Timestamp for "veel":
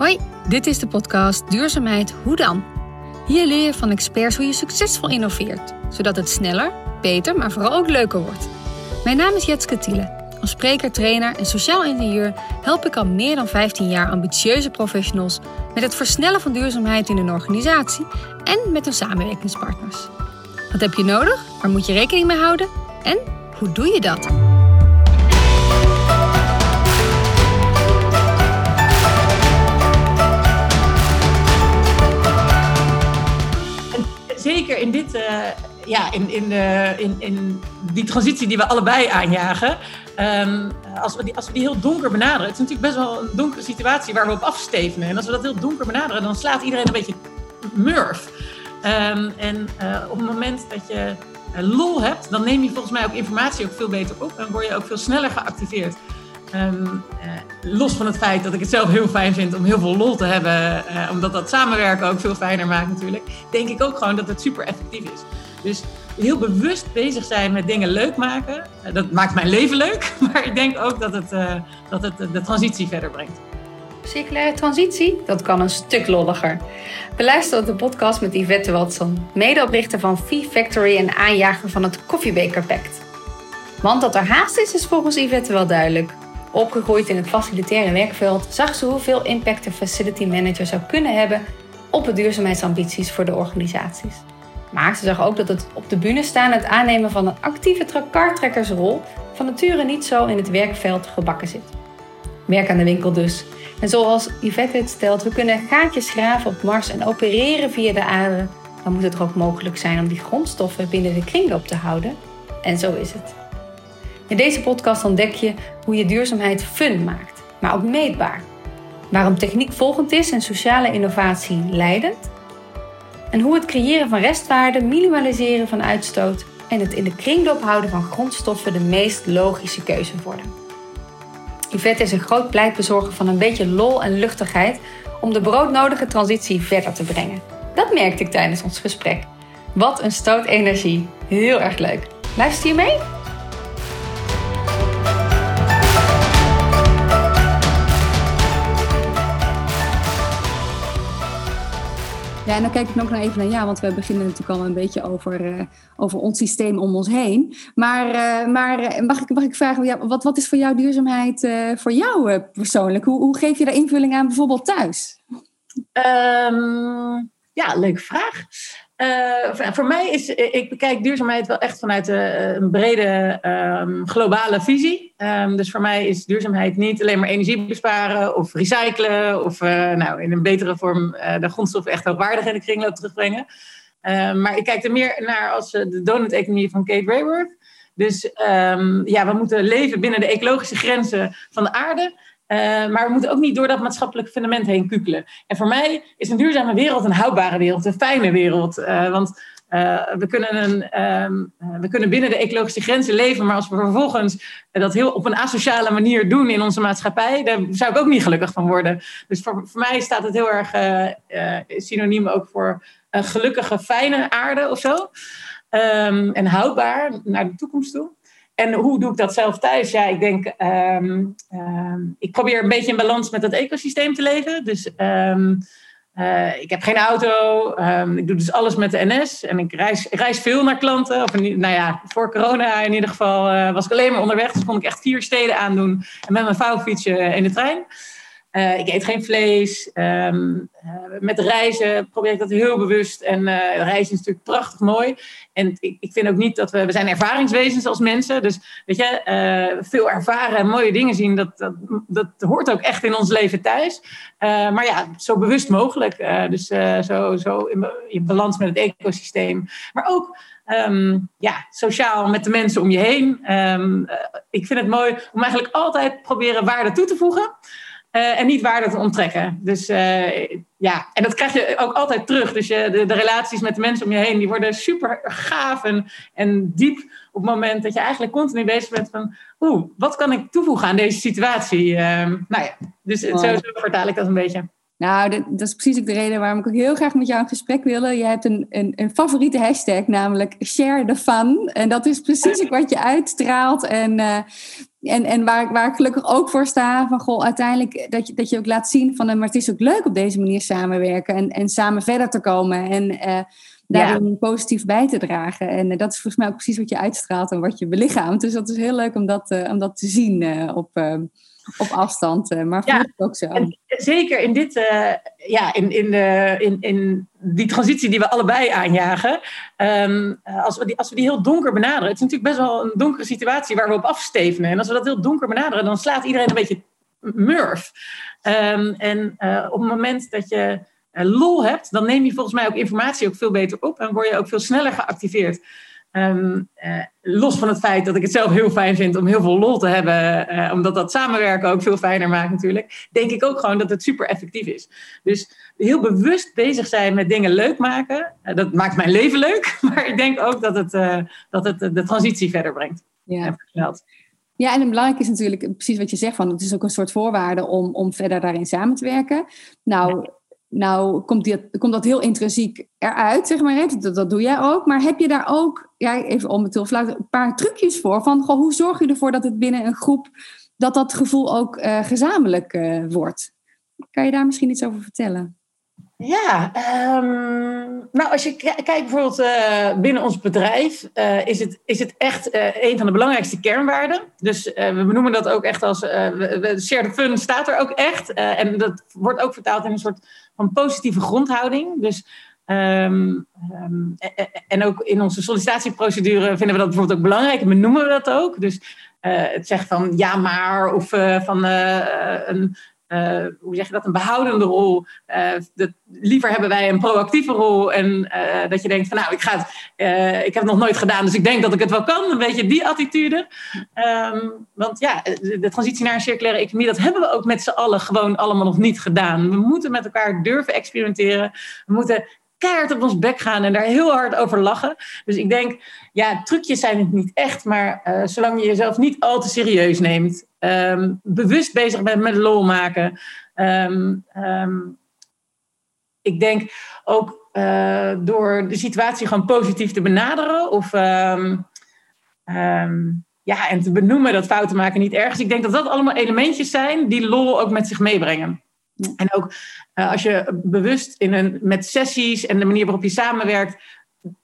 53.76-53.88, 54.86-54.96, 59.78-59.96, 62.20-62.34, 230.40-230.64, 249.80-250.10, 333.36-333.50, 334.48-334.58, 339.42-339.58, 341.82-341.96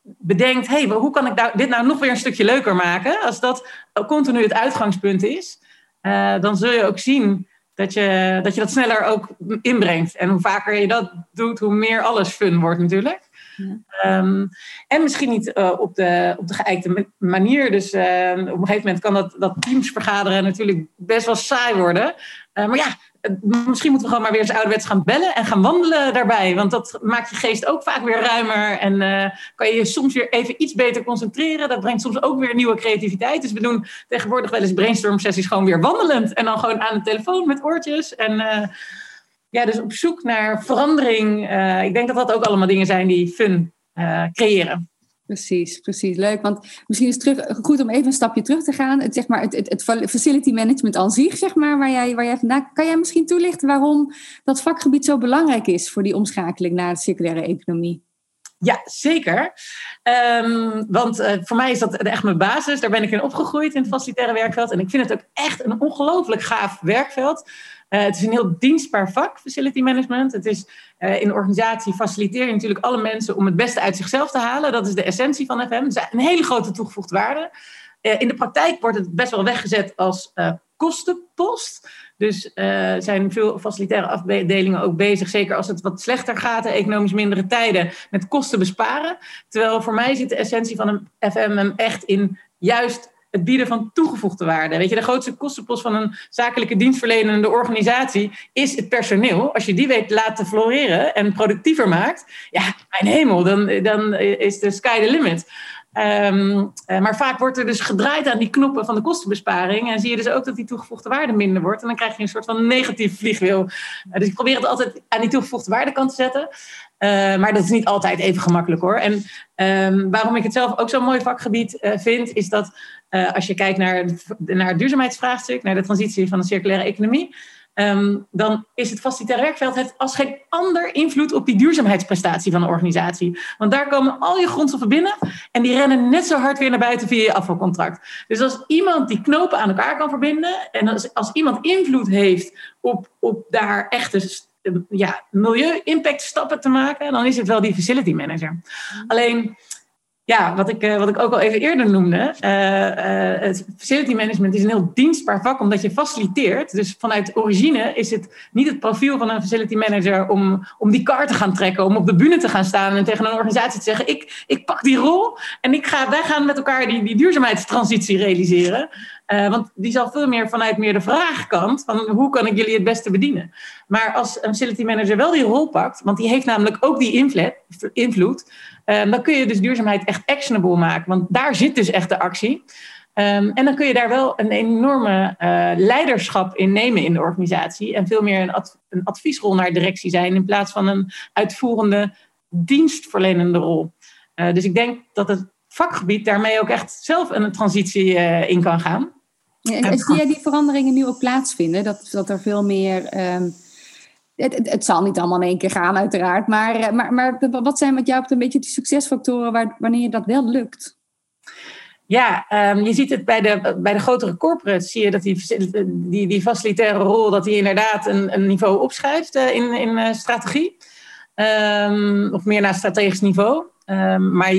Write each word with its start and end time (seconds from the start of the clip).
bedenkt, 0.03 0.69
hey, 0.69 0.85
hoe 0.85 1.11
kan 1.11 1.27
ik 1.27 1.35
nou, 1.35 1.51
dit 1.55 1.69
nou 1.69 1.87
nog 1.87 1.99
weer 1.99 2.11
een 2.11 2.17
stukje 2.17 2.45
leuker 2.45 2.75
maken? 2.75 3.23
Als 3.23 3.41
dat 3.41 3.69
continu 4.07 4.43
het 4.43 4.55
uitgangspunt 4.55 5.23
is, 5.23 5.59
uh, 6.03 6.41
dan 6.41 6.57
zul 6.57 6.73
je 6.73 6.85
ook 6.85 6.99
zien 6.99 7.49
dat 7.75 7.93
je, 7.93 8.41
dat 8.43 8.55
je 8.55 8.61
dat 8.61 8.71
sneller 8.71 9.03
ook 9.03 9.29
inbrengt. 9.63 10.17
En 10.17 10.29
hoe 10.29 10.41
vaker 10.41 10.75
je 10.75 10.89
dat 10.89 11.13
doet, 11.33 11.59
hoe 11.59 11.75
meer 11.75 12.03
alles 12.03 12.29
fun 12.29 12.61
wordt 12.61 12.81
natuurlijk. 12.81 13.21
Ja. 13.57 14.19
Um, 14.19 14.49
en 14.87 15.03
misschien 15.03 15.29
niet 15.29 15.51
uh, 15.55 15.73
op, 15.79 15.95
de, 15.95 16.35
op 16.39 16.49
de 16.49 16.55
geëikte 16.55 17.07
manier. 17.19 17.71
Dus 17.71 17.95
uh, 17.95 18.03
op 18.03 18.39
een 18.39 18.67
gegeven 18.67 18.77
moment 18.77 19.01
kan 19.01 19.15
dat, 19.15 19.37
dat 19.39 19.57
teams 19.59 19.91
vergaderen 19.91 20.45
natuurlijk 20.45 20.87
best 20.97 21.27
wel 21.27 21.35
saai 21.35 21.75
worden. 21.75 22.15
Maar 22.53 22.77
ja, 22.77 22.97
misschien 23.43 23.91
moeten 23.91 24.09
we 24.09 24.15
gewoon 24.15 24.23
maar 24.23 24.33
weer 24.33 24.41
eens 24.41 24.53
ouderwets 24.53 24.87
gaan 24.87 25.03
bellen 25.05 25.35
en 25.35 25.45
gaan 25.45 25.63
wandelen 25.63 26.13
daarbij. 26.15 26.55
Want 26.55 26.71
dat 26.71 26.99
maakt 27.03 27.31
je 27.31 27.37
geest 27.37 27.67
ook 27.67 27.83
vaak 27.83 28.05
weer 28.05 28.21
ruimer. 28.21 28.79
En 28.79 29.01
uh, 29.01 29.31
kan 29.55 29.67
je 29.67 29.75
je 29.75 29.85
soms 29.85 30.15
weer 30.15 30.33
even 30.33 30.63
iets 30.63 30.75
beter 30.75 31.05
concentreren. 31.05 31.69
Dat 31.69 31.81
brengt 31.81 32.01
soms 32.01 32.23
ook 32.23 32.39
weer 32.39 32.55
nieuwe 32.55 32.75
creativiteit. 32.77 33.43
Dus 33.43 33.53
we 33.53 33.61
doen 33.61 33.87
tegenwoordig 34.09 34.51
wel 34.51 34.61
eens 34.61 34.73
brainstorm 34.73 35.19
sessies 35.19 35.47
gewoon 35.47 35.65
weer 35.65 35.81
wandelend. 35.81 36.33
En 36.33 36.45
dan 36.45 36.59
gewoon 36.59 36.81
aan 36.81 36.99
de 36.99 37.11
telefoon 37.11 37.47
met 37.47 37.65
oortjes. 37.65 38.15
En 38.15 38.33
uh, 38.33 38.63
ja, 39.49 39.65
dus 39.65 39.81
op 39.81 39.93
zoek 39.93 40.23
naar 40.23 40.65
verandering. 40.65 41.43
Ik 41.83 41.95
denk 41.95 42.07
dat 42.07 42.17
dat 42.17 42.33
ook 42.33 42.45
allemaal 42.45 42.67
dingen 42.67 42.87
zijn 42.87 43.07
die 43.07 43.29
fun 43.29 43.73
creëren. 44.33 44.91
Precies, 45.27 45.79
precies. 45.81 46.17
Leuk. 46.17 46.43
Want 46.43 46.67
misschien 46.87 47.09
is 47.09 47.15
het 47.15 47.23
terug, 47.23 47.57
goed 47.63 47.81
om 47.81 47.91
even 47.91 48.07
een 48.07 48.13
stapje 48.13 48.43
terug 48.43 48.65
te 48.65 48.73
gaan. 48.73 49.01
Het, 49.01 49.15
zeg 49.15 49.27
maar, 49.27 49.41
het, 49.41 49.55
het, 49.55 49.85
facility 49.85 50.53
management 50.53 50.97
aan 50.97 51.11
zich, 51.11 51.37
zeg 51.37 51.55
maar, 51.55 51.79
waar 51.79 51.91
jij, 51.91 52.15
waar 52.15 52.25
jij 52.25 52.37
vandaan... 52.37 52.71
Kan 52.73 52.87
jij 52.87 52.97
misschien 52.97 53.27
toelichten 53.27 53.69
waarom 53.69 54.13
dat 54.45 54.63
vakgebied 54.63 55.05
zo 55.05 55.19
belangrijk 55.19 55.67
is... 55.67 55.91
voor 55.91 56.03
die 56.03 56.15
omschakeling 56.15 56.75
naar 56.75 56.95
de 56.95 57.01
circulaire 57.01 57.43
economie? 57.43 58.05
Ja, 58.59 58.81
zeker. 58.85 59.53
Um, 60.43 60.87
want 60.89 61.21
uh, 61.21 61.33
voor 61.41 61.57
mij 61.57 61.71
is 61.71 61.79
dat 61.79 61.97
echt 61.97 62.23
mijn 62.23 62.39
basis. 62.39 62.81
Daar 62.81 62.91
ben 62.91 63.03
ik 63.03 63.11
in 63.11 63.23
opgegroeid 63.23 63.75
in 63.75 63.81
het 63.81 63.91
facilitaire 63.91 64.33
werkveld. 64.33 64.73
En 64.73 64.81
ik 64.81 64.91
vind 64.91 65.09
het 65.09 65.13
ook 65.13 65.29
echt 65.33 65.65
een 65.65 65.81
ongelooflijk 65.81 66.43
gaaf 66.43 66.81
werkveld. 66.81 67.51
Uh, 67.89 68.03
het 68.03 68.17
is 68.17 68.23
een 68.23 68.31
heel 68.31 68.59
dienstbaar 68.59 69.13
vak, 69.13 69.39
facility 69.39 69.81
management. 69.81 70.33
Het 70.33 70.47
is 70.47 70.69
uh, 70.99 71.21
in 71.21 71.33
organisatie 71.33 71.93
faciliteer 71.93 72.47
je 72.47 72.53
natuurlijk 72.53 72.85
alle 72.85 73.03
mensen 73.03 73.37
om 73.37 73.47
het 73.47 73.57
beste 73.57 73.81
uit 73.81 73.97
zichzelf 73.97 74.31
te 74.31 74.39
halen. 74.39 74.73
Dat 74.73 74.87
is 74.87 74.95
de 74.95 75.03
essentie 75.03 75.47
van 75.47 75.67
FM. 75.67 75.85
Is 75.87 75.97
een 76.11 76.19
hele 76.19 76.43
grote 76.43 76.71
toegevoegde 76.71 77.15
waarde. 77.15 77.51
Uh, 78.03 78.21
in 78.21 78.29
de 78.29 78.35
praktijk 78.35 78.81
wordt 78.81 78.99
het 78.99 79.15
best 79.15 79.31
wel 79.31 79.45
weggezet 79.45 79.93
als 79.97 80.33
kostenpost. 80.77 81.89
Dus 82.17 82.51
zijn 82.99 83.33
veel 83.33 83.59
facilitaire 83.59 84.07
afdelingen 84.07 84.81
ook 84.81 84.97
bezig, 84.97 85.29
zeker 85.29 85.57
als 85.57 85.67
het 85.67 85.81
wat 85.81 86.01
slechter 86.01 86.37
gaat, 86.37 86.63
de 86.63 86.69
economisch 86.69 87.13
mindere 87.13 87.47
tijden, 87.47 87.91
met 88.11 88.29
kosten 88.29 88.59
besparen. 88.59 89.19
Terwijl 89.49 89.83
voor 89.83 89.95
mij 89.95 90.15
zit 90.15 90.29
de 90.29 90.37
essentie 90.37 90.77
van 90.77 90.89
een 90.89 91.09
FM 91.33 91.73
echt 91.77 92.05
in 92.05 92.39
juist 92.59 93.15
het 93.37 93.45
bieden 93.45 93.67
van 93.67 93.91
toegevoegde 93.93 94.45
waarde. 94.45 94.77
Weet 94.77 94.89
je, 94.89 94.95
de 94.95 95.03
grootste 95.03 95.35
kostenpost 95.35 95.83
van 95.83 95.95
een 95.95 96.15
zakelijke 96.31 96.77
dienstverlenende 96.77 97.51
organisatie 97.51 98.31
is 98.53 98.77
het 98.77 98.89
personeel. 98.89 99.55
Als 99.55 99.67
je 99.67 99.75
die 99.75 99.89
weet 99.89 100.11
laten 100.11 100.47
floreren 100.47 101.15
en 101.15 101.33
productiever 101.33 101.89
maakt, 101.89 102.25
ja, 102.51 102.63
mijn 102.91 103.15
hemel, 103.15 103.43
dan, 103.43 103.83
dan 103.83 104.15
is 104.15 104.59
de 104.59 104.71
sky 104.71 105.01
the 105.01 105.11
limit. 105.11 105.51
Um, 105.99 106.73
maar 106.87 107.17
vaak 107.17 107.39
wordt 107.39 107.59
er 107.59 107.67
dus 107.67 107.81
gedraaid 107.81 108.29
aan 108.29 108.39
die 108.39 108.51
knoppen 108.51 108.85
van 108.85 108.95
de 108.95 109.01
kostenbesparing. 109.01 109.93
En 109.93 110.01
zie 110.01 110.11
je 110.11 110.17
dus 110.17 110.29
ook 110.29 110.45
dat 110.45 110.57
die 110.57 110.65
toegevoegde 110.65 111.09
waarde 111.09 111.33
minder 111.33 111.63
wordt. 111.63 111.83
En 111.83 111.87
dan 111.89 111.97
krijg 111.97 112.17
je 112.17 112.23
een 112.23 112.29
soort 112.29 112.45
van 112.45 112.67
negatief 112.67 113.19
vliegwiel. 113.19 113.61
Uh, 113.61 114.19
dus 114.19 114.29
ik 114.29 114.35
probeer 114.35 114.57
het 114.57 114.67
altijd 114.67 115.03
aan 115.09 115.21
die 115.21 115.31
toegevoegde 115.31 115.71
waarde 115.71 115.93
kant 115.93 116.09
te 116.09 116.15
zetten. 116.15 116.49
Uh, 116.99 117.37
maar 117.37 117.53
dat 117.53 117.63
is 117.63 117.71
niet 117.71 117.85
altijd 117.85 118.19
even 118.19 118.43
gemakkelijk 118.43 118.83
hoor. 118.83 118.97
En 118.97 119.13
um, 119.93 120.11
waarom 120.11 120.37
ik 120.37 120.43
het 120.43 120.53
zelf 120.53 120.79
ook 120.79 120.91
zo'n 120.91 121.05
mooi 121.05 121.21
vakgebied 121.21 121.79
vind, 121.97 122.33
is 122.33 122.49
dat 122.49 122.71
als 123.33 123.47
je 123.47 123.55
kijkt 123.55 123.79
naar, 123.79 124.05
naar 124.39 124.69
het 124.69 124.79
duurzaamheidsvraagstuk, 124.79 125.63
naar 125.63 125.75
de 125.75 125.83
transitie 125.83 126.29
van 126.29 126.41
de 126.41 126.47
circulaire 126.47 126.85
economie, 126.85 127.35
ehm, 127.75 128.17
dan 128.31 128.67
is 128.75 128.91
het 128.91 129.01
facilitair 129.01 129.41
werkveld 129.41 129.75
heeft 129.75 129.95
als 129.97 130.15
geen 130.15 130.37
ander 130.49 130.95
invloed 130.95 131.33
op 131.33 131.47
die 131.47 131.57
duurzaamheidsprestatie 131.57 132.53
van 132.53 132.63
een 132.63 132.69
organisatie. 132.69 133.39
Want 133.59 133.71
daar 133.71 133.89
komen 133.89 134.19
al 134.19 134.39
je 134.39 134.47
grondstoffen 134.47 134.89
binnen 134.89 135.15
en 135.53 135.63
die 135.63 135.77
rennen 135.77 136.09
net 136.09 136.25
zo 136.25 136.39
hard 136.39 136.59
weer 136.59 136.71
naar 136.71 136.79
buiten 136.79 137.09
via 137.09 137.23
je 137.23 137.35
afvalcontract. 137.35 138.25
Dus 138.29 138.41
als 138.41 138.65
iemand 138.67 139.09
die 139.09 139.21
knopen 139.21 139.59
aan 139.59 139.69
elkaar 139.69 139.97
kan 139.97 140.09
verbinden 140.09 140.69
en 140.73 140.89
als, 140.89 141.15
als 141.15 141.31
iemand 141.33 141.67
invloed 141.67 142.09
heeft 142.09 142.75
op, 142.81 143.09
op 143.21 143.47
daar 143.51 143.89
echte 143.89 144.45
ja, 144.91 145.25
milieu-impact 145.31 146.23
stappen 146.23 146.61
te 146.61 146.69
maken, 146.69 147.13
dan 147.13 147.27
is 147.27 147.37
het 147.37 147.47
wel 147.47 147.61
die 147.61 147.75
facility 147.75 148.13
manager. 148.13 148.61
Alleen 149.07 149.57
ja, 150.27 150.55
wat 150.55 150.69
ik, 150.69 150.83
eh, 150.83 150.97
wat 150.97 151.09
ik 151.09 151.19
ook 151.19 151.33
al 151.33 151.41
even 151.41 151.61
eerder 151.61 151.91
noemde. 151.91 152.35
Uh, 152.41 153.55
facility 153.77 154.15
management 154.15 154.55
is 154.55 154.63
een 154.63 154.69
heel 154.69 154.91
dienstbaar 154.95 155.43
vak 155.43 155.61
omdat 155.61 155.83
je 155.83 155.91
faciliteert. 155.91 156.73
Dus 156.73 156.95
vanuit 156.99 157.37
origine 157.37 157.93
is 157.95 158.11
het 158.11 158.49
niet 158.53 158.67
het 158.69 158.81
profiel 158.81 159.19
van 159.19 159.31
een 159.31 159.41
facility 159.41 159.75
manager 159.75 160.29
om, 160.29 160.67
om 160.79 160.91
die 160.91 161.03
kar 161.03 161.27
te 161.27 161.35
gaan 161.35 161.55
trekken, 161.55 161.85
om 161.85 161.97
op 161.97 162.07
de 162.07 162.15
bühne 162.15 162.37
te 162.37 162.49
gaan 162.49 162.65
staan 162.65 162.97
en 162.97 163.05
tegen 163.05 163.27
een 163.27 163.33
organisatie 163.33 163.79
te 163.79 163.85
zeggen: 163.85 164.09
ik, 164.09 164.45
ik 164.47 164.65
pak 164.65 164.83
die 164.83 164.97
rol 164.97 165.39
en 165.61 165.75
ik 165.75 165.87
ga, 165.87 166.11
wij 166.11 166.23
gaan 166.23 166.47
met 166.47 166.57
elkaar 166.57 166.87
die, 166.87 167.03
die 167.03 167.17
duurzaamheidstransitie 167.17 168.19
realiseren. 168.19 168.89
want 169.27 169.71
die 169.75 169.93
zal 169.93 170.11
veel 170.11 170.27
meer 170.27 170.49
vanuit 170.49 170.77
meer 170.77 170.93
de 170.93 171.01
vraagkant 171.01 171.83
van 171.87 171.99
hoe 171.99 172.31
kan 172.31 172.47
ik 172.47 172.57
jullie 172.57 172.75
het 172.75 172.85
beste 172.85 173.11
bedienen. 173.11 173.53
Maar 173.87 174.13
als 174.15 174.37
een 174.37 174.55
facility 174.55 174.83
manager 174.83 175.17
wel 175.17 175.33
die 175.33 175.43
rol 175.43 175.69
pakt, 175.69 176.01
want 176.05 176.17
die 176.17 176.29
heeft 176.29 176.47
namelijk 176.47 176.77
ook 176.81 176.99
die 176.99 177.13
invloed 177.93 178.45
Um, 178.87 179.11
dan 179.11 179.23
kun 179.23 179.35
je 179.35 179.47
dus 179.47 179.61
duurzaamheid 179.61 180.05
echt 180.05 180.23
actionable 180.27 180.77
maken, 180.77 181.09
want 181.09 181.27
daar 181.29 181.55
zit 181.55 181.75
dus 181.75 181.91
echt 181.91 182.09
de 182.09 182.19
actie. 182.19 182.65
Um, 183.15 183.51
en 183.51 183.65
dan 183.65 183.75
kun 183.75 183.87
je 183.87 183.95
daar 183.95 184.09
wel 184.09 184.41
een 184.41 184.51
enorme 184.51 185.37
uh, 185.39 185.73
leiderschap 185.77 186.57
in 186.57 186.73
nemen 186.73 187.05
in 187.05 187.13
de 187.13 187.21
organisatie 187.21 187.95
en 187.95 188.07
veel 188.07 188.23
meer 188.23 188.41
een, 188.41 188.53
ad, 188.53 188.79
een, 188.89 189.01
adviesrol 189.05 189.55
naar 189.55 189.73
directie 189.73 190.11
zijn 190.11 190.35
in 190.35 190.45
plaats 190.45 190.73
van 190.73 190.87
een 190.87 191.13
uitvoerende 191.33 192.15
dienstverlenende 192.49 193.59
rol. 193.59 193.93
Uh, 194.35 194.53
dus 194.53 194.65
ik 194.65 194.75
denk 194.75 195.01
dat 195.13 195.29
het 195.29 195.47
vakgebied 195.69 196.25
daarmee 196.25 196.61
ook 196.61 196.69
echt 196.69 196.99
zelf 197.01 197.31
een 197.31 197.53
transitie 197.53 198.15
uh, 198.15 198.51
in 198.51 198.63
kan 198.63 198.81
gaan. 198.81 199.13
Ja, 199.61 199.81
en 199.81 199.99
zie 199.99 200.17
jij 200.17 200.27
die 200.27 200.41
veranderingen 200.43 200.95
nu 200.95 201.07
ook 201.07 201.19
plaatsvinden? 201.19 201.85
Dat, 201.85 202.09
dat 202.11 202.31
er 202.31 202.41
veel 202.41 202.65
meer 202.65 203.19
um 203.35 203.55
het, 204.37 204.85
zal 204.85 205.03
niet 205.03 205.19
allemaal 205.19 205.41
in 205.41 205.49
één 205.49 205.59
keer 205.59 205.71
gaan, 205.71 205.97
uiteraard. 205.97 206.47
Maar, 206.47 206.75
eh, 206.75 206.93
maar, 206.93 207.13
maar 207.13 207.39
wat 207.51 207.79
zijn 207.79 207.95
met 207.95 208.07
jou 208.07 208.25
een 208.29 208.39
beetje 208.39 208.59
de 208.59 208.67
succesfactoren 208.67 209.75
wanneer 209.79 210.11
dat 210.11 210.27
wel 210.27 210.49
lukt? 210.49 210.99
Ja, 212.07 212.47
um, 212.71 212.85
je 212.85 212.93
ziet 212.93 213.11
het 213.11 213.25
bij 213.25 213.41
de, 213.41 213.77
bij 213.79 213.93
de 213.93 213.99
grotere 213.99 214.37
corporates, 214.37 214.91
zie 214.91 215.03
je 215.03 215.11
dat 215.11 215.23
die, 215.23 215.45
die, 215.87 216.27
die 216.27 216.43
facilitaire 216.43 216.99
rol, 216.99 217.31
dat 217.31 217.45
die 217.45 217.57
inderdaad 217.57 218.07
een, 218.07 218.35
een 218.35 218.47
niveau 218.47 218.81
opschuift 218.81 219.37
uh, 219.37 219.55
in, 219.55 219.73
in 219.73 219.89
uh, 219.89 220.13
strategie. 220.13 220.77
Um, 221.35 222.35
of 222.35 222.45
meer 222.45 222.61
naar 222.61 222.75
strategisch 222.75 223.21
niveau. 223.21 223.65
Um, 223.87 224.37
maar 224.37 224.53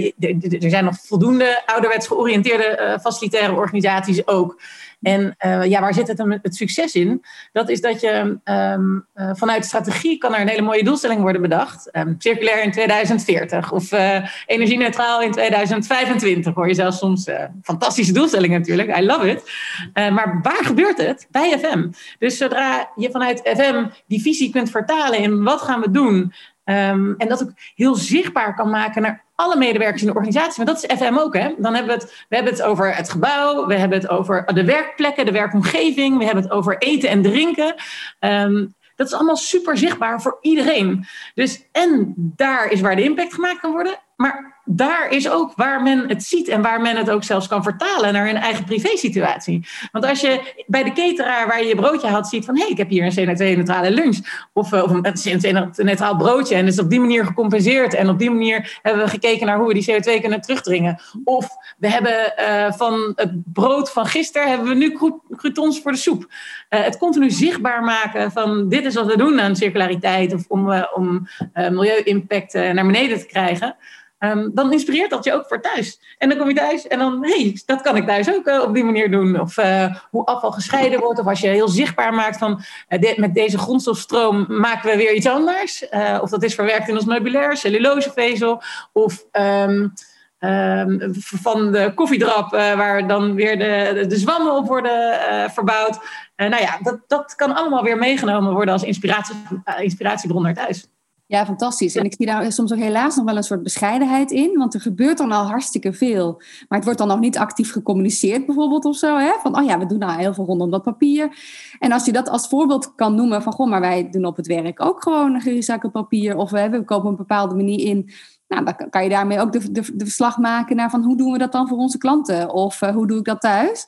er 0.60 0.69
zijn 0.69 0.84
nog 0.84 0.98
voldoende 1.00 1.62
ouderwets 1.65 2.07
georiënteerde 2.07 3.00
facilitaire 3.01 3.53
organisaties 3.53 4.27
ook. 4.27 4.62
En 5.01 5.36
uh, 5.46 5.66
ja, 5.66 5.82
waar 5.82 5.94
zit 5.94 6.08
het, 6.08 6.24
het 6.42 6.56
succes 6.56 6.94
in? 6.94 7.25
Dat 7.51 7.70
is 7.70 7.82
dat 7.82 8.01
je 8.01 8.39
um, 8.44 9.08
uh, 9.16 9.30
vanuit 9.34 9.66
strategie 9.66 10.18
kan 10.18 10.34
er 10.34 10.42
een 10.42 10.48
hele 10.48 10.62
mooie 10.62 10.84
doelstelling 10.84 11.22
worden 11.22 11.42
bedacht. 11.42 11.89
Um, 11.96 12.16
circulair 12.18 12.63
in 12.63 12.72
2040 12.72 13.72
of 13.72 13.92
uh, 13.92 14.30
energie-neutraal 14.46 15.22
in 15.22 15.32
2025. 15.32 16.54
Hoor 16.54 16.68
je 16.68 16.74
zelfs 16.74 16.98
soms 16.98 17.30
fantastische 17.63 18.13
doelstellingen 18.13 18.60
natuurlijk. 18.60 18.98
I 18.98 19.06
love 19.06 19.30
it. 19.30 19.51
maar 19.94 20.39
waar 20.42 20.66
gebeurt 20.66 20.98
het? 20.98 21.27
Bij 21.32 21.60
FM. 21.60 21.88
Dus 22.20 22.38
zodra 22.38 22.92
je 22.96 23.12
vanuit 23.12 23.42
FM 23.44 23.86
die 24.08 24.22
visie 24.22 24.51
kunt 24.51 24.70
vertalen 24.70 25.20
in 25.20 25.44
wat 25.44 25.62
gaan 25.62 25.82
we 25.82 25.92
doen, 25.92 26.34
Um, 26.69 27.15
en 27.17 27.27
dat 27.27 27.43
ook 27.43 27.51
heel 27.75 27.95
zichtbaar 27.95 28.55
kan 28.55 28.69
maken 28.69 29.01
naar 29.01 29.24
alle 29.36 29.57
medewerkers 29.57 30.01
in 30.01 30.07
de 30.07 30.13
organisatie. 30.13 30.63
Want 30.65 30.81
dat 30.81 30.91
is 30.91 30.97
FM 30.97 31.17
ook. 31.17 31.36
Hè? 31.36 31.53
Dan 31.57 31.74
hebben 31.74 31.95
we, 31.95 32.03
het, 32.03 32.25
we 32.29 32.36
hebben 32.36 32.53
het 32.53 32.62
over 32.62 32.95
het 32.95 33.09
gebouw, 33.09 33.67
we 33.67 33.75
hebben 33.75 33.97
het 33.97 34.09
over 34.09 34.45
de 34.53 34.65
werkplekken, 34.65 35.25
de 35.25 35.31
werkomgeving, 35.31 36.17
we 36.17 36.25
hebben 36.25 36.43
het 36.43 36.51
over 36.51 36.77
eten 36.77 37.09
en 37.09 37.21
drinken. 37.21 37.75
Um, 38.19 38.75
dat 38.95 39.07
is 39.07 39.13
allemaal 39.13 39.36
super 39.36 39.77
zichtbaar 39.77 40.21
voor 40.21 40.38
iedereen. 40.41 41.05
Dus 41.33 41.67
en 41.71 42.13
daar 42.15 42.71
is 42.71 42.81
waar 42.81 42.95
de 42.95 43.03
impact 43.03 43.33
gemaakt 43.33 43.59
kan 43.59 43.71
worden. 43.71 44.00
Maar 44.15 44.56
daar 44.69 45.09
is 45.09 45.29
ook 45.29 45.51
waar 45.55 45.81
men 45.81 46.07
het 46.07 46.24
ziet 46.24 46.47
en 46.47 46.62
waar 46.62 46.81
men 46.81 46.95
het 46.95 47.09
ook 47.09 47.24
zelfs 47.24 47.47
kan 47.47 47.63
vertalen 47.63 48.13
naar 48.13 48.25
hun 48.25 48.36
eigen 48.36 48.63
privésituatie. 48.63 49.67
Want 49.91 50.05
als 50.05 50.21
je 50.21 50.63
bij 50.67 50.83
de 50.83 50.91
cateraar 50.91 51.47
waar 51.47 51.62
je 51.62 51.67
je 51.67 51.75
broodje 51.75 52.07
had 52.07 52.27
ziet 52.27 52.45
van 52.45 52.55
hé, 52.55 52.62
hey, 52.62 52.71
ik 52.71 52.77
heb 52.77 52.89
hier 52.89 53.03
een 53.05 53.27
CO2-neutrale 53.27 53.91
lunch 53.91 54.47
of, 54.53 54.74
eh, 54.74 54.83
of 54.83 54.91
een 54.91 55.03
CO2-neutraal 55.03 56.15
broodje 56.15 56.55
en 56.55 56.67
is 56.67 56.79
op 56.79 56.89
die 56.89 57.00
manier 57.00 57.25
gecompenseerd 57.25 57.93
en 57.93 58.09
op 58.09 58.19
die 58.19 58.31
manier 58.31 58.79
hebben 58.81 59.03
we 59.03 59.09
gekeken 59.09 59.45
naar 59.45 59.57
hoe 59.57 59.67
we 59.67 59.74
die 59.74 59.91
CO2 59.91 60.19
kunnen 60.21 60.41
terugdringen. 60.41 61.01
Of 61.24 61.47
we 61.77 61.89
hebben 61.89 62.33
uh, 62.39 62.71
van 62.71 63.12
het 63.15 63.31
brood 63.53 63.91
van 63.91 64.05
gisteren 64.05 64.50
hebben 64.50 64.67
we 64.67 64.75
nu 64.75 64.97
croutons 65.36 65.81
voor 65.81 65.91
de 65.91 65.97
soep. 65.97 66.25
Uh, 66.69 66.83
het 66.83 66.97
continu 66.97 67.29
zichtbaar 67.29 67.83
maken 67.83 68.31
van 68.31 68.69
dit 68.69 68.86
is 68.86 68.95
wat 68.95 69.05
we 69.05 69.17
doen 69.17 69.39
aan 69.39 69.55
circulariteit 69.55 70.33
of 70.33 70.45
om, 70.47 70.86
om 70.93 71.27
milieu-impact 71.53 72.53
naar 72.53 72.86
beneden 72.86 73.19
te 73.19 73.25
krijgen. 73.25 73.75
Um, 74.19 74.51
dan 74.53 74.71
inspireert 74.71 75.09
dat 75.09 75.24
je 75.24 75.33
ook 75.33 75.45
voor 75.47 75.62
thuis. 75.62 76.15
En 76.17 76.29
dan 76.29 76.38
kom 76.38 76.47
je 76.47 76.55
thuis 76.55 76.88
en 76.88 77.00
dan, 77.00 77.24
hé, 77.24 77.41
hey, 77.41 77.62
dat 77.65 77.81
kan 77.81 77.95
ik 77.95 78.05
thuis 78.05 78.33
ook 78.33 78.47
uh, 78.47 78.62
op 78.62 78.74
die 78.74 78.83
manier 78.83 79.12
doen. 79.12 79.39
Of 79.39 79.57
uh, 79.57 79.95
hoe 80.09 80.25
afval 80.25 80.51
gescheiden 80.51 81.00
wordt. 81.00 81.19
Of 81.19 81.27
als 81.27 81.39
je 81.39 81.47
heel 81.47 81.67
zichtbaar 81.67 82.13
maakt 82.13 82.38
van, 82.38 82.62
de, 82.88 83.13
met 83.17 83.33
deze 83.33 83.57
grondstofstroom 83.57 84.45
maken 84.47 84.89
we 84.89 84.97
weer 84.97 85.13
iets 85.13 85.27
anders. 85.27 85.86
of 86.21 86.29
dat 86.29 86.43
is 86.43 86.55
verwerkt 86.55 86.88
in 86.88 86.95
ons 86.95 87.05
meubilair, 87.05 87.57
cellulosevezel. 87.57 88.62
Of 88.91 89.25
um, 89.31 89.93
um, 90.39 91.13
van 91.15 91.71
de 91.71 91.91
koffiedrap, 91.95 92.51
waar 92.51 93.07
dan 93.07 93.36
weer 93.36 93.57
de, 93.57 93.91
de, 93.93 94.07
de 94.07 94.17
zwammen 94.17 94.55
op 94.55 94.67
worden 94.67 95.19
verbouwd. 95.51 96.00
nou 96.36 96.62
ja, 96.62 96.77
dat, 96.81 97.00
dat 97.07 97.36
kan 97.36 97.55
allemaal 97.55 97.83
weer 97.83 97.97
meegenomen 97.97 98.53
worden 98.53 98.74
als 98.74 98.83
inspiratie, 98.83 99.36
inspiratiebron 99.77 100.41
naar 100.41 100.53
thuis. 100.53 100.88
Ja, 101.27 101.46
fantastisch. 101.46 101.96
En 101.96 102.05
ik 102.05 102.13
zie 102.17 102.25
daar 102.25 102.51
soms 102.51 102.74
ook 102.74 102.79
helaas 102.79 103.15
nog 103.15 103.25
wel 103.25 103.38
een 103.38 103.43
soort 103.43 103.63
bescheidenheid 103.63 104.31
in, 104.31 104.57
want 104.57 104.74
er 104.74 104.81
gebeurt 104.81 105.17
dan 105.17 105.31
al 105.31 105.46
hartstikke 105.46 105.93
veel. 105.93 106.41
Maar 106.67 106.77
het 106.77 106.84
wordt 106.84 107.00
dan 107.00 107.07
nog 107.07 107.19
niet 107.19 107.38
actief 107.38 107.72
gecommuniceerd, 107.72 108.46
bijvoorbeeld 108.46 108.86
of 108.86 108.98
zo. 108.98 109.17
Hè? 109.17 109.31
Van, 109.41 109.57
oh 109.57 109.65
ja, 109.65 109.79
we 109.79 109.86
doen 109.86 110.00
nou 110.00 110.19
heel 110.19 110.34
veel 110.34 110.46
rondom 110.46 110.72
dat 110.72 110.84
papier. 110.84 111.38
En 111.79 111.91
als 111.91 112.05
je 112.05 112.12
dat 112.12 112.29
als 112.29 112.48
voorbeeld 112.48 112.96
kan 112.96 113.15
noemen 113.15 113.41
van, 113.41 113.53
goh, 113.53 113.69
maar 113.69 113.79
wij 113.79 114.10
doen 114.10 114.25
op 114.25 114.36
het 114.36 114.48
werk 114.48 114.81
ook 114.81 115.03
gewoon 115.03 115.41
gerecycled 115.41 115.91
papier, 115.91 116.36
of 116.36 116.50
we, 116.50 116.69
we 116.69 116.84
kopen 116.84 117.10
een 117.10 117.15
bepaalde 117.15 117.55
manier 117.55 117.86
in. 117.86 118.10
Nou, 118.48 118.65
dan 118.65 118.89
kan 118.89 119.03
je 119.03 119.10
daarmee 119.10 119.39
ook 119.39 119.51
de, 119.51 119.72
de, 119.72 119.96
de 119.96 120.05
verslag 120.05 120.38
maken 120.38 120.75
naar 120.75 120.89
van 120.89 121.03
hoe 121.03 121.17
doen 121.17 121.31
we 121.31 121.38
dat 121.38 121.51
dan 121.51 121.67
voor 121.67 121.77
onze 121.77 121.98
klanten? 121.98 122.53
Of 122.53 122.81
uh, 122.81 122.89
hoe 122.89 123.07
doe 123.07 123.17
ik 123.17 123.25
dat 123.25 123.41
thuis? 123.41 123.86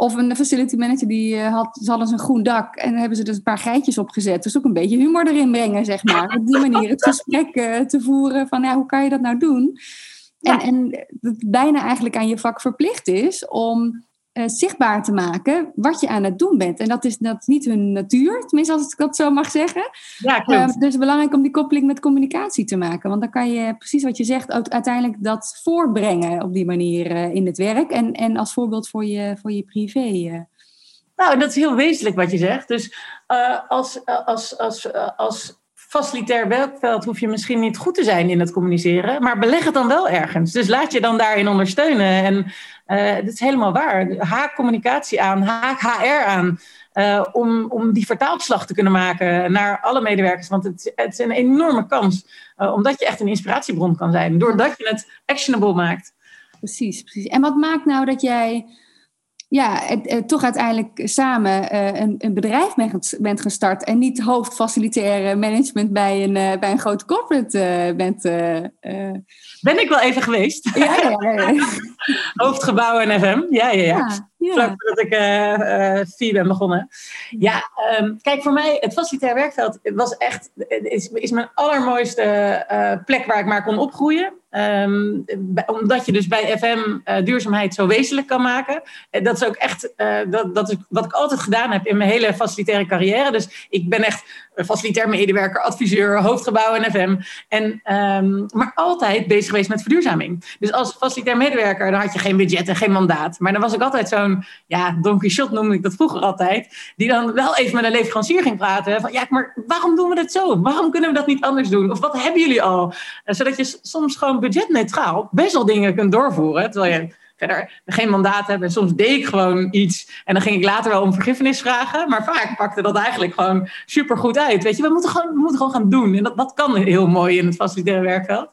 Of 0.00 0.14
een 0.14 0.36
facility 0.36 0.76
manager 0.76 1.08
die 1.08 1.34
uh, 1.34 1.52
had, 1.52 1.78
ze 1.82 1.90
hadden 1.90 2.12
een 2.12 2.18
groen 2.18 2.42
dak 2.42 2.76
en 2.76 2.96
hebben 2.96 3.16
ze 3.16 3.24
dus 3.24 3.36
een 3.36 3.42
paar 3.42 3.58
geitjes 3.58 3.98
opgezet. 3.98 4.42
Dus 4.42 4.56
ook 4.56 4.64
een 4.64 4.72
beetje 4.72 4.96
humor 4.96 5.26
erin 5.26 5.50
brengen, 5.50 5.84
zeg 5.84 6.04
maar. 6.04 6.36
Op 6.36 6.46
die 6.46 6.58
manier 6.58 6.88
het 6.88 7.04
gesprek 7.04 7.56
uh, 7.56 7.78
te 7.78 8.00
voeren 8.00 8.48
van 8.48 8.62
ja, 8.62 8.74
hoe 8.74 8.86
kan 8.86 9.04
je 9.04 9.10
dat 9.10 9.20
nou 9.20 9.38
doen? 9.38 9.78
En, 10.40 10.58
en 10.60 11.06
dat 11.20 11.34
bijna 11.46 11.82
eigenlijk 11.82 12.16
aan 12.16 12.28
je 12.28 12.38
vak 12.38 12.60
verplicht 12.60 13.08
is 13.08 13.48
om 13.48 14.04
uh, 14.32 14.44
zichtbaar 14.46 15.02
te 15.02 15.12
maken 15.12 15.72
wat 15.74 16.00
je 16.00 16.08
aan 16.08 16.24
het 16.24 16.38
doen 16.38 16.58
bent. 16.58 16.80
En 16.80 16.88
dat 16.88 17.04
is, 17.04 17.18
dat 17.18 17.36
is 17.40 17.46
niet 17.46 17.64
hun 17.64 17.92
natuur, 17.92 18.40
tenminste 18.40 18.74
als 18.74 18.92
ik 18.92 18.98
dat 18.98 19.16
zo 19.16 19.30
mag 19.30 19.50
zeggen. 19.50 19.90
Ja, 20.18 20.40
klopt. 20.40 20.60
Uh, 20.60 20.66
dus 20.66 20.74
het 20.74 20.84
is 20.84 20.96
belangrijk 20.96 21.34
om 21.34 21.42
die 21.42 21.50
koppeling 21.50 21.86
met 21.86 22.00
communicatie 22.00 22.64
te 22.64 22.76
maken. 22.76 23.08
Want 23.08 23.20
dan 23.20 23.30
kan 23.30 23.52
je 23.52 23.76
precies 23.76 24.02
wat 24.02 24.16
je 24.16 24.24
zegt 24.24 24.70
uiteindelijk 24.70 25.16
dat 25.18 25.60
voorbrengen 25.62 26.42
op 26.42 26.52
die 26.52 26.64
manier 26.64 27.10
uh, 27.10 27.34
in 27.34 27.46
het 27.46 27.56
werk. 27.56 27.90
En, 27.90 28.12
en 28.12 28.36
als 28.36 28.52
voorbeeld 28.52 28.88
voor 28.88 29.04
je, 29.04 29.36
voor 29.40 29.52
je 29.52 29.62
privé. 29.62 30.46
Nou, 31.16 31.38
dat 31.38 31.48
is 31.48 31.54
heel 31.54 31.74
wezenlijk 31.74 32.16
wat 32.16 32.30
je 32.30 32.38
zegt. 32.38 32.68
Dus 32.68 32.94
als, 33.68 34.04
als, 34.04 34.58
als, 34.58 34.92
als 35.16 35.59
facilitair 35.90 36.48
werkveld 36.48 37.04
hoef 37.04 37.20
je 37.20 37.28
misschien 37.28 37.60
niet 37.60 37.76
goed 37.76 37.94
te 37.94 38.04
zijn 38.04 38.30
in 38.30 38.40
het 38.40 38.52
communiceren, 38.52 39.22
maar 39.22 39.38
beleg 39.38 39.64
het 39.64 39.74
dan 39.74 39.88
wel 39.88 40.08
ergens. 40.08 40.52
Dus 40.52 40.68
laat 40.68 40.92
je 40.92 41.00
dan 41.00 41.18
daarin 41.18 41.48
ondersteunen. 41.48 42.24
En 42.24 42.34
uh, 42.86 43.14
dat 43.14 43.32
is 43.32 43.40
helemaal 43.40 43.72
waar. 43.72 44.16
Haak 44.18 44.54
communicatie 44.54 45.22
aan, 45.22 45.42
haak 45.42 45.80
HR 45.80 46.24
aan. 46.26 46.58
Uh, 46.94 47.24
om, 47.32 47.64
om 47.64 47.92
die 47.92 48.06
vertaalslag 48.06 48.66
te 48.66 48.74
kunnen 48.74 48.92
maken 48.92 49.52
naar 49.52 49.80
alle 49.80 50.00
medewerkers. 50.00 50.48
Want 50.48 50.64
het, 50.64 50.92
het 50.94 51.12
is 51.12 51.18
een 51.18 51.30
enorme 51.30 51.86
kans. 51.86 52.26
Uh, 52.58 52.72
omdat 52.72 53.00
je 53.00 53.06
echt 53.06 53.20
een 53.20 53.28
inspiratiebron 53.28 53.96
kan 53.96 54.12
zijn. 54.12 54.38
Doordat 54.38 54.74
je 54.76 54.88
het 54.88 55.10
actionable 55.26 55.74
maakt. 55.74 56.14
Precies, 56.58 57.02
precies. 57.02 57.26
En 57.26 57.40
wat 57.40 57.56
maakt 57.56 57.84
nou 57.84 58.04
dat 58.04 58.20
jij 58.20 58.66
ja, 59.50 59.80
het, 59.82 60.28
toch 60.28 60.44
uiteindelijk 60.44 61.00
samen 61.04 61.74
uh, 61.74 62.00
een, 62.00 62.14
een, 62.18 62.34
bedrijf 62.34 62.74
bent, 62.74 63.14
bent 63.20 63.40
gestart 63.40 63.84
en 63.84 63.98
niet 63.98 64.20
hoofdfacilitaire 64.20 65.36
management 65.36 65.92
bij 65.92 66.22
een, 66.22 66.36
uh, 66.36 66.58
bij 66.58 66.70
een 66.70 66.78
grote 66.78 67.04
corporate 67.04 67.58
uh, 67.58 67.96
bent. 67.96 68.22
ben 69.60 69.80
ik 69.80 69.88
wel 69.88 70.00
even 70.00 70.22
geweest. 70.22 70.70
Ja, 70.74 71.16
ja, 71.18 71.50
ja. 71.50 71.66
Hoofdgebouw 72.44 72.98
en 72.98 73.20
FM, 73.20 73.54
ja, 73.54 73.70
ja, 73.70 73.82
ja. 73.82 74.29
Ja. 74.40 74.52
Vlak 74.52 74.74
voordat 74.76 75.04
ik 75.04 75.14
uh, 75.14 76.00
vier 76.16 76.32
ben 76.32 76.48
begonnen. 76.48 76.88
Ja, 77.30 77.70
um, 78.00 78.18
kijk, 78.22 78.42
voor 78.42 78.52
mij, 78.52 78.76
het 78.80 78.92
facilitair 78.92 79.34
werkveld 79.34 79.78
was 79.82 80.16
echt, 80.16 80.50
is, 80.82 81.08
is 81.08 81.30
mijn 81.30 81.50
allermooiste 81.54 82.22
uh, 82.72 82.92
plek 83.04 83.26
waar 83.26 83.38
ik 83.38 83.46
maar 83.46 83.64
kon 83.64 83.78
opgroeien. 83.78 84.32
Um, 84.50 85.24
omdat 85.66 86.06
je 86.06 86.12
dus 86.12 86.26
bij 86.26 86.58
FM 86.58 86.98
duurzaamheid 87.24 87.74
zo 87.74 87.86
wezenlijk 87.86 88.26
kan 88.26 88.42
maken. 88.42 88.82
dat 89.10 89.36
is 89.36 89.44
ook 89.44 89.54
echt 89.54 89.92
dat, 90.30 90.54
dat 90.54 90.70
is 90.70 90.76
wat 90.88 91.04
ik 91.04 91.12
altijd 91.12 91.40
gedaan 91.40 91.70
heb 91.70 91.86
in 91.86 91.96
mijn 91.96 92.10
hele 92.10 92.34
facilitaire 92.34 92.86
carrière. 92.86 93.32
Dus 93.32 93.66
ik 93.68 93.88
ben 93.88 94.02
echt 94.02 94.24
facilitair 94.64 95.08
medewerker, 95.08 95.60
adviseur, 95.60 96.22
hoofdgebouw 96.22 96.74
en 96.74 96.90
FM. 96.90 97.16
En, 97.48 97.64
um, 97.64 98.46
maar 98.52 98.72
altijd 98.74 99.26
bezig 99.26 99.50
geweest 99.50 99.68
met 99.68 99.80
verduurzaming. 99.82 100.56
Dus 100.58 100.72
als 100.72 100.92
facilitair 100.92 101.36
medewerker, 101.36 101.90
dan 101.90 102.00
had 102.00 102.12
je 102.12 102.18
geen 102.18 102.36
budget 102.36 102.68
en 102.68 102.76
geen 102.76 102.92
mandaat. 102.92 103.38
Maar 103.38 103.52
dan 103.52 103.60
was 103.60 103.72
ik 103.72 103.80
altijd 103.80 104.08
zo'n, 104.08 104.44
ja, 104.66 104.98
Don 105.02 105.18
Quixote 105.18 105.54
noemde 105.54 105.74
ik 105.74 105.82
dat 105.82 105.94
vroeger 105.94 106.20
altijd. 106.20 106.92
Die 106.96 107.08
dan 107.08 107.32
wel 107.32 107.56
even 107.56 107.74
met 107.74 107.84
een 107.84 107.90
leverancier 107.90 108.42
ging 108.42 108.56
praten. 108.56 109.00
Van 109.00 109.12
ja, 109.12 109.26
maar 109.28 109.52
waarom 109.66 109.96
doen 109.96 110.08
we 110.08 110.14
dat 110.14 110.32
zo? 110.32 110.60
Waarom 110.60 110.90
kunnen 110.90 111.10
we 111.10 111.16
dat 111.16 111.26
niet 111.26 111.44
anders 111.44 111.68
doen? 111.68 111.90
Of 111.90 112.00
wat 112.00 112.22
hebben 112.22 112.40
jullie 112.40 112.62
al? 112.62 112.94
Zodat 113.24 113.56
je 113.56 113.78
soms 113.82 114.16
gewoon 114.16 114.40
budgetneutraal 114.40 115.28
best 115.30 115.52
wel 115.52 115.64
dingen 115.64 115.94
kunt 115.94 116.12
doorvoeren. 116.12 116.70
Terwijl 116.70 116.92
je 116.92 117.18
verder 117.46 117.80
geen 117.86 118.08
mandaat 118.08 118.46
hebben. 118.46 118.66
En 118.66 118.72
soms 118.72 118.94
deed 118.94 119.18
ik 119.18 119.26
gewoon 119.26 119.68
iets 119.70 120.22
en 120.24 120.34
dan 120.34 120.42
ging 120.42 120.56
ik 120.56 120.64
later 120.64 120.90
wel 120.90 121.02
om 121.02 121.12
vergiffenis 121.12 121.60
vragen. 121.60 122.08
Maar 122.08 122.24
vaak 122.24 122.56
pakte 122.56 122.82
dat 122.82 122.96
eigenlijk 122.96 123.34
gewoon 123.34 123.68
super 123.86 124.18
goed 124.18 124.38
uit. 124.38 124.62
Weet 124.62 124.76
je, 124.76 124.82
we 124.82 124.88
moeten 124.88 125.10
gewoon, 125.10 125.28
we 125.28 125.38
moeten 125.38 125.56
gewoon 125.56 125.72
gaan 125.72 125.88
doen. 125.88 126.14
En 126.14 126.22
dat, 126.22 126.36
dat 126.36 126.52
kan 126.54 126.76
heel 126.76 127.06
mooi 127.06 127.38
in 127.38 127.46
het 127.46 127.54
facilitaire 127.54 128.02
werkveld. 128.02 128.50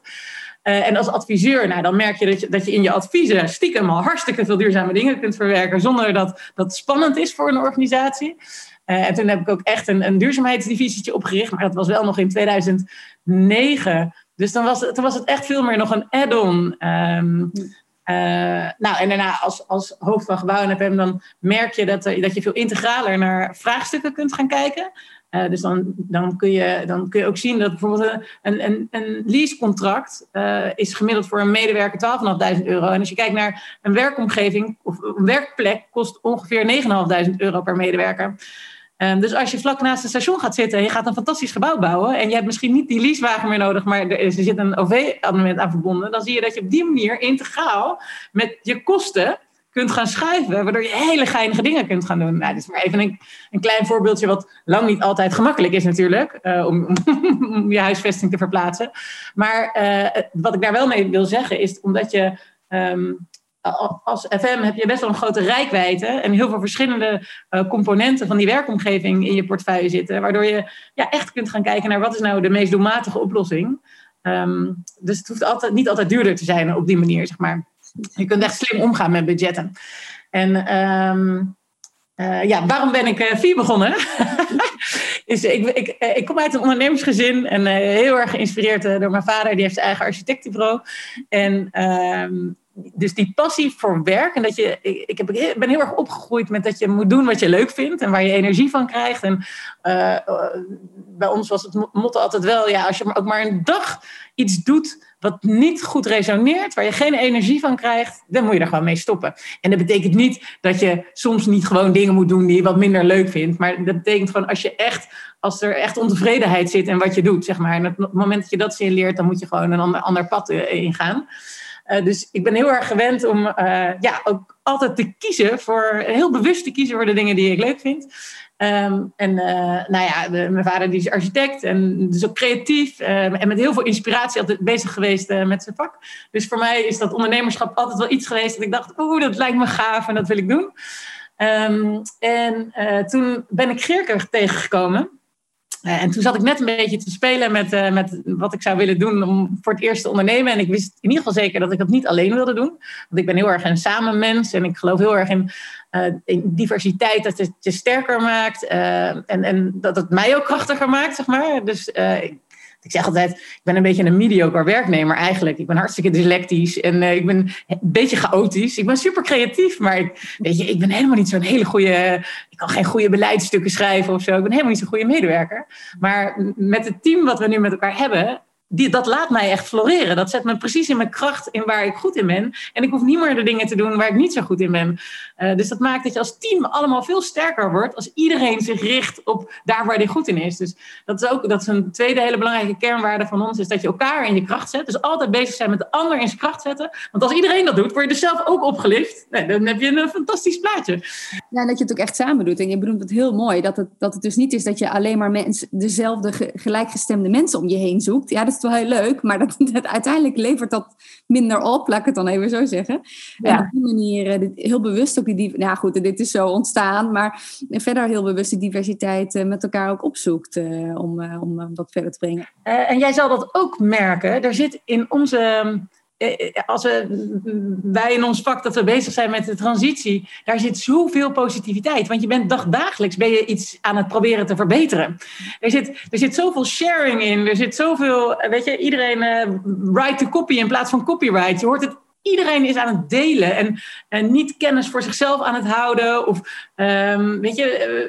Uh, 0.62 0.86
en 0.86 0.96
als 0.96 1.08
adviseur, 1.08 1.68
nou, 1.68 1.82
dan 1.82 1.96
merk 1.96 2.16
je 2.16 2.26
dat, 2.26 2.40
je 2.40 2.48
dat 2.48 2.66
je 2.66 2.72
in 2.72 2.82
je 2.82 2.92
adviezen 2.92 3.48
stiekem 3.48 3.90
al 3.90 4.02
hartstikke 4.02 4.44
veel 4.44 4.56
duurzame 4.56 4.92
dingen 4.92 5.20
kunt 5.20 5.36
verwerken. 5.36 5.80
Zonder 5.80 6.12
dat 6.12 6.40
dat 6.54 6.74
spannend 6.74 7.16
is 7.16 7.34
voor 7.34 7.48
een 7.48 7.56
organisatie. 7.56 8.36
Uh, 8.86 9.08
en 9.08 9.14
toen 9.14 9.28
heb 9.28 9.40
ik 9.40 9.48
ook 9.48 9.60
echt 9.62 9.88
een, 9.88 10.06
een 10.06 10.18
duurzaamheidsdivisietje 10.18 11.14
opgericht. 11.14 11.52
Maar 11.52 11.62
dat 11.62 11.74
was 11.74 11.88
wel 11.88 12.04
nog 12.04 12.18
in 12.18 12.28
2009. 12.28 14.14
Dus 14.34 14.52
dan 14.52 14.64
was, 14.64 14.78
toen 14.78 15.04
was 15.04 15.14
het 15.14 15.24
echt 15.24 15.46
veel 15.46 15.62
meer 15.62 15.76
nog 15.76 15.90
een 15.90 16.06
add-on. 16.08 16.86
Um, 16.88 17.50
uh, 18.10 18.70
nou, 18.78 18.96
en 18.98 19.08
daarna 19.08 19.38
als, 19.40 19.68
als 19.68 19.96
hoofd 19.98 20.26
van 20.26 20.38
gebouw 20.38 20.62
en 20.62 20.76
FM, 20.76 20.96
dan 20.96 21.22
merk 21.38 21.72
je 21.72 21.86
dat, 21.86 22.02
dat 22.02 22.34
je 22.34 22.42
veel 22.42 22.52
integraler 22.52 23.18
naar 23.18 23.56
vraagstukken 23.56 24.12
kunt 24.12 24.34
gaan 24.34 24.48
kijken. 24.48 24.90
Uh, 25.30 25.48
dus 25.48 25.60
dan, 25.60 25.92
dan, 25.96 26.36
kun 26.36 26.50
je, 26.50 26.82
dan 26.86 27.08
kun 27.08 27.20
je 27.20 27.26
ook 27.26 27.36
zien 27.36 27.58
dat 27.58 27.70
bijvoorbeeld 27.70 28.22
een, 28.42 28.64
een, 28.64 28.88
een 28.90 29.22
leasecontract 29.26 30.28
is 30.74 30.94
gemiddeld 30.94 31.28
voor 31.28 31.40
een 31.40 31.50
medewerker 31.50 32.18
12.500 32.58 32.64
euro. 32.64 32.86
En 32.86 32.98
als 32.98 33.08
je 33.08 33.14
kijkt 33.14 33.34
naar 33.34 33.78
een 33.82 33.92
werkomgeving 33.92 34.78
of 34.82 35.02
een 35.02 35.24
werkplek, 35.24 35.84
kost 35.90 36.18
ongeveer 36.22 36.82
9.500 37.28 37.36
euro 37.36 37.62
per 37.62 37.76
medewerker. 37.76 38.34
Um, 38.98 39.20
dus 39.20 39.34
als 39.34 39.50
je 39.50 39.58
vlak 39.58 39.80
naast 39.80 40.02
het 40.02 40.10
station 40.10 40.40
gaat 40.40 40.54
zitten 40.54 40.78
en 40.78 40.84
je 40.84 40.90
gaat 40.90 41.06
een 41.06 41.14
fantastisch 41.14 41.52
gebouw 41.52 41.78
bouwen 41.78 42.18
en 42.18 42.28
je 42.28 42.34
hebt 42.34 42.46
misschien 42.46 42.72
niet 42.72 42.88
die 42.88 43.00
leasewagen 43.00 43.48
meer 43.48 43.58
nodig, 43.58 43.84
maar 43.84 44.08
er, 44.08 44.32
zit 44.32 44.58
een 44.58 44.76
OV-abonnement 44.76 45.58
aan 45.58 45.70
verbonden, 45.70 46.10
dan 46.10 46.22
zie 46.22 46.34
je 46.34 46.40
dat 46.40 46.54
je 46.54 46.60
op 46.60 46.70
die 46.70 46.84
manier 46.84 47.20
integraal 47.20 48.02
met 48.32 48.58
je 48.62 48.82
kosten 48.82 49.38
kunt 49.70 49.90
gaan 49.90 50.06
schuiven, 50.06 50.64
waardoor 50.64 50.82
je 50.82 51.08
hele 51.08 51.26
geinige 51.26 51.62
dingen 51.62 51.86
kunt 51.86 52.04
gaan 52.04 52.18
doen. 52.18 52.38
Nou, 52.38 52.54
dit 52.54 52.62
is 52.62 52.68
maar 52.68 52.82
even 52.82 53.00
een, 53.00 53.18
een 53.50 53.60
klein 53.60 53.86
voorbeeldje 53.86 54.26
wat 54.26 54.50
lang 54.64 54.86
niet 54.86 55.02
altijd 55.02 55.34
gemakkelijk 55.34 55.72
is 55.72 55.84
natuurlijk, 55.84 56.38
uh, 56.42 56.66
om, 56.70 56.86
je 57.72 57.80
huisvesting 57.80 58.30
te 58.30 58.38
verplaatsen. 58.38 58.90
Maar 59.34 59.76
uh, 59.82 60.22
wat 60.32 60.54
ik 60.54 60.62
daar 60.62 60.72
wel 60.72 60.86
mee 60.86 61.10
wil 61.10 61.24
zeggen 61.24 61.60
is, 61.60 61.80
omdat 61.80 62.10
je 62.10 62.38
um, 62.68 63.28
als 64.04 64.26
FM 64.28 64.62
heb 64.62 64.76
je 64.76 64.86
best 64.86 65.00
wel 65.00 65.08
een 65.08 65.14
grote 65.14 65.40
rijkwijde 65.40 66.06
en 66.06 66.32
heel 66.32 66.48
veel 66.48 66.60
verschillende 66.60 67.26
uh, 67.50 67.68
componenten 67.68 68.26
van 68.26 68.36
die 68.36 68.46
werkomgeving 68.46 69.26
in 69.26 69.34
je 69.34 69.44
portefeuille 69.44 69.88
zitten, 69.88 70.20
waardoor 70.20 70.44
je 70.44 70.70
ja, 70.94 71.10
echt 71.10 71.32
kunt 71.32 71.50
gaan 71.50 71.62
kijken 71.62 71.88
naar 71.88 72.00
wat 72.00 72.14
is 72.14 72.20
nou 72.20 72.40
de 72.40 72.50
meest 72.50 72.70
doelmatige 72.70 73.18
oplossing. 73.18 73.80
Um, 74.22 74.84
dus 75.00 75.18
het 75.18 75.28
hoeft 75.28 75.44
altijd, 75.44 75.72
niet 75.72 75.88
altijd 75.88 76.08
duurder 76.08 76.36
te 76.36 76.44
zijn 76.44 76.74
op 76.74 76.86
die 76.86 76.96
manier, 76.96 77.26
zeg 77.26 77.38
maar. 77.38 77.66
Je 78.14 78.24
kunt 78.24 78.42
echt 78.42 78.58
slim 78.58 78.82
omgaan 78.82 79.10
met 79.10 79.24
budgetten. 79.24 79.72
En 80.30 80.76
um, 80.76 81.56
ja, 82.42 82.66
waarom 82.66 82.92
ben 82.92 83.06
ik 83.06 83.20
uh, 83.20 83.38
vier 83.38 83.54
begonnen? 83.54 83.94
is, 85.24 85.44
ik, 85.44 85.66
ik, 85.66 85.88
ik, 86.16 86.26
kom 86.26 86.38
uit 86.38 86.54
een 86.54 86.60
ondernemersgezin 86.60 87.46
en 87.46 87.66
heel 87.66 88.20
erg 88.20 88.30
geïnspireerd 88.30 88.82
door 88.82 89.10
mijn 89.10 89.22
vader. 89.22 89.52
Die 89.52 89.62
heeft 89.62 89.74
zijn 89.74 89.86
eigen 89.86 90.04
architectenbureau. 90.04 90.80
En 91.28 91.82
um, 91.82 92.56
dus 92.94 93.14
die 93.14 93.32
passie 93.34 93.74
voor 93.76 94.02
werk 94.02 94.34
en 94.34 94.42
dat 94.42 94.56
je, 94.56 94.78
ik, 95.06 95.18
heb, 95.18 95.26
ben 95.58 95.68
heel 95.68 95.80
erg 95.80 95.94
opgegroeid 95.94 96.48
met 96.48 96.64
dat 96.64 96.78
je 96.78 96.88
moet 96.88 97.10
doen 97.10 97.24
wat 97.24 97.38
je 97.38 97.48
leuk 97.48 97.70
vindt 97.70 98.02
en 98.02 98.10
waar 98.10 98.22
je 98.22 98.32
energie 98.32 98.70
van 98.70 98.86
krijgt. 98.86 99.22
En 99.22 99.44
uh, 99.82 100.16
bij 100.94 101.28
ons 101.28 101.48
was 101.48 101.62
het 101.62 101.88
motto 101.92 102.20
altijd 102.20 102.44
wel, 102.44 102.68
ja, 102.68 102.86
als 102.86 102.98
je 102.98 103.14
ook 103.14 103.24
maar 103.24 103.46
een 103.46 103.64
dag 103.64 104.00
iets 104.34 104.56
doet 104.56 105.06
wat 105.20 105.42
niet 105.42 105.82
goed 105.82 106.06
resoneert, 106.06 106.74
waar 106.74 106.84
je 106.84 106.92
geen 106.92 107.14
energie 107.14 107.60
van 107.60 107.76
krijgt, 107.76 108.24
dan 108.26 108.44
moet 108.44 108.52
je 108.54 108.60
er 108.60 108.66
gewoon 108.66 108.84
mee 108.84 108.96
stoppen. 108.96 109.34
En 109.60 109.70
dat 109.70 109.78
betekent 109.78 110.14
niet 110.14 110.56
dat 110.60 110.80
je 110.80 111.04
soms 111.12 111.46
niet 111.46 111.66
gewoon 111.66 111.92
dingen 111.92 112.14
moet 112.14 112.28
doen 112.28 112.46
die 112.46 112.56
je 112.56 112.62
wat 112.62 112.76
minder 112.76 113.04
leuk 113.04 113.28
vindt, 113.28 113.58
maar 113.58 113.84
dat 113.84 113.94
betekent 113.96 114.30
gewoon 114.30 114.48
als 114.48 114.62
je 114.62 114.76
echt, 114.76 115.08
als 115.40 115.62
er 115.62 115.76
echt 115.76 115.96
ontevredenheid 115.96 116.70
zit 116.70 116.88
in 116.88 116.98
wat 116.98 117.14
je 117.14 117.22
doet, 117.22 117.44
zeg 117.44 117.58
maar, 117.58 117.74
en 117.74 117.86
op 117.86 117.96
het 117.96 118.12
moment 118.12 118.40
dat 118.40 118.50
je 118.50 118.56
dat 118.56 118.74
signaleert, 118.74 119.16
dan 119.16 119.26
moet 119.26 119.38
je 119.38 119.46
gewoon 119.46 119.70
een 119.70 119.80
ander, 119.80 120.00
ander 120.00 120.28
pad 120.28 120.48
ingaan. 120.50 121.28
Uh, 121.88 122.04
dus 122.04 122.28
ik 122.32 122.44
ben 122.44 122.54
heel 122.54 122.72
erg 122.72 122.86
gewend 122.86 123.24
om 123.24 123.46
uh, 123.46 123.90
ja, 124.00 124.20
ook 124.24 124.56
altijd 124.62 124.96
te 124.96 125.12
kiezen 125.18 125.58
voor, 125.58 126.02
heel 126.06 126.30
bewust 126.30 126.64
te 126.64 126.70
kiezen 126.70 126.96
voor 126.96 127.06
de 127.06 127.12
dingen 127.12 127.36
die 127.36 127.52
ik 127.52 127.58
leuk 127.58 127.80
vind. 127.80 128.14
Um, 128.56 129.12
en 129.16 129.30
uh, 129.30 129.86
nou 129.88 130.04
ja, 130.04 130.28
mijn 130.30 130.64
vader 130.64 130.90
die 130.90 131.00
is 131.00 131.10
architect 131.10 131.62
en 131.62 132.10
dus 132.10 132.26
ook 132.26 132.34
creatief 132.34 132.98
en 133.00 133.48
met 133.48 133.58
heel 133.58 133.72
veel 133.72 133.82
inspiratie 133.82 134.40
altijd 134.40 134.58
bezig 134.58 134.92
geweest 134.92 135.28
met 135.28 135.62
zijn 135.62 135.76
vak. 135.76 135.94
Dus 136.30 136.46
voor 136.46 136.58
mij 136.58 136.82
is 136.82 136.98
dat 136.98 137.12
ondernemerschap 137.12 137.76
altijd 137.76 137.98
wel 137.98 138.10
iets 138.10 138.26
geweest 138.26 138.54
dat 138.54 138.64
ik 138.64 138.72
dacht, 138.72 138.92
oeh, 138.98 139.20
dat 139.20 139.36
lijkt 139.36 139.56
me 139.56 139.66
gaaf 139.66 140.08
en 140.08 140.14
dat 140.14 140.28
wil 140.28 140.36
ik 140.36 140.48
doen. 140.48 140.72
Um, 141.36 142.02
en 142.18 142.72
toen 143.06 143.44
ben 143.48 143.70
ik 143.70 143.82
Geerker 143.82 144.28
tegengekomen. 144.30 145.17
Uh, 145.82 146.02
en 146.02 146.10
toen 146.10 146.22
zat 146.22 146.34
ik 146.34 146.42
net 146.42 146.60
een 146.60 146.66
beetje 146.66 146.96
te 146.96 147.10
spelen 147.10 147.52
met, 147.52 147.72
uh, 147.72 147.90
met 147.90 148.20
wat 148.24 148.54
ik 148.54 148.62
zou 148.62 148.76
willen 148.76 148.98
doen 148.98 149.22
om 149.22 149.58
voor 149.62 149.72
het 149.72 149.82
eerst 149.82 150.02
te 150.02 150.08
ondernemen. 150.08 150.52
En 150.52 150.58
ik 150.58 150.68
wist 150.68 150.92
in 151.00 151.10
ieder 151.10 151.24
geval 151.24 151.42
zeker 151.42 151.60
dat 151.60 151.72
ik 151.72 151.78
dat 151.78 151.88
niet 151.88 152.06
alleen 152.06 152.34
wilde 152.34 152.54
doen. 152.54 152.76
Want 153.08 153.20
ik 153.20 153.26
ben 153.26 153.36
heel 153.36 153.50
erg 153.50 153.64
een 153.64 153.76
samenmens 153.76 154.52
en 154.52 154.64
ik 154.64 154.76
geloof 154.76 154.98
heel 154.98 155.16
erg 155.16 155.28
in, 155.28 155.50
uh, 155.90 156.06
in 156.24 156.42
diversiteit, 156.44 157.24
dat 157.24 157.38
het 157.38 157.52
je 157.60 157.70
sterker 157.70 158.20
maakt. 158.20 158.66
en, 158.66 159.24
en 159.26 159.72
dat 159.74 159.96
het 159.96 160.10
mij 160.10 160.36
ook 160.36 160.44
krachtiger 160.44 160.88
maakt, 160.88 161.16
zeg 161.16 161.26
maar. 161.26 161.64
Dus 161.64 161.90
ik 162.80 162.90
zeg 162.90 163.06
altijd, 163.06 163.30
ik 163.30 163.60
ben 163.62 163.76
een 163.76 163.82
beetje 163.82 164.04
een 164.04 164.16
mediocre 164.16 164.64
werknemer 164.64 165.16
eigenlijk. 165.16 165.58
Ik 165.58 165.66
ben 165.66 165.76
hartstikke 165.76 166.10
dyslectisch 166.10 166.80
en 166.80 166.94
uh, 166.94 167.14
ik 167.14 167.26
ben 167.26 167.36
een 167.66 167.78
beetje 167.82 168.16
chaotisch. 168.16 168.78
Ik 168.78 168.86
ben 168.86 168.96
super 168.96 169.22
creatief, 169.22 169.78
maar 169.78 170.12
weet 170.38 170.58
je, 170.58 170.64
ik 170.64 170.78
ben 170.78 170.90
helemaal 170.90 171.16
niet 171.16 171.28
zo'n 171.28 171.40
hele 171.40 171.64
goede... 171.64 172.24
Ik 172.50 172.56
kan 172.56 172.68
geen 172.68 172.84
goede 172.84 173.10
beleidsstukken 173.10 173.70
schrijven 173.70 174.14
of 174.14 174.22
zo. 174.22 174.36
Ik 174.36 174.42
ben 174.42 174.50
helemaal 174.50 174.70
niet 174.70 174.78
zo'n 174.78 174.88
goede 174.88 175.04
medewerker. 175.04 175.66
Maar 175.98 176.52
met 176.56 176.84
het 176.84 177.02
team 177.02 177.24
wat 177.24 177.38
we 177.38 177.48
nu 177.48 177.58
met 177.58 177.72
elkaar 177.72 177.98
hebben 177.98 178.42
die, 178.68 178.88
dat 178.88 179.06
laat 179.06 179.30
mij 179.30 179.50
echt 179.50 179.66
floreren. 179.66 180.16
Dat 180.16 180.30
zet 180.30 180.44
me 180.44 180.56
precies 180.56 180.88
in 180.88 180.96
mijn 180.96 181.10
kracht 181.10 181.48
in 181.50 181.62
waar 181.64 181.86
ik 181.86 181.94
goed 181.94 182.16
in 182.16 182.26
ben. 182.26 182.52
En 182.72 182.82
ik 182.82 182.90
hoef 182.90 183.02
niet 183.02 183.18
meer 183.18 183.34
de 183.34 183.42
dingen 183.42 183.66
te 183.66 183.76
doen 183.76 183.96
waar 183.96 184.08
ik 184.08 184.14
niet 184.14 184.32
zo 184.32 184.42
goed 184.42 184.60
in 184.60 184.72
ben. 184.72 184.98
Uh, 185.38 185.56
dus 185.56 185.68
dat 185.68 185.78
maakt 185.78 186.04
dat 186.04 186.12
je 186.12 186.18
als 186.18 186.38
team 186.38 186.64
allemaal 186.64 187.02
veel 187.02 187.22
sterker 187.22 187.70
wordt 187.70 187.94
als 187.94 188.10
iedereen 188.14 188.60
zich 188.60 188.80
richt 188.80 189.24
op 189.24 189.52
daar 189.64 189.86
waar 189.86 189.96
hij 189.96 190.06
goed 190.06 190.28
in 190.28 190.36
is. 190.36 190.56
Dus 190.56 190.76
dat 191.04 191.22
is 191.22 191.30
ook 191.30 191.48
dat 191.48 191.60
is 191.60 191.66
een 191.66 191.92
tweede 191.92 192.20
hele 192.20 192.38
belangrijke 192.38 192.76
kernwaarde 192.76 193.26
van 193.26 193.46
ons, 193.46 193.58
is 193.58 193.68
dat 193.68 193.80
je 193.80 193.86
elkaar 193.86 194.26
in 194.26 194.34
je 194.34 194.44
kracht 194.44 194.70
zet. 194.70 194.86
Dus 194.86 195.00
altijd 195.00 195.30
bezig 195.30 195.54
zijn 195.54 195.70
met 195.70 195.78
de 195.78 195.90
ander 195.90 196.20
in 196.20 196.26
zijn 196.26 196.38
kracht 196.38 196.62
zetten. 196.62 196.90
Want 197.12 197.24
als 197.24 197.32
iedereen 197.32 197.64
dat 197.64 197.76
doet, 197.76 197.92
word 197.92 198.04
je 198.04 198.10
dus 198.10 198.18
zelf 198.18 198.46
ook 198.46 198.62
opgelift. 198.62 199.26
Dan 199.30 199.66
heb 199.66 199.80
je 199.80 199.86
een 199.86 200.08
fantastisch 200.08 200.58
plaatje. 200.58 201.02
Ja, 201.50 201.60
en 201.60 201.66
dat 201.66 201.78
je 201.78 201.84
het 201.84 201.92
ook 201.92 201.98
echt 201.98 202.16
samen 202.16 202.44
doet. 202.44 202.60
En 202.60 202.68
je 202.68 202.78
bedoelt 202.78 203.00
het 203.00 203.10
heel 203.10 203.32
mooi. 203.32 203.60
Dat 203.60 203.76
het, 203.76 203.88
dat 203.98 204.14
het 204.14 204.22
dus 204.22 204.36
niet 204.36 204.52
is 204.52 204.64
dat 204.64 204.78
je 204.78 204.90
alleen 204.90 205.18
maar 205.18 205.30
mens, 205.30 205.66
dezelfde 205.70 206.50
gelijkgestemde 206.54 207.28
mensen 207.28 207.58
om 207.58 207.68
je 207.68 207.76
heen 207.76 208.00
zoekt. 208.00 208.30
Ja, 208.30 208.44
dat 208.44 208.57
is 208.64 208.70
wel 208.70 208.78
heel 208.78 208.88
leuk, 208.88 209.22
maar 209.22 209.38
dat, 209.38 209.56
dat, 209.72 209.86
uiteindelijk 209.86 210.36
levert 210.36 210.70
dat 210.70 210.96
minder 211.26 211.60
op, 211.60 211.88
laat 211.88 211.98
ik 211.98 212.04
het 212.04 212.14
dan 212.14 212.28
even 212.28 212.50
zo 212.50 212.64
zeggen. 212.64 213.00
Ja. 213.36 213.58
En 213.58 213.64
op 213.64 213.70
die 213.70 213.80
manier 213.80 214.26
eh, 214.26 214.48
heel 214.54 214.80
bewust 214.80 215.18
ook 215.18 215.24
die, 215.24 215.58
nou 215.58 215.76
goed, 215.76 216.02
dit 216.02 216.20
is 216.20 216.30
zo 216.30 216.48
ontstaan, 216.48 217.12
maar 217.12 217.42
verder 217.70 218.06
heel 218.08 218.22
bewust 218.22 218.50
die 218.50 218.58
diversiteit 218.58 219.34
eh, 219.34 219.44
met 219.44 219.62
elkaar 219.62 219.90
ook 219.90 220.04
opzoekt 220.04 220.56
uh, 220.56 220.98
om, 220.98 221.20
uh, 221.20 221.42
om 221.42 221.74
dat 221.74 221.90
verder 221.90 222.10
te 222.10 222.18
brengen. 222.18 222.48
en 222.62 222.98
jij 222.98 223.12
zal 223.12 223.28
dat 223.28 223.48
ook 223.54 223.78
merken, 223.78 224.42
er 224.42 224.54
zit 224.54 224.80
in 224.84 225.06
onze 225.08 225.36
eh, 225.38 225.58
eh, 225.58 225.74
als 226.66 226.82
we, 226.82 227.06
wij 227.82 228.14
in 228.14 228.24
ons 228.24 228.40
vak 228.42 228.62
dat 228.62 228.74
we 228.74 228.84
bezig 228.84 229.12
zijn 229.12 229.30
met 229.30 229.44
de 229.44 229.54
transitie, 229.54 230.28
daar 230.44 230.60
zit 230.60 230.78
zoveel 230.78 231.32
positiviteit. 231.32 232.08
Want 232.08 232.20
je 232.20 232.26
bent 232.26 232.48
dagdagelijks 232.50 233.16
ben 233.16 233.30
je 233.30 233.46
iets 233.46 233.78
aan 233.80 233.96
het 233.96 234.08
proberen 234.08 234.46
te 234.46 234.56
verbeteren. 234.56 235.16
Er 235.60 235.70
zit, 235.70 235.88
er 236.10 236.18
zit 236.18 236.34
zoveel 236.34 236.64
sharing 236.64 237.22
in, 237.22 237.46
er 237.46 237.56
zit 237.56 237.74
zoveel, 237.74 238.36
weet 238.50 238.64
je, 238.64 238.78
iedereen 238.78 239.22
uh, 239.22 239.58
write 239.92 240.24
to 240.24 240.30
copy 240.30 240.54
in 240.54 240.68
plaats 240.68 240.90
van 240.90 241.04
copyright. 241.04 241.60
Je 241.60 241.66
hoort 241.66 241.84
het 241.84 241.96
iedereen 242.22 242.64
is 242.64 242.76
aan 242.76 242.96
het 242.96 243.10
delen 243.10 243.56
en, 243.56 243.80
en 244.08 244.32
niet 244.32 244.56
kennis 244.56 244.88
voor 244.88 245.02
zichzelf 245.02 245.42
aan 245.42 245.54
het 245.54 245.66
houden. 245.66 246.26
Of 246.26 246.40
ehm, 246.78 247.40
weet 247.40 247.56
je, 247.56 247.64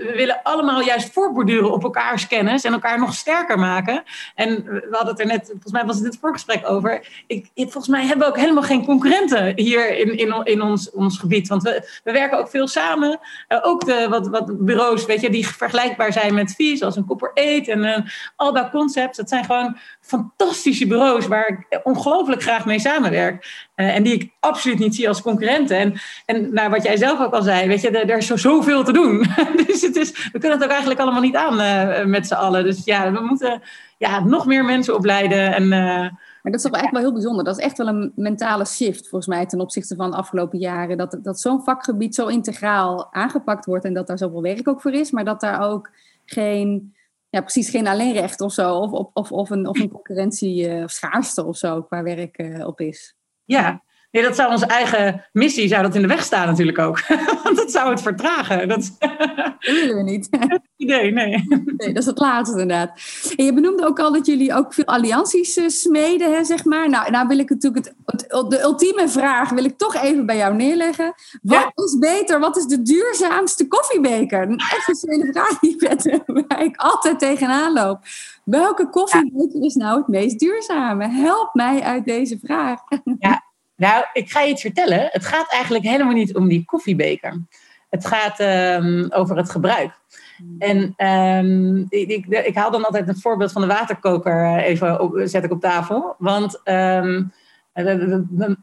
we 0.07 0.13
willen 0.15 0.39
allemaal 0.43 0.81
juist 0.81 1.13
voorborduren 1.13 1.71
op 1.71 1.83
elkaars 1.83 2.27
kennis 2.27 2.63
en 2.63 2.73
elkaar 2.73 2.99
nog 2.99 3.13
sterker 3.13 3.59
maken. 3.59 4.03
En 4.35 4.63
we 4.63 4.87
hadden 4.91 5.09
het 5.09 5.19
er 5.19 5.25
net, 5.25 5.45
volgens 5.45 5.71
mij 5.71 5.85
was 5.85 5.95
het 5.95 6.03
in 6.03 6.09
het 6.09 6.19
voorgesprek 6.19 6.69
over. 6.69 7.07
Ik, 7.27 7.49
volgens 7.53 7.87
mij 7.87 8.05
hebben 8.05 8.27
we 8.27 8.33
ook 8.33 8.39
helemaal 8.39 8.63
geen 8.63 8.85
concurrenten 8.85 9.53
hier 9.55 9.97
in, 9.97 10.17
in, 10.17 10.41
in 10.43 10.61
ons, 10.61 10.91
ons 10.91 11.17
gebied. 11.17 11.47
Want 11.47 11.63
we, 11.63 11.99
we 12.03 12.11
werken 12.11 12.37
ook 12.37 12.49
veel 12.49 12.67
samen. 12.67 13.19
Uh, 13.49 13.59
ook 13.61 13.85
de, 13.85 14.07
wat, 14.09 14.27
wat 14.27 14.65
bureaus, 14.65 15.05
weet 15.05 15.21
je, 15.21 15.29
die 15.29 15.47
vergelijkbaar 15.47 16.13
zijn 16.13 16.33
met 16.33 16.55
VIE, 16.55 16.77
zoals 16.77 16.95
een 16.95 17.05
Copper 17.05 17.31
8 17.33 17.67
en 17.67 17.83
een 17.83 18.09
Alba 18.35 18.69
Concepts. 18.71 19.17
Dat 19.17 19.29
zijn 19.29 19.45
gewoon 19.45 19.77
fantastische 20.01 20.87
bureaus 20.87 21.27
waar 21.27 21.47
ik 21.47 21.79
ongelooflijk 21.83 22.41
graag 22.41 22.65
mee 22.65 22.79
samenwerk. 22.79 23.67
Uh, 23.75 23.95
en 23.95 24.03
die 24.03 24.13
ik 24.13 24.31
absoluut 24.39 24.79
niet 24.79 24.95
zie 24.95 25.07
als 25.07 25.21
concurrenten. 25.21 25.77
En, 25.77 25.99
en 26.25 26.53
nou, 26.53 26.69
wat 26.69 26.83
jij 26.83 26.97
zelf 26.97 27.19
ook 27.19 27.33
al 27.33 27.41
zei, 27.41 27.67
weet 27.67 27.81
je, 27.81 27.89
er 27.89 28.17
is 28.17 28.27
zo, 28.27 28.58
zoveel 28.59 28.83
te 28.83 28.91
doen. 28.91 29.25
dus 29.65 29.81
het 29.81 29.95
is, 29.95 30.29
we 30.31 30.39
kunnen 30.39 30.51
het 30.51 30.63
ook 30.63 30.69
eigenlijk 30.69 30.99
allemaal 30.99 31.21
niet 31.21 31.35
aan 31.35 31.59
uh, 31.61 32.05
met 32.05 32.27
z'n 32.27 32.33
allen. 32.33 32.63
Dus 32.63 32.83
ja, 32.83 33.11
we 33.11 33.19
moeten 33.19 33.61
ja, 33.97 34.19
nog 34.19 34.45
meer 34.45 34.65
mensen 34.65 34.95
opleiden. 34.95 35.53
En, 35.53 35.63
uh, 35.63 35.69
maar 35.69 36.51
dat 36.51 36.53
is 36.53 36.61
toch 36.61 36.71
eigenlijk 36.71 36.91
wel 36.91 37.01
heel 37.01 37.13
bijzonder. 37.13 37.43
Dat 37.43 37.57
is 37.57 37.63
echt 37.63 37.77
wel 37.77 37.87
een 37.87 38.11
mentale 38.15 38.65
shift, 38.65 39.01
volgens 39.07 39.27
mij, 39.27 39.45
ten 39.45 39.59
opzichte 39.59 39.95
van 39.95 40.11
de 40.11 40.17
afgelopen 40.17 40.59
jaren. 40.59 40.97
Dat, 40.97 41.19
dat 41.21 41.39
zo'n 41.39 41.63
vakgebied 41.63 42.15
zo 42.15 42.27
integraal 42.27 43.13
aangepakt 43.13 43.65
wordt 43.65 43.85
en 43.85 43.93
dat 43.93 44.07
daar 44.07 44.17
zoveel 44.17 44.41
werk 44.41 44.67
ook 44.67 44.81
voor 44.81 44.93
is, 44.93 45.11
maar 45.11 45.25
dat 45.25 45.41
daar 45.41 45.61
ook 45.61 45.89
geen 46.25 46.93
ja, 47.29 47.41
precies 47.41 47.69
geen 47.69 47.87
alleenrecht 47.87 48.41
of 48.41 48.53
zo. 48.53 48.75
Of, 48.75 48.91
of, 48.91 49.09
of, 49.13 49.31
of 49.31 49.49
een, 49.49 49.67
of 49.67 49.79
een 49.79 49.91
concurrentie 49.91 50.69
uh, 50.69 50.83
schaarste 50.85 51.45
of 51.45 51.57
zo 51.57 51.81
qua 51.81 52.03
werk 52.03 52.63
op 52.65 52.79
is. 52.79 53.15
Ja, 53.43 53.83
nee, 54.11 54.23
dat 54.23 54.35
zou 54.35 54.51
onze 54.51 54.65
eigen 54.65 55.25
missie 55.31 55.67
zou 55.67 55.81
dat 55.81 55.95
in 55.95 56.01
de 56.01 56.07
weg 56.07 56.23
staan 56.23 56.47
natuurlijk 56.47 56.79
ook. 56.79 57.01
Want 57.43 57.55
dat 57.55 57.71
zou 57.71 57.89
het 57.89 58.01
vertragen. 58.01 58.67
Dat, 58.67 58.95
dat 58.99 59.57
willen 59.59 59.95
we 59.95 60.03
niet. 60.03 60.29
idee, 60.77 61.11
nee. 61.11 61.45
nee. 61.77 61.93
Dat 61.93 61.97
is 61.97 62.05
het 62.05 62.19
laatste 62.19 62.59
inderdaad. 62.59 62.99
En 63.35 63.45
je 63.45 63.53
benoemde 63.53 63.85
ook 63.85 63.99
al 63.99 64.13
dat 64.13 64.25
jullie 64.25 64.53
ook 64.53 64.73
veel 64.73 64.85
allianties 64.85 65.57
uh, 65.57 65.67
smeden, 65.67 66.33
hè, 66.33 66.43
zeg 66.43 66.65
maar. 66.65 66.89
Nou, 66.89 67.11
nou 67.11 67.27
wil 67.27 67.39
ik 67.39 67.49
natuurlijk 67.49 67.85
het, 67.85 67.95
het, 68.05 68.49
de 68.49 68.61
ultieme 68.61 69.09
vraag 69.09 69.49
wil 69.49 69.63
ik 69.63 69.77
toch 69.77 69.95
even 69.95 70.25
bij 70.25 70.37
jou 70.37 70.55
neerleggen. 70.55 71.13
Wat 71.41 71.71
ja. 71.75 71.83
is 71.83 71.97
beter? 71.99 72.39
Wat 72.39 72.57
is 72.57 72.65
de 72.65 72.81
duurzaamste 72.81 73.67
koffiebeker? 73.67 74.41
Een 74.41 74.61
essentiële 74.77 75.31
vraag 75.31 75.59
die 75.59 75.75
ik, 75.79 76.21
waar 76.47 76.63
ik 76.63 76.77
altijd 76.77 77.19
tegenaan 77.19 77.73
loop. 77.73 77.99
Welke 78.43 78.89
koffiebeker 78.89 79.63
is 79.63 79.75
nou 79.75 79.97
het 79.97 80.07
meest 80.07 80.39
duurzame? 80.39 81.07
Help 81.07 81.49
mij 81.53 81.81
uit 81.81 82.05
deze 82.05 82.39
vraag. 82.43 82.79
Ja, 83.19 83.43
nou, 83.79 84.05
ik 84.13 84.31
ga 84.31 84.41
je 84.41 84.51
iets 84.51 84.61
vertellen. 84.61 85.07
Het 85.11 85.25
gaat 85.25 85.51
eigenlijk 85.51 85.83
helemaal 85.83 86.13
niet 86.13 86.35
om 86.35 86.47
die 86.47 86.65
koffiebeker. 86.65 87.41
Het 87.89 88.07
gaat 88.07 88.39
um, 88.39 89.11
over 89.11 89.37
het 89.37 89.49
gebruik. 89.49 89.91
En 90.59 90.93
um, 91.07 91.85
ik, 91.89 92.09
ik, 92.09 92.25
ik, 92.25 92.55
haal 92.55 92.71
dan 92.71 92.85
altijd 92.85 93.07
het 93.07 93.21
voorbeeld 93.21 93.51
van 93.51 93.61
de 93.61 93.67
waterkoker 93.67 94.57
even 94.57 94.99
op, 94.99 95.21
zet 95.23 95.43
ik 95.43 95.51
op 95.51 95.61
tafel. 95.61 96.15
Want 96.17 96.61
um, 96.63 97.31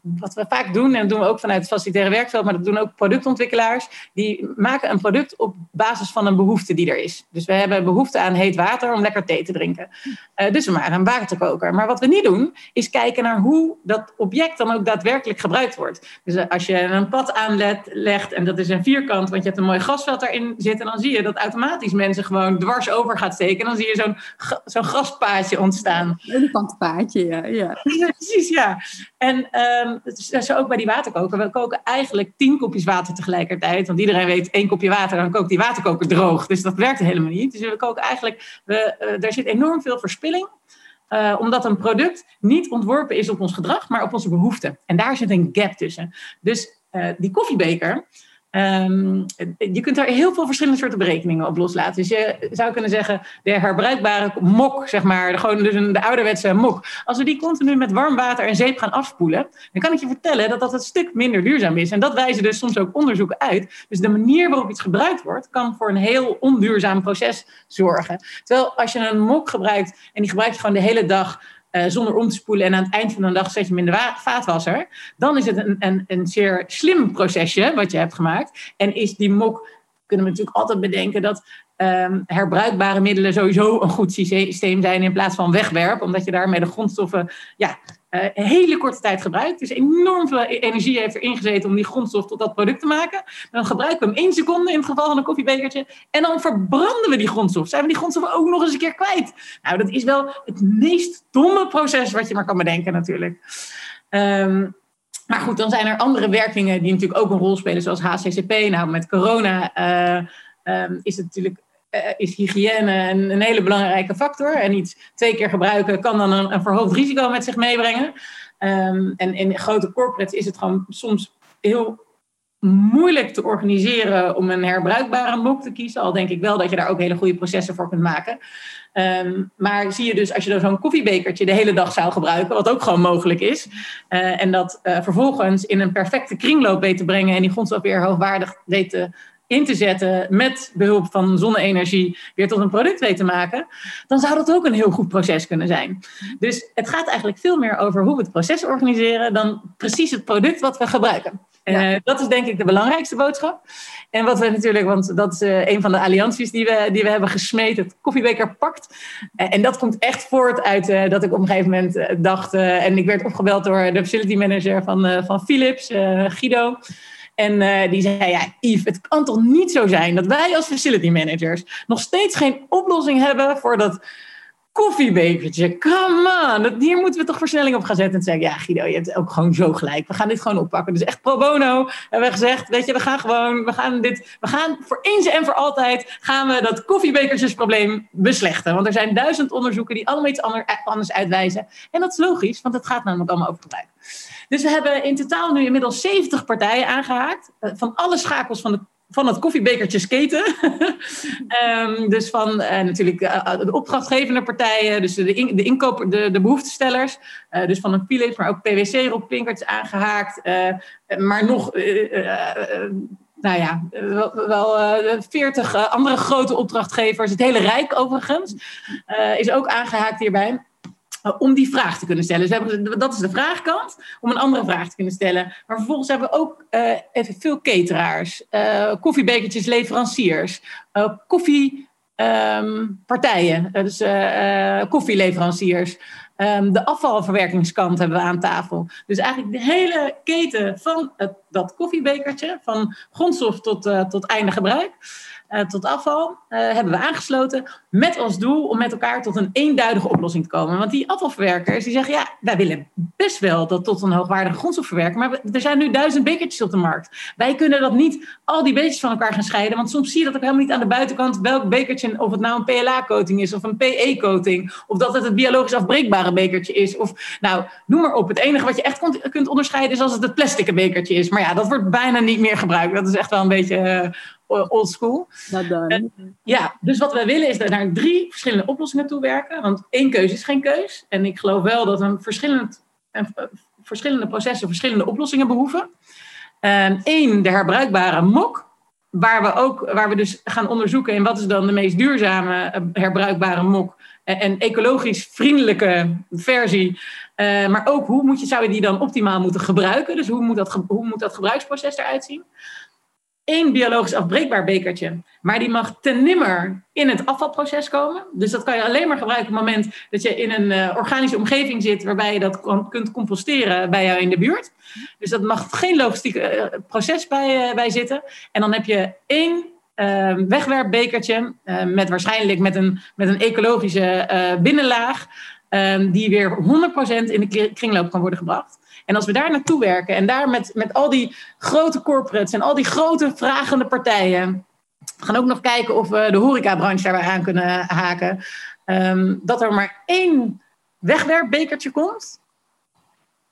wat 0.01 0.33
we 0.33 0.45
vaak 0.49 0.73
doen, 0.73 0.95
en 0.95 0.99
dat 0.99 1.09
doen 1.09 1.19
we 1.19 1.25
ook 1.25 1.39
vanuit 1.39 1.59
het 1.59 1.67
facilitaire 1.67 2.11
werkveld, 2.11 2.43
maar 2.43 2.53
dat 2.53 2.65
doen 2.65 2.77
ook 2.77 2.95
productontwikkelaars, 2.95 4.09
die 4.13 4.49
maken 4.55 4.89
een 4.89 4.99
product 4.99 5.37
op 5.37 5.55
basis 5.71 6.11
van 6.11 6.27
een 6.27 6.35
behoefte 6.35 6.73
die 6.73 6.89
er 6.89 6.97
is. 6.97 7.25
Dus 7.31 7.45
we 7.45 7.53
hebben 7.53 7.83
behoefte 7.83 8.19
aan 8.19 8.33
heet 8.33 8.55
water 8.55 8.93
om 8.93 9.01
lekker 9.01 9.25
thee 9.25 9.43
te 9.43 9.51
drinken. 9.51 9.87
Uh, 10.35 10.51
dus 10.51 10.65
we 10.65 10.71
maken 10.71 10.93
een 10.93 11.03
waterkoker. 11.03 11.73
Maar 11.73 11.87
wat 11.87 11.99
we 11.99 12.07
niet 12.07 12.23
doen, 12.23 12.55
is 12.73 12.89
kijken 12.89 13.23
naar 13.23 13.39
hoe 13.39 13.75
dat 13.83 14.13
object 14.17 14.57
dan 14.57 14.71
ook 14.71 14.85
daadwerkelijk 14.85 15.39
gebruikt 15.39 15.75
wordt. 15.75 16.19
Dus 16.23 16.35
uh, 16.35 16.43
als 16.47 16.65
je 16.65 16.81
een 16.81 17.09
pad 17.09 17.33
aanlegt 17.33 18.33
en 18.33 18.45
dat 18.45 18.57
is 18.57 18.69
een 18.69 18.83
vierkant, 18.83 19.29
want 19.29 19.43
je 19.43 19.49
hebt 19.49 19.61
een 19.61 19.67
mooi 19.67 19.79
grasveld 19.79 20.21
erin 20.21 20.53
zitten, 20.57 20.85
dan 20.85 20.99
zie 20.99 21.11
je 21.11 21.23
dat 21.23 21.37
automatisch 21.37 21.93
mensen 21.93 22.23
gewoon 22.23 22.59
dwars 22.59 22.89
over 22.89 23.17
gaat 23.17 23.33
steken. 23.33 23.59
En 23.59 23.65
dan 23.65 23.75
zie 23.75 23.87
je 23.87 23.95
zo'n 23.95 24.17
zo'n 24.65 24.83
graspaadje 24.83 25.59
ontstaan. 25.59 26.19
Een 26.25 26.35
elefantenpaadje, 26.35 27.25
ja. 27.25 27.45
ja. 27.45 27.79
Precies, 27.83 28.49
ja. 28.49 28.77
En 29.17 29.47
um, 29.85 30.41
zo 30.41 30.57
ook 30.57 30.67
bij 30.67 30.77
die 30.77 30.85
waterkoker. 30.85 31.37
We 31.37 31.49
koken 31.49 31.81
eigenlijk 31.83 32.31
tien 32.37 32.57
kopjes 32.57 32.83
water 32.83 33.13
tegelijkertijd. 33.13 33.87
Want 33.87 33.99
iedereen 33.99 34.25
weet, 34.25 34.49
één 34.49 34.67
kopje 34.67 34.89
water, 34.89 35.17
dan 35.17 35.31
kookt 35.31 35.49
die 35.49 35.57
waterkoker 35.57 36.07
droog. 36.07 36.47
Dus 36.47 36.61
dat 36.61 36.73
werkt 36.73 36.99
helemaal 36.99 37.31
niet. 37.31 37.51
Dus 37.51 37.61
we 37.61 37.75
koken 37.75 38.03
eigenlijk, 38.03 38.61
we, 38.65 38.95
uh, 38.99 39.19
daar 39.19 39.33
zit 39.33 39.45
enorm 39.45 39.81
veel 39.81 39.99
verspilling. 39.99 40.47
Uh, 41.09 41.35
omdat 41.39 41.65
een 41.65 41.77
product 41.77 42.25
niet 42.39 42.71
ontworpen 42.71 43.17
is 43.17 43.29
op 43.29 43.41
ons 43.41 43.53
gedrag, 43.53 43.89
maar 43.89 44.03
op 44.03 44.13
onze 44.13 44.29
behoeften. 44.29 44.79
En 44.85 44.97
daar 44.97 45.17
zit 45.17 45.29
een 45.29 45.49
gap 45.51 45.71
tussen. 45.71 46.15
Dus 46.41 46.81
uh, 46.91 47.09
die 47.17 47.31
koffiebeker, 47.31 48.05
Um, 48.51 49.25
je 49.57 49.79
kunt 49.79 49.95
daar 49.95 50.05
heel 50.05 50.33
veel 50.33 50.45
verschillende 50.45 50.79
soorten 50.79 50.97
berekeningen 50.97 51.47
op 51.47 51.57
loslaten. 51.57 51.95
Dus 51.95 52.07
je 52.07 52.49
zou 52.51 52.71
kunnen 52.71 52.89
zeggen, 52.89 53.21
de 53.43 53.51
herbruikbare 53.51 54.33
mok, 54.39 54.87
zeg 54.87 55.03
maar, 55.03 55.39
gewoon 55.39 55.63
dus 55.63 55.73
een, 55.73 55.93
de 55.93 56.03
ouderwetse 56.03 56.53
mok. 56.53 56.85
Als 57.05 57.17
we 57.17 57.23
die 57.23 57.39
continu 57.39 57.75
met 57.75 57.91
warm 57.91 58.15
water 58.15 58.47
en 58.47 58.55
zeep 58.55 58.77
gaan 58.77 58.91
afspoelen, 58.91 59.47
dan 59.71 59.81
kan 59.81 59.93
ik 59.93 59.99
je 59.99 60.07
vertellen 60.07 60.49
dat 60.49 60.59
dat 60.59 60.73
een 60.73 60.79
stuk 60.79 61.13
minder 61.13 61.43
duurzaam 61.43 61.77
is. 61.77 61.91
En 61.91 61.99
dat 61.99 62.13
wijzen 62.13 62.43
dus 62.43 62.57
soms 62.57 62.77
ook 62.77 62.95
onderzoeken 62.95 63.39
uit. 63.39 63.85
Dus 63.89 63.99
de 63.99 64.09
manier 64.09 64.49
waarop 64.49 64.69
iets 64.69 64.81
gebruikt 64.81 65.23
wordt, 65.23 65.49
kan 65.49 65.75
voor 65.77 65.89
een 65.89 65.95
heel 65.95 66.37
onduurzaam 66.39 67.01
proces 67.01 67.47
zorgen. 67.67 68.19
Terwijl 68.43 68.77
als 68.77 68.93
je 68.93 69.09
een 69.09 69.19
mok 69.19 69.49
gebruikt 69.49 69.89
en 70.13 70.21
die 70.21 70.29
gebruikt 70.29 70.59
gewoon 70.59 70.75
de 70.75 70.81
hele 70.81 71.05
dag 71.05 71.41
uh, 71.71 71.83
zonder 71.87 72.15
om 72.15 72.29
te 72.29 72.35
spoelen 72.35 72.65
en 72.65 72.75
aan 72.75 72.83
het 72.83 72.93
eind 72.93 73.13
van 73.13 73.21
de 73.21 73.31
dag 73.31 73.51
zet 73.51 73.67
je 73.67 73.75
hem 73.75 73.87
in 73.87 73.91
de 73.91 74.13
vaatwasser, 74.17 74.87
dan 75.17 75.37
is 75.37 75.45
het 75.45 75.57
een, 75.57 75.75
een, 75.79 76.03
een 76.07 76.27
zeer 76.27 76.63
slim 76.67 77.11
procesje 77.11 77.71
wat 77.75 77.91
je 77.91 77.97
hebt 77.97 78.13
gemaakt. 78.13 78.73
En 78.77 78.95
is 78.95 79.15
die 79.15 79.31
mok, 79.31 79.67
kunnen 80.05 80.25
we 80.25 80.31
natuurlijk 80.31 80.57
altijd 80.57 80.79
bedenken 80.79 81.21
dat 81.21 81.43
um, 81.77 82.23
herbruikbare 82.25 82.99
middelen 82.99 83.33
sowieso 83.33 83.81
een 83.81 83.89
goed 83.89 84.13
systeem 84.13 84.81
zijn 84.81 85.03
in 85.03 85.13
plaats 85.13 85.35
van 85.35 85.51
wegwerp, 85.51 86.01
omdat 86.01 86.25
je 86.25 86.31
daarmee 86.31 86.59
de 86.59 86.65
grondstoffen 86.65 87.29
ja, 87.57 87.77
een 88.09 88.43
hele 88.43 88.77
korte 88.77 88.99
tijd 88.99 89.21
gebruikt. 89.21 89.59
Dus 89.59 89.69
enorm 89.69 90.27
veel 90.27 90.43
energie 90.43 90.99
heeft 90.99 91.15
erin 91.15 91.35
gezeten 91.35 91.69
om 91.69 91.75
die 91.75 91.85
grondstof 91.85 92.27
tot 92.27 92.39
dat 92.39 92.53
product 92.53 92.79
te 92.79 92.85
maken. 92.85 93.23
Dan 93.51 93.65
gebruiken 93.65 93.99
we 93.99 94.05
hem 94.05 94.23
één 94.23 94.33
seconde 94.33 94.71
in 94.71 94.77
het 94.77 94.85
geval 94.85 95.07
van 95.07 95.17
een 95.17 95.23
koffiebekertje. 95.23 95.85
En 96.11 96.21
dan 96.21 96.41
verbranden 96.41 97.09
we 97.09 97.17
die 97.17 97.27
grondstof. 97.27 97.67
Zijn 97.67 97.81
we 97.81 97.87
die 97.87 97.97
grondstof 97.97 98.33
ook 98.33 98.47
nog 98.47 98.61
eens 98.61 98.73
een 98.73 98.79
keer 98.79 98.95
kwijt? 98.95 99.33
Nou, 99.61 99.77
dat 99.77 99.89
is 99.89 100.03
wel 100.03 100.33
het 100.45 100.61
meest 100.61 101.25
domme 101.31 101.67
proces 101.67 102.11
wat 102.11 102.27
je 102.27 102.33
maar 102.33 102.45
kan 102.45 102.57
bedenken 102.57 102.93
natuurlijk. 102.93 103.39
Um, 104.09 104.75
maar 105.27 105.39
goed, 105.39 105.57
dan 105.57 105.69
zijn 105.69 105.87
er 105.87 105.97
andere 105.97 106.29
werkingen 106.29 106.81
die 106.81 106.91
natuurlijk 106.91 107.19
ook 107.19 107.31
een 107.31 107.37
rol 107.37 107.57
spelen, 107.57 107.81
zoals 107.81 108.01
HCCP. 108.01 108.69
Nou, 108.69 108.89
met 108.89 109.07
corona 109.07 109.71
uh, 110.63 110.83
um, 110.83 110.99
is 111.03 111.15
het 111.15 111.25
natuurlijk 111.25 111.59
is 112.17 112.35
hygiëne 112.35 113.09
een, 113.09 113.29
een, 113.29 113.41
hele 113.41 113.63
belangrijke 113.63 114.15
factor. 114.15 114.55
En 114.55 114.73
iets 114.73 115.11
twee 115.15 115.35
keer 115.35 115.49
gebruiken 115.49 116.01
kan 116.01 116.17
dan 116.17 116.31
een, 116.31 116.53
een 116.53 116.61
verhoogd 116.61 116.95
risico 116.95 117.29
met 117.29 117.43
zich 117.43 117.55
meebrengen. 117.55 118.13
Um, 118.59 119.13
en 119.17 119.33
in 119.33 119.57
grote 119.57 119.91
corporates 119.91 120.39
is 120.39 120.45
het 120.45 120.57
gewoon 120.57 120.85
soms 120.89 121.37
heel 121.61 122.05
moeilijk 122.59 123.33
te 123.33 123.43
organiseren 123.43 124.35
om 124.35 124.49
een 124.49 124.63
herbruikbare 124.63 125.37
mok 125.37 125.61
te 125.61 125.71
kiezen. 125.71 126.01
Al 126.01 126.13
denk 126.13 126.29
ik 126.29 126.41
wel 126.41 126.57
dat 126.57 126.69
je 126.69 126.75
daar 126.75 126.89
ook 126.89 126.99
hele 126.99 127.15
goede 127.15 127.35
processen 127.35 127.75
voor 127.75 127.89
kunt 127.89 128.01
maken. 128.01 128.37
Um, 128.93 129.51
maar 129.55 129.91
zie 129.91 130.05
je 130.05 130.15
dus 130.15 130.33
als 130.33 130.45
je 130.45 130.59
zo'n 130.59 130.79
koffiebekertje 130.79 131.45
de 131.45 131.53
hele 131.53 131.73
dag 131.73 131.93
zou 131.93 132.11
gebruiken, 132.11 132.55
wat 132.55 132.69
ook 132.69 132.81
gewoon 132.81 133.01
mogelijk 133.01 133.39
is, 133.39 133.67
uh, 134.09 134.41
en 134.41 134.51
dat 134.51 134.79
vervolgens 134.83 135.65
in 135.65 135.79
een 135.79 135.91
perfecte 135.91 136.35
kringloop 136.35 136.81
weet 136.81 136.97
te 136.97 137.05
brengen 137.05 137.35
en 137.35 137.41
die 137.41 137.51
grondstof 137.51 137.81
weer 137.81 138.03
hoogwaardig 138.03 138.53
weet 138.65 138.89
te 138.89 139.09
in 139.47 139.65
te 139.65 139.75
zetten 139.75 140.27
met 140.29 140.71
behulp 140.73 141.07
van 141.11 141.37
zonne-energie 141.37 142.17
weer 142.35 142.47
tot 142.47 142.59
een 142.59 142.69
product 142.69 142.99
weet 142.99 143.17
te 143.17 143.23
maken, 143.23 143.67
dan 144.07 144.19
zou 144.19 144.35
dat 144.35 144.51
ook 144.51 144.65
een 144.65 144.73
heel 144.73 144.91
goed 144.91 145.07
proces 145.07 145.47
kunnen 145.47 145.67
zijn. 145.67 145.99
Dus 146.39 146.71
het 146.73 146.89
gaat 146.89 147.07
eigenlijk 147.07 147.37
veel 147.37 147.57
meer 147.57 147.77
over 147.77 148.03
hoe 148.03 148.15
we 148.15 148.21
het 148.21 148.31
proces 148.31 148.65
organiseren 148.65 149.33
dan 149.33 149.61
precies 149.77 150.11
het 150.11 150.25
product 150.25 150.59
wat 150.59 150.77
we 150.77 150.87
gebruiken. 150.87 151.39
Ja. 151.63 151.91
Uh, 151.91 151.99
dat 152.03 152.19
is 152.19 152.27
denk 152.27 152.47
ik 152.47 152.57
de 152.57 152.63
belangrijkste 152.63 153.15
boodschap. 153.15 153.61
En 154.09 154.25
wat 154.25 154.39
we 154.39 154.49
natuurlijk, 154.49 154.85
want 154.85 155.17
dat 155.17 155.33
is 155.33 155.41
uh, 155.41 155.65
een 155.65 155.81
van 155.81 155.91
de 155.91 155.99
allianties 155.99 156.51
die 156.51 156.65
we, 156.65 156.89
die 156.91 157.03
we 157.03 157.09
hebben 157.09 157.29
gesmeed, 157.29 157.77
het 157.77 157.95
Koffiebeker 158.01 158.55
Pact. 158.55 158.95
Uh, 159.35 159.53
en 159.53 159.61
dat 159.61 159.77
komt 159.77 159.97
echt 159.97 160.27
voort 160.27 160.63
uit 160.63 161.11
dat 161.11 161.23
ik 161.23 161.33
op 161.33 161.39
een 161.39 161.47
gegeven 161.47 161.69
moment 161.69 162.23
dacht, 162.23 162.53
en 162.53 162.97
ik 162.97 163.05
werd 163.05 163.25
opgebeld 163.25 163.63
door 163.63 163.91
de 163.93 163.99
facility 164.03 164.35
manager 164.35 164.83
van, 164.83 165.23
van 165.25 165.41
Philips, 165.45 165.87
Guido. 166.27 166.77
En 167.37 167.61
uh, 167.61 167.89
die 167.89 168.01
zei, 168.01 168.29
ja, 168.29 168.53
Yves, 168.59 168.83
het 168.83 169.07
kan 169.07 169.25
toch 169.25 169.43
niet 169.43 169.71
zo 169.71 169.87
zijn 169.87 170.15
dat 170.15 170.25
wij 170.25 170.55
als 170.55 170.65
facility 170.65 171.09
managers 171.09 171.63
nog 171.87 171.99
steeds 171.99 172.35
geen 172.35 172.65
oplossing 172.69 173.19
hebben 173.19 173.57
voor 173.57 173.77
dat 173.77 173.99
koffiebekertje, 174.77 175.77
come 175.77 176.55
on. 176.55 176.79
Hier 176.79 176.97
moeten 176.97 177.19
we 177.19 177.27
toch 177.27 177.37
versnelling 177.37 177.75
op 177.75 177.83
gaan 177.83 177.95
zetten. 177.95 178.15
En 178.15 178.21
zeggen, 178.21 178.43
ja 178.43 178.51
Guido, 178.51 178.85
je 178.85 178.93
hebt 178.93 179.15
ook 179.15 179.31
gewoon 179.31 179.53
zo 179.53 179.73
gelijk. 179.73 180.07
We 180.07 180.13
gaan 180.13 180.27
dit 180.27 180.41
gewoon 180.41 180.57
oppakken. 180.57 180.93
Dus 180.93 181.03
echt 181.03 181.21
pro 181.21 181.37
bono 181.37 181.89
hebben 182.09 182.29
we 182.29 182.35
gezegd, 182.35 182.69
weet 182.69 182.85
je, 182.85 182.93
we 182.93 182.99
gaan 182.99 183.19
gewoon, 183.19 183.65
we 183.65 183.73
gaan 183.73 184.01
dit, 184.01 184.37
we 184.39 184.47
gaan 184.47 184.77
voor 184.79 184.99
eens 185.01 185.25
en 185.25 185.45
voor 185.45 185.53
altijd 185.53 186.17
gaan 186.19 186.47
we 186.47 186.61
dat 186.61 186.85
koffiebekertjesprobleem 186.85 188.07
beslechten. 188.11 188.73
Want 188.73 188.87
er 188.87 188.93
zijn 188.93 189.13
duizend 189.13 189.51
onderzoeken 189.51 189.95
die 189.95 190.07
allemaal 190.07 190.29
iets 190.29 190.41
anders 190.83 191.11
uitwijzen. 191.11 191.67
En 191.91 191.99
dat 191.99 192.11
is 192.11 192.17
logisch, 192.17 192.61
want 192.61 192.75
het 192.75 192.85
gaat 192.85 193.03
namelijk 193.03 193.29
allemaal 193.29 193.49
over 193.49 193.61
gebruik. 193.61 193.87
Dus 194.49 194.63
we 194.63 194.69
hebben 194.69 195.03
in 195.03 195.15
totaal 195.15 195.53
nu 195.53 195.65
inmiddels 195.65 196.01
70 196.01 196.45
partijen 196.45 196.87
aangehaakt. 196.87 197.51
Eh, 197.59 197.71
van 197.75 197.95
alle 197.95 198.17
schakels 198.17 198.61
van 198.61 198.71
de 198.71 198.79
van 199.09 199.27
het 199.27 199.39
koffiebekertjesketen. 199.39 200.55
um, 201.77 202.09
dus 202.15 202.29
van 202.29 202.61
uh, 202.61 202.81
natuurlijk 202.81 203.21
uh, 203.21 203.59
de 203.59 203.71
opdrachtgevende 203.71 204.43
partijen, 204.43 205.01
dus 205.01 205.13
de, 205.13 205.23
de 205.55 205.63
inkoper, 205.63 206.09
de, 206.09 206.31
de 206.31 206.41
behoeftestellers. 206.41 207.17
Dus 207.67 207.79
van 207.79 207.93
een 207.93 208.05
Philips, 208.07 208.37
maar 208.37 208.49
ook 208.49 208.61
PwC, 208.61 209.09
Rob 209.09 209.27
Pinkerts 209.27 209.65
aangehaakt. 209.65 210.41
maar 211.17 211.45
nog, 211.45 211.73
nou 213.35 213.59
ja, 213.59 213.83
wel, 214.47 214.77
40 215.29 215.89
andere 215.89 216.17
grote 216.17 216.55
opdrachtgevers. 216.55 217.31
Het 217.31 217.39
hele 217.39 217.59
Rijk 217.59 217.99
overigens 217.99 218.55
is 219.37 219.51
ook 219.51 219.67
aangehaakt 219.67 220.19
hierbij. 220.19 220.66
Eh, 221.27 221.33
om 221.39 221.53
die 221.53 221.69
vraag 221.69 221.99
te 221.99 222.05
kunnen 222.05 222.23
stellen. 222.23 222.47
Dus 222.47 222.57
hebben, 222.57 222.99
dat 222.99 223.13
is 223.13 223.19
de 223.19 223.29
vraagkant, 223.29 223.97
om 224.21 224.29
een 224.29 224.37
andere 224.37 224.65
vraag 224.65 224.89
te 224.89 224.95
kunnen 224.95 225.13
stellen. 225.13 225.53
Maar 225.67 225.77
vervolgens 225.77 226.07
hebben 226.07 226.29
we 226.29 226.35
ook 226.35 226.65
uh, 226.71 226.91
even 227.11 227.35
veel 227.39 227.61
cateraars, 227.61 228.43
uh, 228.51 228.93
koffiebekertjes, 229.01 229.65
leveranciers, 229.65 230.61
uh, 230.93 231.09
koffiepartijen, 231.27 233.69
um, 233.73 233.83
dus 233.83 234.03
koffieleveranciers. 234.89 235.97
Um, 236.37 236.73
de 236.73 236.85
afvalverwerkingskant 236.85 237.99
hebben 237.99 238.17
we 238.17 238.23
aan 238.23 238.39
tafel. 238.39 238.87
Dus 239.07 239.17
eigenlijk 239.17 239.51
de 239.51 239.63
hele 239.63 240.15
keten 240.23 240.79
van 240.79 241.11
het, 241.17 241.33
dat 241.49 241.75
koffiebekertje, 241.75 242.59
van 242.61 242.95
grondstof 243.11 243.61
tot, 243.61 243.81
tot 244.09 244.25
einde 244.25 244.51
gebruik. 244.51 244.91
Uh, 245.49 245.61
tot 245.61 245.85
afval, 245.85 246.29
uh, 246.29 246.59
hebben 246.59 246.93
we 246.93 246.99
aangesloten 246.99 247.63
met 247.89 248.17
als 248.17 248.37
doel 248.37 248.67
om 248.67 248.77
met 248.77 248.91
elkaar 248.91 249.21
tot 249.21 249.35
een 249.35 249.49
eenduidige 249.53 250.09
oplossing 250.09 250.43
te 250.43 250.49
komen. 250.49 250.77
Want 250.77 250.91
die 250.91 251.09
afvalverwerkers 251.09 251.83
die 251.83 251.93
zeggen, 251.93 252.13
ja, 252.13 252.27
wij 252.39 252.57
willen 252.57 252.87
best 252.93 253.39
wel 253.39 253.67
dat 253.67 253.83
tot 253.83 254.01
een 254.01 254.11
hoogwaardige 254.11 254.57
grondstof 254.57 254.87
verwerken, 254.87 255.19
maar 255.19 255.39
er 255.51 255.61
zijn 255.61 255.77
nu 255.77 255.91
duizend 255.91 256.23
bekertjes 256.23 256.61
op 256.61 256.71
de 256.71 256.77
markt. 256.77 257.33
Wij 257.35 257.55
kunnen 257.55 257.81
dat 257.81 257.93
niet, 257.93 258.37
al 258.43 258.63
die 258.63 258.73
bekertjes 258.73 259.01
van 259.01 259.11
elkaar 259.11 259.33
gaan 259.33 259.43
scheiden, 259.43 259.77
want 259.77 259.89
soms 259.89 260.11
zie 260.11 260.19
je 260.19 260.25
dat 260.25 260.35
ook 260.35 260.41
helemaal 260.41 260.61
niet 260.61 260.71
aan 260.71 260.79
de 260.79 260.87
buitenkant 260.87 261.39
welk 261.41 261.69
bekertje, 261.69 262.21
of 262.21 262.31
het 262.31 262.39
nou 262.39 262.57
een 262.57 262.63
PLA-coating 262.63 263.41
is 263.41 263.53
of 263.53 263.63
een 263.63 263.77
PE-coating, 263.77 264.73
of 264.87 264.97
dat 264.97 265.13
het 265.13 265.23
het 265.23 265.35
biologisch 265.35 265.73
afbreekbare 265.73 266.33
bekertje 266.33 266.73
is, 266.73 266.97
of 266.97 267.37
nou, 267.39 267.63
noem 267.85 268.01
maar 268.01 268.13
op. 268.13 268.27
Het 268.27 268.39
enige 268.39 268.65
wat 268.65 268.75
je 268.75 268.81
echt 268.81 269.29
kunt 269.29 269.47
onderscheiden 269.47 269.91
is 269.91 270.01
als 270.01 270.13
het 270.13 270.23
het 270.23 270.35
plastic 270.35 270.75
bekertje 270.75 271.13
is. 271.13 271.29
Maar 271.29 271.41
ja, 271.41 271.53
dat 271.53 271.67
wordt 271.67 271.89
bijna 271.89 272.19
niet 272.19 272.39
meer 272.39 272.57
gebruikt. 272.57 272.93
Dat 272.93 273.07
is 273.07 273.15
echt 273.15 273.29
wel 273.29 273.41
een 273.41 273.47
beetje... 273.47 274.13
Uh, 274.49 274.65
old 274.67 274.89
school. 274.89 275.27
ja, 276.43 276.75
dus 276.81 276.97
wat 276.97 277.13
wij 277.13 277.25
willen 277.25 277.47
is 277.47 277.57
naar 277.57 277.91
drie 277.93 278.27
verschillende 278.29 278.65
oplossingen 278.65 279.07
toe 279.07 279.21
werken. 279.21 279.61
Want 279.61 279.83
één 279.89 280.09
keuze 280.09 280.33
is 280.33 280.43
geen 280.43 280.61
keus. 280.61 281.05
En 281.09 281.25
ik 281.25 281.39
geloof 281.39 281.63
wel 281.63 281.85
dat 281.85 282.01
een 282.01 282.21
verschillend, 282.21 282.83
een, 283.11 283.27
verschillende 283.83 284.27
processen 284.27 284.67
verschillende 284.67 285.05
oplossingen 285.05 285.47
behoeven. 285.47 285.89
Eén, 287.03 287.41
de 287.41 287.49
herbruikbare 287.49 288.21
mok. 288.21 288.65
Waar 289.09 289.41
we, 289.41 289.53
ook, 289.53 289.91
waar 289.93 290.09
we 290.09 290.15
dus 290.15 290.41
gaan 290.43 290.67
onderzoeken 290.67 291.13
in 291.13 291.23
wat 291.23 291.39
is 291.39 291.47
dan 291.47 291.65
de 291.65 291.71
meest 291.71 291.97
duurzame 291.97 292.63
eh, 292.63 292.81
herbruikbare 292.93 293.63
mok. 293.63 293.95
En, 294.23 294.57
ecologisch 294.57 295.29
vriendelijke 295.31 296.17
versie. 296.31 296.99
Uh, 297.35 297.67
maar 297.67 297.81
ook 297.85 298.07
hoe 298.07 298.23
moet 298.23 298.39
je, 298.39 298.45
zou 298.45 298.63
je 298.63 298.69
die 298.69 298.81
dan 298.81 299.01
optimaal 299.01 299.41
moeten 299.41 299.61
gebruiken? 299.61 300.15
Dus 300.15 300.27
hoe 300.27 300.41
moet 300.41 300.55
dat, 300.55 300.83
hoe 300.87 301.05
moet 301.05 301.19
dat 301.19 301.35
gebruiksproces 301.35 301.97
eruit 301.97 302.23
zien? 302.23 302.43
Één 303.47 303.71
biologisch 303.71 304.13
afbreekbaar 304.13 304.63
bekertje. 304.63 305.17
Maar 305.41 305.59
die 305.59 305.69
mag 305.69 305.95
ten 306.01 306.23
nimmer 306.23 306.83
in 306.93 307.09
het 307.09 307.25
afvalproces 307.25 307.89
komen. 307.89 308.23
Dus 308.33 308.51
dat 308.51 308.63
kan 308.63 308.75
je 308.75 308.83
alleen 308.83 309.07
maar 309.07 309.17
gebruiken 309.17 309.47
op 309.47 309.53
het 309.53 309.65
moment 309.65 309.95
dat 310.09 310.21
je 310.21 310.35
in 310.35 310.51
een 310.51 310.71
uh, 310.71 310.95
organische 310.97 311.37
omgeving 311.37 311.83
zit 311.83 312.03
waarbij 312.03 312.33
je 312.33 312.39
dat 312.39 312.61
kunt 312.89 313.11
composteren 313.11 313.89
bij 313.89 314.05
jou 314.05 314.19
in 314.19 314.29
de 314.29 314.37
buurt. 314.37 314.71
Dus 315.19 315.29
dat 315.29 315.41
mag 315.41 315.67
geen 315.69 315.95
logistiek 315.95 316.35
uh, 316.35 316.63
proces 316.87 317.27
bij, 317.27 317.69
uh, 317.69 317.75
bij 317.75 317.89
zitten. 317.89 318.23
En 318.51 318.61
dan 318.61 318.73
heb 318.73 318.85
je 318.85 319.13
één 319.25 319.65
ehm, 319.95 320.47
wegwerpbekertje 320.47 321.53
met 321.85 322.09
waarschijnlijk 322.09 322.59
met 322.59 322.75
een, 322.75 322.99
met 323.15 323.27
een 323.27 323.39
ecologische 323.39 324.29
binnenlaag. 324.61 325.27
Ehm, 325.69 326.11
die 326.11 326.29
weer 326.29 326.57
100% 326.57 327.31
in 327.31 327.47
de 327.49 327.71
kringloop 327.73 328.11
kan 328.11 328.21
worden 328.21 328.39
gebracht. 328.39 328.77
En 329.07 329.15
als 329.15 329.25
we 329.25 329.33
daar 329.33 329.51
naartoe 329.51 329.79
werken 329.79 330.15
en 330.15 330.25
daar 330.25 330.49
met, 330.49 330.71
met 330.73 330.93
al 330.93 331.09
die 331.09 331.35
grote 331.57 332.01
corporates 332.01 332.53
en 332.53 332.61
al 332.61 332.75
die 332.75 332.85
grote 332.85 333.31
vragende 333.35 333.85
partijen. 333.85 334.65
We 335.17 335.25
gaan 335.25 335.35
ook 335.35 335.45
nog 335.45 335.59
kijken 335.59 335.95
of 335.95 336.09
we 336.09 336.27
de 336.31 336.37
horecabranche 336.37 337.03
daarbij 337.03 337.29
aan 337.29 337.43
kunnen 337.43 337.85
haken. 337.87 338.43
Um, 338.85 339.39
dat 339.43 339.61
er 339.61 339.73
maar 339.73 340.03
één 340.05 340.61
wegwerpbekertje 340.99 341.91
komt. 341.91 342.39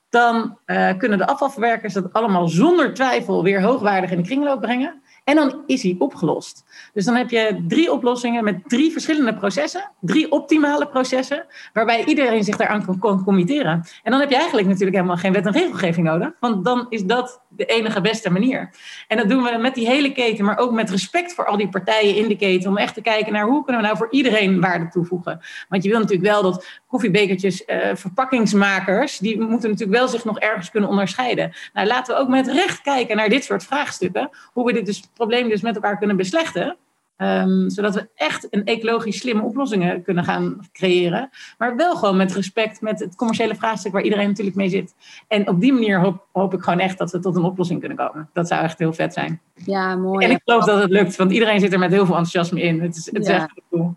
Dan 0.08 0.58
uh, 0.66 0.96
kunnen 0.98 1.18
de 1.18 1.26
afvalverwerkers 1.26 1.92
dat 1.92 2.12
allemaal 2.12 2.48
zonder 2.48 2.94
twijfel 2.94 3.42
weer 3.42 3.62
hoogwaardig 3.62 4.10
in 4.10 4.16
de 4.16 4.22
kringloop 4.22 4.60
brengen. 4.60 5.02
En 5.26 5.36
dan 5.36 5.62
is 5.66 5.82
hij 5.82 5.96
opgelost. 5.98 6.64
Dus 6.92 7.04
dan 7.04 7.14
heb 7.14 7.30
je 7.30 7.64
drie 7.68 7.92
oplossingen 7.92 8.44
met 8.44 8.60
drie 8.66 8.92
verschillende 8.92 9.34
processen. 9.34 9.90
Drie 10.00 10.30
optimale 10.32 10.88
processen. 10.88 11.46
Waarbij 11.72 12.04
iedereen 12.04 12.44
zich 12.44 12.56
daaraan 12.56 12.98
kan 12.98 13.24
committeren. 13.24 13.84
En 14.02 14.10
dan 14.10 14.20
heb 14.20 14.30
je 14.30 14.36
eigenlijk 14.36 14.66
natuurlijk 14.68 14.96
helemaal 14.96 15.16
geen 15.16 15.32
wet 15.32 15.46
en 15.46 15.52
regelgeving 15.52 16.06
nodig. 16.06 16.30
Want 16.40 16.64
dan 16.64 16.86
is 16.88 17.04
dat 17.04 17.40
de 17.48 17.64
enige 17.64 18.00
beste 18.00 18.30
manier. 18.30 18.70
En 19.08 19.16
dat 19.16 19.28
doen 19.28 19.42
we 19.42 19.56
met 19.58 19.74
die 19.74 19.86
hele 19.86 20.12
keten. 20.12 20.44
Maar 20.44 20.58
ook 20.58 20.72
met 20.72 20.90
respect 20.90 21.34
voor 21.34 21.46
al 21.46 21.56
die 21.56 21.68
partijen 21.68 22.16
in 22.16 22.28
de 22.28 22.36
keten. 22.36 22.70
Om 22.70 22.76
echt 22.76 22.94
te 22.94 23.02
kijken 23.02 23.32
naar 23.32 23.46
hoe 23.46 23.64
kunnen 23.64 23.82
we 23.82 23.86
nou 23.86 23.98
voor 23.98 24.10
iedereen 24.10 24.60
waarde 24.60 24.88
toevoegen. 24.88 25.40
Want 25.68 25.82
je 25.82 25.88
wil 25.88 25.98
natuurlijk 25.98 26.28
wel 26.28 26.42
dat 26.42 26.66
koffiebekertjes, 26.86 27.62
uh, 27.66 27.76
verpakkingsmakers. 27.94 29.18
Die 29.18 29.40
moeten 29.40 29.70
natuurlijk 29.70 29.98
wel 29.98 30.08
zich 30.08 30.24
nog 30.24 30.38
ergens 30.38 30.70
kunnen 30.70 30.90
onderscheiden. 30.90 31.52
Nou 31.72 31.86
laten 31.86 32.14
we 32.14 32.20
ook 32.20 32.28
met 32.28 32.46
recht 32.46 32.80
kijken 32.82 33.16
naar 33.16 33.28
dit 33.28 33.44
soort 33.44 33.64
vraagstukken. 33.64 34.30
Hoe 34.52 34.64
we 34.64 34.72
dit 34.72 34.86
dus 34.86 35.02
probleem 35.16 35.48
dus 35.48 35.60
met 35.60 35.74
elkaar 35.74 35.98
kunnen 35.98 36.16
beslechten. 36.16 36.76
Um, 37.18 37.70
zodat 37.70 37.94
we 37.94 38.08
echt 38.14 38.46
een 38.50 38.64
ecologisch 38.64 39.18
slimme 39.18 39.42
oplossingen 39.42 40.02
kunnen 40.02 40.24
gaan 40.24 40.58
creëren. 40.72 41.30
Maar 41.58 41.76
wel 41.76 41.96
gewoon 41.96 42.16
met 42.16 42.34
respect 42.34 42.80
met 42.80 43.00
het 43.00 43.14
commerciële 43.14 43.54
vraagstuk 43.54 43.92
waar 43.92 44.02
iedereen 44.02 44.28
natuurlijk 44.28 44.56
mee 44.56 44.68
zit. 44.68 44.94
En 45.28 45.48
op 45.48 45.60
die 45.60 45.72
manier 45.72 46.00
hoop, 46.00 46.26
hoop 46.32 46.54
ik 46.54 46.62
gewoon 46.62 46.78
echt 46.78 46.98
dat 46.98 47.12
we 47.12 47.18
tot 47.18 47.36
een 47.36 47.42
oplossing 47.42 47.78
kunnen 47.78 47.98
komen. 47.98 48.30
Dat 48.32 48.48
zou 48.48 48.62
echt 48.62 48.78
heel 48.78 48.92
vet 48.92 49.12
zijn. 49.12 49.40
Ja, 49.54 49.96
mooi. 49.96 50.24
En 50.24 50.30
ik 50.30 50.40
geloof 50.44 50.64
dat 50.64 50.82
het 50.82 50.90
lukt, 50.90 51.16
want 51.16 51.32
iedereen 51.32 51.60
zit 51.60 51.72
er 51.72 51.78
met 51.78 51.90
heel 51.90 52.06
veel 52.06 52.16
enthousiasme 52.16 52.60
in. 52.60 52.80
Het 52.80 52.96
is, 52.96 53.06
het 53.06 53.22
is 53.22 53.26
ja. 53.26 53.34
echt 53.34 53.60
cool. 53.70 53.94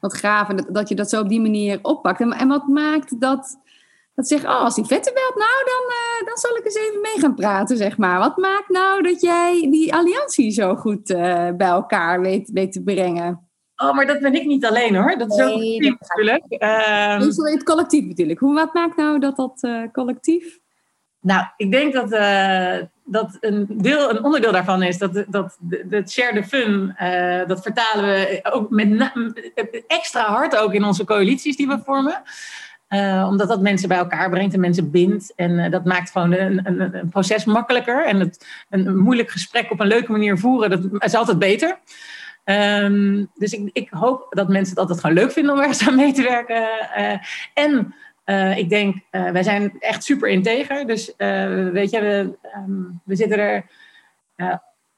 Wat 0.00 0.14
gaaf 0.14 0.48
dat, 0.48 0.66
dat 0.74 0.88
je 0.88 0.94
dat 0.94 1.10
zo 1.10 1.20
op 1.20 1.28
die 1.28 1.40
manier 1.40 1.78
oppakt. 1.82 2.20
En, 2.20 2.32
en 2.32 2.48
wat 2.48 2.66
maakt 2.66 3.20
dat 3.20 3.58
dat 4.16 4.28
zegt, 4.28 4.44
oh, 4.44 4.60
als 4.60 4.74
die 4.74 4.84
vette 4.84 5.12
belt, 5.12 5.34
nou, 5.34 5.64
dan, 5.64 5.82
uh, 5.88 6.26
dan 6.26 6.36
zal 6.36 6.56
ik 6.56 6.64
eens 6.64 6.74
even 6.74 7.00
mee 7.00 7.20
gaan 7.20 7.34
praten, 7.34 7.76
zeg 7.76 7.98
maar. 7.98 8.18
Wat 8.18 8.36
maakt 8.36 8.68
nou 8.68 9.02
dat 9.02 9.20
jij 9.20 9.66
die 9.70 9.94
alliantie 9.94 10.50
zo 10.50 10.74
goed 10.74 11.10
uh, 11.10 11.48
bij 11.56 11.66
elkaar 11.66 12.20
weet, 12.20 12.50
weet 12.50 12.72
te 12.72 12.82
brengen? 12.82 13.48
Oh, 13.76 13.94
maar 13.94 14.06
dat 14.06 14.20
ben 14.20 14.34
ik 14.34 14.46
niet 14.46 14.64
alleen 14.64 14.96
hoor. 14.96 15.18
Dat 15.18 15.30
is 15.30 15.36
nee, 15.36 15.46
ook 15.46 15.52
collectief 15.52 15.96
natuurlijk. 16.00 16.44
Um, 16.50 17.20
dus 17.20 17.36
het 17.36 17.62
collectief 17.62 18.04
natuurlijk. 18.04 18.38
Hoe, 18.38 18.54
wat 18.54 18.74
maakt 18.74 18.96
nou 18.96 19.18
dat 19.18 19.36
dat 19.36 19.58
uh, 19.62 19.82
collectief? 19.92 20.58
Nou, 21.20 21.46
ik 21.56 21.72
denk 21.72 21.92
dat, 21.92 22.10
dat 23.04 23.36
een, 23.40 23.66
deel, 23.70 24.10
een 24.10 24.24
onderdeel 24.24 24.52
daarvan 24.52 24.82
is 24.82 24.98
dat, 24.98 25.24
dat 25.28 25.56
de 25.60 26.02
share 26.08 26.40
the 26.40 26.48
fun, 26.48 26.94
dat 27.46 27.62
vertalen 27.62 28.04
we 28.04 28.40
ook 28.52 28.70
met 28.70 29.12
extra 29.86 30.22
hard 30.22 30.56
ook 30.56 30.74
in 30.74 30.84
onze 30.84 31.04
coalities 31.04 31.56
die 31.56 31.66
we 31.66 31.78
vormen. 31.84 32.22
Uh, 32.88 33.26
omdat 33.28 33.48
dat 33.48 33.60
mensen 33.60 33.88
bij 33.88 33.98
elkaar 33.98 34.30
brengt 34.30 34.54
en 34.54 34.60
mensen 34.60 34.90
bindt. 34.90 35.32
En 35.34 35.50
uh, 35.50 35.70
dat 35.70 35.84
maakt 35.84 36.10
gewoon 36.10 36.32
een, 36.32 36.60
een, 36.66 36.94
een, 36.94 37.08
proces 37.08 37.44
makkelijker. 37.44 38.06
En 38.06 38.20
het, 38.20 38.46
een, 38.70 38.98
moeilijk 38.98 39.30
gesprek 39.30 39.70
op 39.70 39.80
een 39.80 39.86
leuke 39.86 40.12
manier 40.12 40.38
voeren, 40.38 40.70
dat 40.70 41.02
is 41.02 41.14
altijd 41.14 41.38
beter. 41.38 41.78
Um, 42.44 43.30
dus 43.34 43.52
ik, 43.52 43.70
ik, 43.72 43.88
hoop 43.90 44.26
dat 44.30 44.48
mensen 44.48 44.70
het 44.70 44.78
altijd 44.78 45.00
gewoon 45.00 45.16
leuk 45.16 45.32
vinden 45.32 45.52
om 45.52 45.60
ergens 45.60 45.88
aan 45.88 45.96
mee 45.96 46.12
te 46.12 46.22
werken. 46.22 46.62
Uh, 46.98 47.18
en 47.54 47.94
ik 48.56 48.68
denk, 48.68 48.96
wij 49.10 49.42
zijn 49.42 49.76
echt 49.78 50.04
super 50.04 50.28
integer. 50.28 50.86
Dus 50.86 51.12
weet 51.72 51.90
je, 51.90 52.00
we, 52.00 52.36
um, 52.56 53.00
we 53.04 53.16
zitten 53.16 53.38
er 53.38 53.64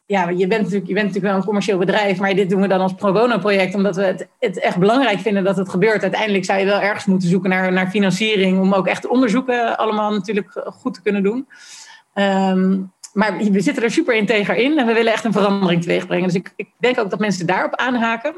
ja, 0.09 0.29
je 0.29 0.47
bent, 0.47 0.63
natuurlijk, 0.63 0.87
je 0.87 0.95
bent 0.95 1.07
natuurlijk 1.07 1.33
wel 1.33 1.35
een 1.35 1.45
commercieel 1.45 1.79
bedrijf, 1.79 2.19
maar 2.19 2.35
dit 2.35 2.51
doen 2.51 2.61
we 2.61 2.69
dan 2.69 2.81
als 2.81 2.95
pro 2.95 3.13
bono 3.13 3.39
project, 3.39 3.75
omdat 3.75 3.97
we 3.97 4.03
het, 4.03 4.29
het 4.39 4.59
echt 4.59 4.77
belangrijk 4.79 5.19
vinden 5.19 5.45
dat 5.45 5.57
het 5.57 5.69
gebeurt. 5.69 6.03
Uiteindelijk 6.03 6.45
zou 6.45 6.59
je 6.59 6.65
wel 6.65 6.81
ergens 6.81 7.05
moeten 7.05 7.29
zoeken 7.29 7.51
naar, 7.51 7.73
naar 7.73 7.91
financiering, 7.91 8.61
om 8.61 8.73
ook 8.73 8.87
echt 8.87 9.07
onderzoeken 9.07 9.79
allemaal 9.79 10.13
natuurlijk 10.13 10.65
goed 10.65 10.95
te 10.95 11.03
kunnen 11.03 11.23
doen. 11.23 11.49
Um, 12.15 12.93
maar 13.13 13.37
we 13.37 13.61
zitten 13.61 13.83
er 13.83 13.91
super 13.91 14.15
integer 14.15 14.57
in 14.57 14.79
en 14.79 14.87
we 14.87 14.93
willen 14.93 15.13
echt 15.13 15.25
een 15.25 15.33
verandering 15.33 15.83
teweeg 15.83 16.07
brengen. 16.07 16.27
Dus 16.27 16.37
ik, 16.37 16.53
ik 16.57 16.69
denk 16.79 16.99
ook 16.99 17.11
dat 17.11 17.19
mensen 17.19 17.47
daarop 17.47 17.75
aanhaken. 17.75 18.35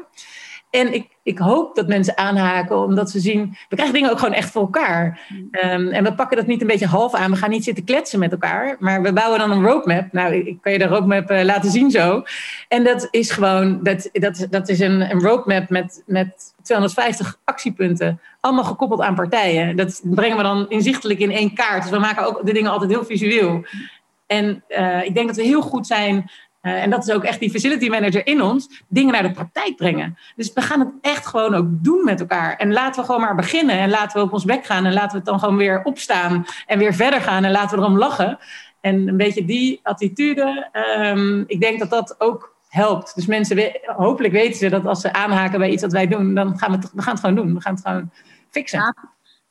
En 0.71 0.93
ik, 0.93 1.07
ik 1.23 1.37
hoop 1.37 1.75
dat 1.75 1.87
mensen 1.87 2.17
aanhaken, 2.17 2.77
omdat 2.77 3.09
ze 3.09 3.19
zien, 3.19 3.57
we 3.69 3.75
krijgen 3.75 3.95
dingen 3.95 4.11
ook 4.11 4.19
gewoon 4.19 4.33
echt 4.33 4.51
voor 4.51 4.61
elkaar. 4.61 5.19
Ehm, 5.51 5.87
en 5.87 6.03
we 6.03 6.13
pakken 6.13 6.37
dat 6.37 6.47
niet 6.47 6.61
een 6.61 6.67
beetje 6.67 6.87
half 6.87 7.13
aan. 7.13 7.31
We 7.31 7.37
gaan 7.37 7.49
niet 7.49 7.63
zitten 7.63 7.83
kletsen 7.83 8.19
met 8.19 8.31
elkaar, 8.31 8.75
maar 8.79 9.01
we 9.01 9.13
bouwen 9.13 9.39
dan 9.39 9.51
een 9.51 9.63
roadmap. 9.63 10.11
Nou, 10.11 10.33
ik 10.33 10.57
kan 10.61 10.71
je 10.71 10.77
de 10.77 10.87
roadmap 10.87 11.31
uh, 11.31 11.43
laten 11.43 11.71
zien 11.71 11.91
zo. 11.91 12.23
En 12.67 12.83
dat 12.83 13.07
is 13.09 13.31
gewoon, 13.31 13.83
dat, 13.83 14.09
dat, 14.11 14.47
dat 14.49 14.69
is 14.69 14.79
een, 14.79 15.01
een 15.01 15.21
roadmap 15.21 15.69
met, 15.69 16.03
met 16.05 16.53
250 16.61 17.39
actiepunten, 17.43 18.19
allemaal 18.39 18.63
gekoppeld 18.63 19.01
aan 19.01 19.15
partijen. 19.15 19.75
Dat 19.75 20.01
brengen 20.03 20.37
we 20.37 20.43
dan 20.43 20.69
inzichtelijk 20.69 21.19
in 21.19 21.31
één 21.31 21.53
kaart. 21.53 21.81
Dus 21.81 21.91
we 21.91 21.99
maken 21.99 22.25
ook 22.25 22.45
de 22.45 22.53
dingen 22.53 22.71
altijd 22.71 22.91
heel 22.91 23.05
visueel. 23.05 23.65
En 24.27 24.63
uh, 24.69 25.03
ik 25.03 25.13
denk 25.13 25.27
dat 25.27 25.35
we 25.35 25.43
heel 25.43 25.61
goed 25.61 25.87
zijn 25.87 26.29
uh, 26.61 26.83
en 26.83 26.89
dat 26.89 27.07
is 27.07 27.13
ook 27.13 27.23
echt 27.23 27.39
die 27.39 27.51
facility 27.51 27.89
manager 27.89 28.27
in 28.27 28.41
ons, 28.41 28.83
dingen 28.87 29.13
naar 29.13 29.23
de 29.23 29.31
praktijk 29.31 29.75
brengen. 29.75 30.17
Dus 30.35 30.53
we 30.53 30.61
gaan 30.61 30.79
het 30.79 30.89
echt 31.01 31.27
gewoon 31.27 31.55
ook 31.55 31.65
doen 31.69 32.03
met 32.03 32.19
elkaar. 32.19 32.55
En 32.57 32.73
laten 32.73 33.01
we 33.01 33.05
gewoon 33.05 33.21
maar 33.21 33.35
beginnen. 33.35 33.77
En 33.77 33.89
laten 33.89 34.19
we 34.19 34.25
op 34.25 34.33
ons 34.33 34.45
bek 34.45 34.65
gaan. 34.65 34.85
En 34.85 34.93
laten 34.93 35.11
we 35.11 35.17
het 35.17 35.25
dan 35.25 35.39
gewoon 35.39 35.57
weer 35.57 35.83
opstaan. 35.83 36.45
En 36.65 36.79
weer 36.79 36.93
verder 36.93 37.21
gaan. 37.21 37.43
En 37.43 37.51
laten 37.51 37.77
we 37.77 37.83
erom 37.83 37.97
lachen. 37.97 38.39
En 38.81 39.07
een 39.07 39.17
beetje 39.17 39.45
die 39.45 39.79
attitude, 39.83 40.69
um, 40.97 41.43
ik 41.47 41.59
denk 41.59 41.79
dat 41.79 41.89
dat 41.89 42.15
ook 42.17 42.55
helpt. 42.67 43.15
Dus 43.15 43.25
mensen, 43.25 43.79
hopelijk 43.85 44.33
weten 44.33 44.57
ze 44.57 44.69
dat 44.69 44.85
als 44.85 45.01
ze 45.01 45.13
aanhaken 45.13 45.59
bij 45.59 45.69
iets 45.69 45.81
wat 45.81 45.91
wij 45.91 46.07
doen, 46.07 46.35
dan 46.35 46.59
gaan 46.59 46.71
we 46.71 46.77
het, 46.77 46.91
we 46.93 47.01
gaan 47.01 47.13
het 47.13 47.21
gewoon 47.21 47.35
doen. 47.35 47.53
We 47.53 47.61
gaan 47.61 47.73
het 47.73 47.85
gewoon 47.85 48.11
fixen. 48.49 48.95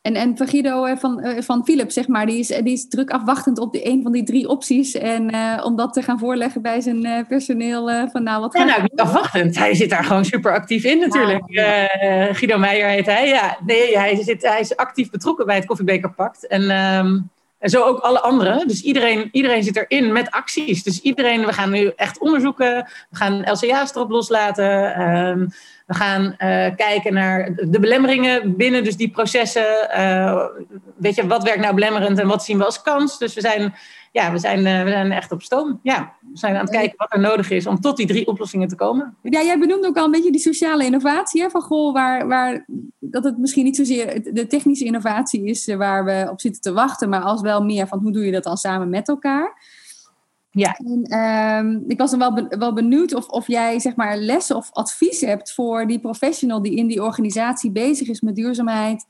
En, 0.03 0.15
en 0.15 0.37
van 0.37 0.49
Guido 0.49 0.85
eh, 0.85 0.97
van, 0.97 1.21
eh, 1.21 1.43
van 1.43 1.65
Philips, 1.65 1.95
zeg 1.95 2.09
maar, 2.09 2.27
die 2.27 2.39
is, 2.39 2.47
die 2.49 2.73
is 2.73 2.89
druk 2.89 3.11
afwachtend 3.11 3.59
op 3.59 3.73
de 3.73 3.87
een 3.87 4.03
van 4.03 4.13
die 4.13 4.25
drie 4.25 4.49
opties. 4.49 4.95
En 4.95 5.35
uh, 5.35 5.61
om 5.65 5.77
dat 5.77 5.93
te 5.93 6.03
gaan 6.03 6.19
voorleggen 6.19 6.63
bij 6.63 6.81
zijn 6.81 7.07
uh, 7.07 7.19
personeel. 7.29 7.91
Uh, 7.91 8.03
van, 8.13 8.23
nou, 8.23 8.41
wat 8.41 8.53
ja, 8.53 8.65
nou, 8.65 8.83
niet 8.83 9.01
afwachtend. 9.01 9.59
Hij 9.59 9.75
zit 9.75 9.91
daar 9.91 10.05
gewoon 10.05 10.25
super 10.25 10.53
actief 10.53 10.85
in 10.85 10.99
natuurlijk. 10.99 11.43
Ja, 11.47 11.63
ja. 11.65 12.33
Guido 12.33 12.59
Meijer 12.59 12.89
heet 12.89 13.07
hij. 13.07 13.29
Ja, 13.29 13.59
nee, 13.67 13.99
hij, 13.99 14.23
zit, 14.23 14.43
hij 14.43 14.61
is 14.61 14.77
actief 14.77 15.11
betrokken 15.11 15.47
bij 15.47 15.57
het 15.57 15.67
Koffiebekerpact. 15.67 16.47
En, 16.47 16.63
um, 16.63 17.31
en 17.59 17.71
zo 17.71 17.83
ook 17.83 17.99
alle 17.99 18.21
anderen. 18.21 18.69
Dus 18.69 18.83
iedereen, 18.83 19.29
iedereen 19.33 19.63
zit 19.63 19.77
erin 19.77 20.13
met 20.13 20.31
acties. 20.31 20.83
Dus 20.83 21.01
iedereen, 21.01 21.47
we 21.47 21.53
gaan 21.53 21.71
nu 21.71 21.93
echt 21.97 22.19
onderzoeken. 22.19 22.89
We 23.11 23.17
gaan 23.17 23.41
LCA's 23.41 23.95
erop 23.95 24.11
loslaten. 24.11 25.01
Um, 25.01 25.49
we 25.91 25.97
gaan 25.97 26.23
uh, 26.23 26.37
kijken 26.77 27.15
naar 27.15 27.55
de 27.55 27.81
belemmeringen 27.81 28.57
binnen 28.57 28.85
dus 28.85 28.97
die 28.97 29.11
processen. 29.11 29.89
Uh, 29.99 30.45
weet 30.97 31.15
je, 31.15 31.27
wat 31.27 31.43
werkt 31.43 31.61
nou 31.61 31.75
belemmerend 31.75 32.19
en 32.19 32.27
wat 32.27 32.45
zien 32.45 32.59
we 32.59 32.65
als 32.65 32.83
kans? 32.83 33.19
Dus 33.19 33.35
we 33.35 33.41
zijn, 33.41 33.75
ja, 34.13 34.33
we 34.33 34.39
zijn, 34.39 34.59
uh, 34.59 34.83
we 34.83 34.91
zijn 34.91 35.13
echt 35.13 35.33
op 35.33 35.43
stoom. 35.43 35.81
Ja, 35.83 36.13
we 36.21 36.39
zijn 36.39 36.55
aan 36.55 36.61
het 36.61 36.71
kijken 36.71 36.97
wat 36.97 37.13
er 37.13 37.21
nodig 37.21 37.51
is 37.51 37.67
om 37.67 37.81
tot 37.81 37.97
die 37.97 38.07
drie 38.07 38.27
oplossingen 38.27 38.69
te 38.69 38.75
komen. 38.75 39.17
Ja, 39.23 39.43
jij 39.43 39.59
benoemde 39.59 39.87
ook 39.87 39.97
al 39.97 40.05
een 40.05 40.11
beetje 40.11 40.33
die 40.33 40.41
sociale 40.41 40.85
innovatie. 40.85 41.43
Hè? 41.43 41.51
Van 41.51 41.63
goh, 41.63 41.93
waar, 41.93 42.29
waar, 42.29 42.67
dat 42.99 43.25
het 43.25 43.39
misschien 43.39 43.65
niet 43.65 43.77
zozeer 43.77 44.33
de 44.35 44.47
technische 44.47 44.85
innovatie 44.85 45.45
is 45.45 45.75
waar 45.75 46.05
we 46.05 46.29
op 46.31 46.41
zitten 46.41 46.63
te 46.63 46.73
wachten, 46.73 47.09
maar 47.09 47.23
als 47.23 47.41
wel 47.41 47.65
meer 47.65 47.87
van 47.87 47.99
hoe 47.99 48.13
doe 48.13 48.25
je 48.25 48.33
dat 48.33 48.45
dan 48.45 48.57
samen 48.57 48.89
met 48.89 49.09
elkaar. 49.09 49.79
Ja. 50.51 50.77
En, 50.77 51.19
um, 51.19 51.85
ik 51.89 51.99
was 51.99 52.11
dan 52.11 52.19
wel, 52.19 52.49
wel 52.49 52.73
benieuwd 52.73 53.15
of, 53.15 53.29
of 53.29 53.47
jij 53.47 53.79
zeg 53.79 53.97
maar 53.97 54.17
lessen 54.17 54.57
of 54.57 54.71
advies 54.73 55.21
hebt 55.21 55.53
voor 55.53 55.87
die 55.87 56.01
professional 56.01 56.63
die 56.63 56.77
in 56.77 56.87
die 56.87 57.03
organisatie 57.03 57.71
bezig 57.71 58.09
is 58.09 58.21
met 58.21 58.37
duurzaamheid, 58.37 59.05